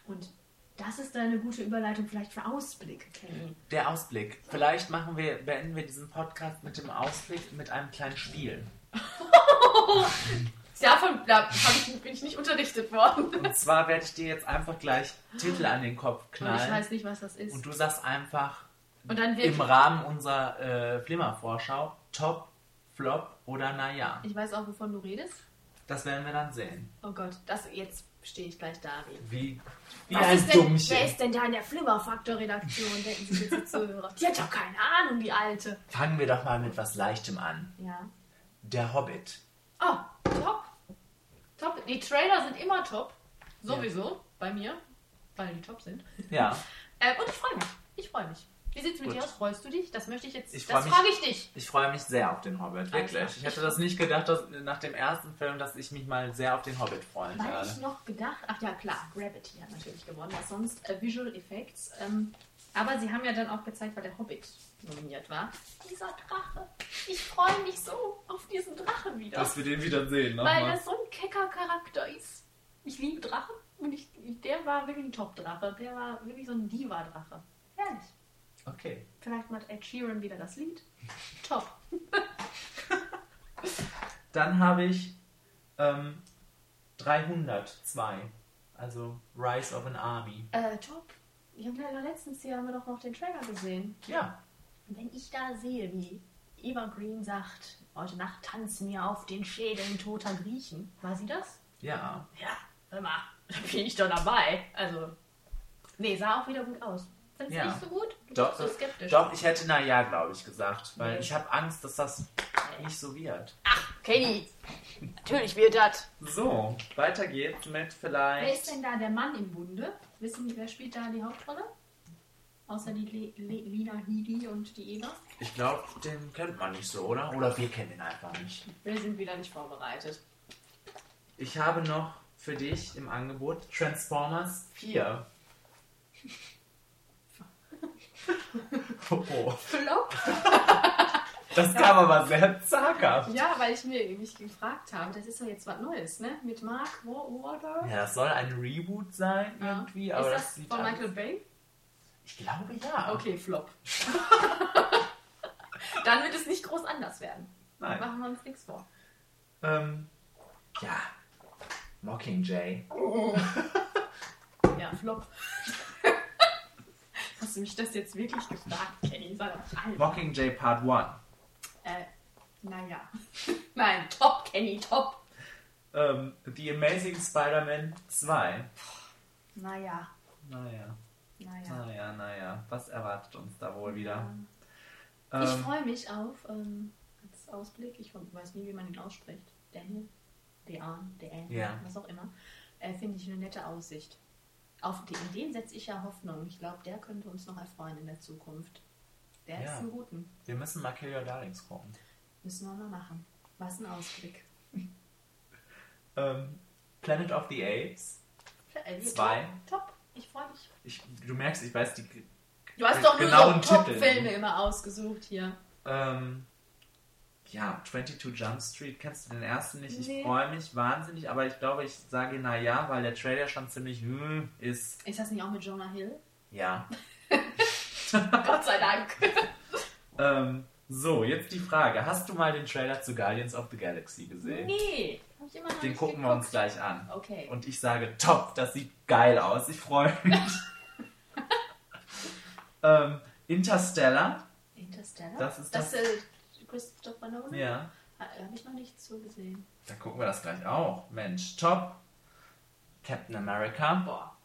[0.07, 0.29] Und
[0.77, 3.55] das ist eine gute Überleitung vielleicht für Ausblick, Kenny.
[3.71, 4.41] Der Ausblick.
[4.49, 8.65] Vielleicht machen wir, beenden wir diesen Podcast mit dem Ausblick mit einem kleinen Spiel.
[10.81, 13.25] Davon da ich, bin ich nicht unterrichtet worden.
[13.25, 16.71] Und zwar werde ich dir jetzt einfach gleich Titel an den Kopf Und ich knallen.
[16.71, 17.53] weiß nicht, was das ist.
[17.53, 18.65] Und du sagst einfach
[19.07, 19.61] Und dann im.
[19.61, 22.49] Rahmen unserer äh, Flimmer-Vorschau Top,
[22.95, 24.19] Flop oder Naja.
[24.23, 25.33] Ich weiß auch, wovon du redest.
[25.87, 26.89] Das werden wir dann sehen.
[27.03, 29.03] Oh Gott, das, jetzt stehe ich gleich da.
[29.29, 29.59] Wie,
[30.07, 30.97] Wie, Was ein ist denn, wer Dummchen.
[31.05, 33.03] ist denn da in der Flimmerfaktor-Redaktion?
[33.03, 34.09] Denken Sie bitte Zuhörer.
[34.19, 35.77] Die hat doch keine Ahnung, die Alte.
[35.89, 37.73] Fangen wir doch mal mit was Leichtem an.
[37.79, 38.09] Ja.
[38.61, 39.39] Der Hobbit.
[39.81, 40.63] Oh, top.
[41.57, 41.85] Top.
[41.85, 43.13] Die Trailer sind immer top.
[43.61, 44.21] Sowieso.
[44.39, 44.75] Bei mir.
[45.35, 46.03] Weil die top sind.
[46.29, 46.55] Ja.
[46.99, 47.65] Äh, und ich freue mich.
[47.97, 48.47] Ich freue mich.
[48.73, 49.17] Wie sieht's mit Gut.
[49.17, 49.31] dir aus?
[49.31, 49.91] Freust du dich?
[49.91, 50.53] Das möchte ich jetzt.
[50.53, 51.51] Ich das mich- frage ich dich.
[51.55, 53.37] Ich freue mich sehr auf den Hobbit, wirklich.
[53.37, 56.55] Ich hätte das nicht gedacht, dass nach dem ersten Film, dass ich mich mal sehr
[56.55, 57.69] auf den Hobbit freuen Weil werde.
[57.69, 61.91] ich noch gedacht, ach ja klar, Gravity hat natürlich gewonnen, was sonst äh, Visual Effects.
[62.01, 62.33] Ähm,
[62.73, 64.47] aber sie haben ja dann auch gezeigt, weil der Hobbit
[64.81, 65.51] nominiert war.
[65.89, 66.67] Dieser Drache.
[67.07, 69.37] Ich freue mich so auf diesen Drache wieder.
[69.39, 70.71] Dass wir den wieder sehen, weil nochmal.
[70.75, 72.43] das so ein kecker Charakter ist.
[72.83, 75.75] Ich liebe Drachen und ich, der war wirklich ein Top-Drache.
[75.79, 77.43] Der war wirklich so ein Diva-Drache.
[77.77, 78.03] Herrlich.
[78.65, 79.05] Okay.
[79.19, 80.81] Vielleicht macht Ed Sheeran wieder das Lied.
[81.47, 81.67] Top.
[84.31, 85.15] Dann habe ich
[85.77, 86.21] ähm,
[86.97, 88.31] 302.
[88.75, 90.45] Also Rise of an Army.
[90.51, 91.13] Äh, top.
[91.55, 93.95] Ich habe leider letztens hier haben wir doch noch den Trailer gesehen.
[94.07, 94.41] Ja.
[94.87, 96.21] Wenn ich da sehe, wie
[96.57, 100.91] Eva Green sagt, heute Nacht tanzen mir auf den Schädeln toter Griechen.
[101.01, 101.59] War sie das?
[101.81, 102.27] Ja.
[102.39, 102.57] Ja,
[102.89, 104.65] hör mal, da bin ich doch dabei.
[104.73, 105.09] Also,
[105.97, 107.07] nee, sah auch wieder gut aus.
[107.37, 107.65] Findest du Ja.
[107.65, 108.15] nicht so gut?
[108.29, 109.11] Du Doch, bist so skeptisch.
[109.11, 110.93] doch, ich hätte na ja, glaube ich, gesagt.
[110.97, 111.19] Weil Nee.
[111.19, 112.25] ich habe Angst, dass das
[112.81, 113.55] nicht so wird.
[114.03, 114.49] Kenny,
[115.01, 116.07] natürlich wird das.
[116.21, 118.71] So, weiter geht's mit Wer ist vielleicht.
[118.71, 119.93] denn da der Mann im Bunde?
[120.19, 121.63] Wissen Sie, wer spielt da die Hauptrolle?
[122.67, 125.09] Außer die Le Le Lina Headey und die Eva?
[125.39, 127.31] Ich glaube, den kennt man nicht so, oder?
[127.35, 128.65] Oder wir kennen ihn einfach nicht.
[128.83, 130.21] Wir sind wieder nicht vorbereitet.
[131.37, 135.25] Ich habe noch für dich im Angebot Transformers 4.
[139.09, 139.51] Oh, oh.
[139.51, 140.13] Flop?
[141.55, 143.31] Das kam aber sehr zaghaft.
[143.33, 146.29] Ja, weil ich mir mich gefragt habe, das ist doch jetzt was Neues, ne?
[146.43, 147.89] Mit Mark Wa- Wahlberg.
[147.89, 149.79] Ja, das soll ein Reboot sein Ja.
[149.79, 151.45] irgendwie, aber ist das, das, von alles- Michael Bay?
[152.25, 153.13] Ich glaube ja.
[153.13, 153.69] Okay, Flop.
[156.05, 157.47] Dann wird es nicht groß anders werden.
[157.79, 157.99] Nein.
[157.99, 158.87] Machen wir uns nichts vor.
[159.61, 160.09] Ähm,
[160.81, 160.95] ja.
[162.01, 162.85] Mockingjay.
[164.79, 165.27] Ja, Flop.
[167.43, 169.37] Hast du mich das jetzt wirklich gefragt, Kenny?
[169.97, 171.07] Mockingjay Part 1.
[171.83, 172.05] Äh,
[172.61, 173.01] naja.
[173.75, 175.17] Nein, top, Kenny, top.
[175.93, 178.63] Ähm, The Amazing Spider-Man 2.
[179.55, 180.07] Naja,
[180.49, 180.95] Naja,
[181.37, 181.75] naja.
[181.85, 182.63] naja, naja.
[182.69, 184.25] Was erwartet uns da wohl wieder?
[185.33, 189.51] Ich Ähm, freue mich auf, ähm, als Ausblick, ich weiß nie, wie man ihn ausspricht.
[189.73, 190.07] Daniel,
[190.67, 191.77] Dean, Dean, Ja.
[191.83, 192.29] was auch immer.
[192.79, 194.17] Äh, Finde ich eine nette Aussicht.
[194.83, 196.45] Auf den, in den setze ich ja Hoffnung.
[196.47, 198.81] Ich glaube, der könnte uns noch erfreuen in der Zukunft.
[199.47, 199.73] Der Ja.
[199.73, 200.29] ist ein guten.
[200.45, 201.91] wir müssen mal Kill Your Darlings gucken.
[202.43, 203.25] Müssen wir mal machen.
[203.57, 204.43] Was ein Ausblick.
[206.15, 206.59] Ähm,
[207.01, 208.19] Planet of the Apes.
[208.85, 209.47] Äh, Zwei.
[209.65, 209.93] Top, top.
[210.13, 210.69] ich freue mich.
[210.83, 212.03] Ich, du merkst, ich weiß die.
[212.77, 213.75] Du hast doch nur Genauen so.
[213.75, 215.57] Top-Filme immer ausgesucht hier.
[215.85, 216.45] Ähm,
[217.53, 219.99] ja, 22 Jump Street, kennst du den ersten nicht?
[219.99, 220.23] Ich Nee.
[220.23, 224.01] freue mich wahnsinnig, aber ich glaube, ich sage na ja, weil der Trailer schon ziemlich
[224.01, 225.05] hm, ist.
[225.07, 226.11] Ist das nicht auch mit Jonah Hill?
[226.51, 226.87] Ja.
[228.11, 229.15] Gott sei Dank.
[230.19, 234.25] Ähm, so, jetzt die Frage: Hast du mal den Trailer zu Guardians of the Galaxy
[234.27, 234.67] gesehen?
[234.67, 236.43] Nee, hab ich immer noch Den nicht gucken wir geguckt.
[236.43, 237.09] uns gleich an.
[237.11, 237.47] Okay.
[237.49, 239.69] Und ich sage, top, das sieht geil aus.
[239.69, 240.37] Ich freue mich.
[242.83, 244.45] ähm, Interstellar.
[244.75, 245.39] Interstellar?
[245.39, 245.91] Das ist das.
[245.91, 246.05] das- äh,
[246.73, 247.53] Christopher Nolan?
[247.53, 247.91] Ja.
[248.19, 249.65] Ha- Hab ich noch nicht so gesehen.
[249.85, 251.07] Dann gucken wir das gleich auch.
[251.11, 251.95] Mensch, top.
[253.03, 253.93] Captain America.
[254.05, 254.35] Boah,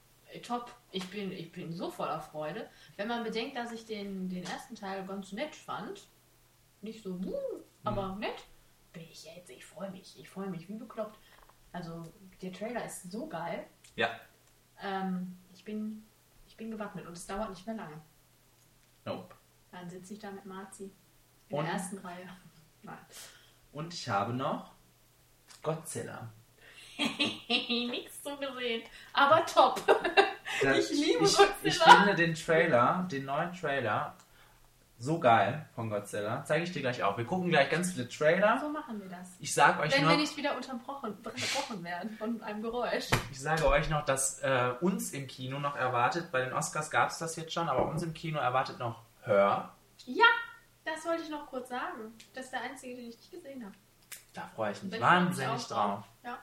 [0.42, 0.70] top.
[0.90, 2.68] Ich bin, ich bin so voller Freude.
[2.96, 6.06] Wenn man bedenkt, dass ich den, den ersten Teil ganz nett fand.
[6.82, 7.18] Nicht so,
[7.84, 8.44] aber nett.
[8.92, 10.18] Bin ich jetzt, ich freue mich.
[10.18, 11.18] Ich freue mich wie bekloppt.
[11.72, 13.66] Also, der Trailer ist so geil.
[13.96, 14.10] Ja.
[14.82, 16.04] Ähm, ich, bin,
[16.46, 18.00] ich bin gewappnet und es dauert nicht mehr lange.
[19.04, 19.34] Nope.
[19.70, 20.90] Dann sitze ich da mit Marzi
[21.50, 21.64] in Und?
[21.64, 22.28] der ersten Reihe.
[22.82, 22.98] Nein.
[23.72, 24.72] Und ich habe noch
[25.62, 26.28] Godzilla.
[26.98, 28.82] Nichts so gesehen.
[29.12, 29.80] Aber top.
[30.62, 31.52] Das- Ich liebe ich, Godzilla.
[31.62, 34.16] Ich finde den Trailer, den neuen Trailer,
[34.98, 36.42] so geil von Godzilla.
[36.44, 37.16] Zeige ich dir gleich auch.
[37.18, 38.58] Wir gucken gleich ganz viele Trailer.
[38.58, 39.36] So machen wir das.
[39.38, 43.04] Ich sage euch Wenn noch, wir nicht wieder unterbrochen, unterbrochen werden von einem Geräusch.
[43.30, 46.32] ich sage euch noch, dass äh, uns im Kino noch erwartet.
[46.32, 49.72] Bei den Oscars gab es das jetzt schon, aber uns im Kino erwartet noch Hör.
[50.06, 50.24] Ja,
[50.94, 52.12] das wollte ich noch kurz sagen.
[52.34, 53.74] Das ist der einzige, den ich nicht gesehen habe.
[54.32, 56.04] Da freue ich mich Ich mich wahnsinnig auch drauf.
[56.24, 56.38] Ja.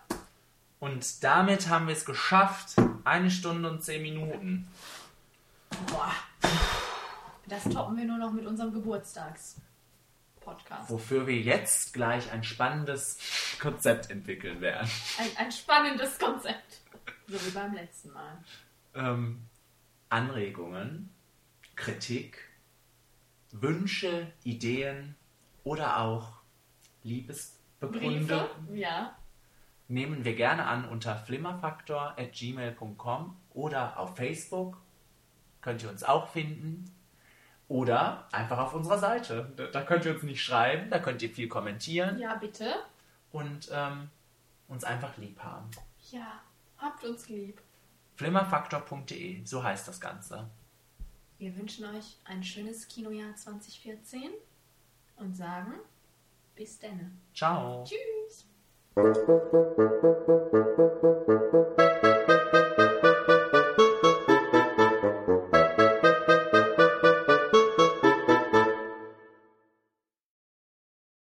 [0.79, 2.75] Und damit haben wir es geschafft.
[3.03, 4.67] Eine Stunde und zehn Minuten.
[5.87, 6.13] Boah.
[7.47, 9.55] Das toppen wir nur noch mit unserem Geburtstags.
[10.41, 10.89] Podcast.
[10.91, 13.17] Wofür wir jetzt gleich ein spannendes
[13.59, 14.87] Konzept entwickeln werden.
[15.17, 16.81] Ein, ein spannendes Konzept.
[17.27, 18.37] So wie beim letzten Mal.
[18.93, 19.41] Ähm,
[20.09, 21.09] Anregungen,
[21.75, 22.37] Kritik,
[23.61, 25.15] Wünsche, Ideen
[25.63, 26.33] oder auch
[27.03, 28.49] Liebesbegründe Briefe?
[28.73, 29.15] Ja.
[29.87, 34.81] nehmen wir gerne an unter flimmerfaktor.gmail.com oder auf Facebook.
[35.61, 36.91] Könnt ihr uns auch finden.
[37.67, 39.51] Oder einfach auf unserer Seite.
[39.55, 42.75] Da, da könnt ihr uns nicht schreiben, da könnt ihr viel kommentieren Ja, bitte.
[43.31, 44.11] und ähm,
[44.67, 45.71] uns einfach lieb haben.
[46.11, 46.41] Ja.
[46.77, 47.59] Habt uns lieb.
[48.17, 50.47] Flimmerfaktor.de, so heißt das Ganze.
[51.37, 54.31] Wir wünschen euch ein schönes Kinojahr 2014
[55.17, 55.73] und sagen
[56.55, 57.19] bis dann.
[57.33, 57.83] Ciao.
[57.83, 58.45] Tschüss.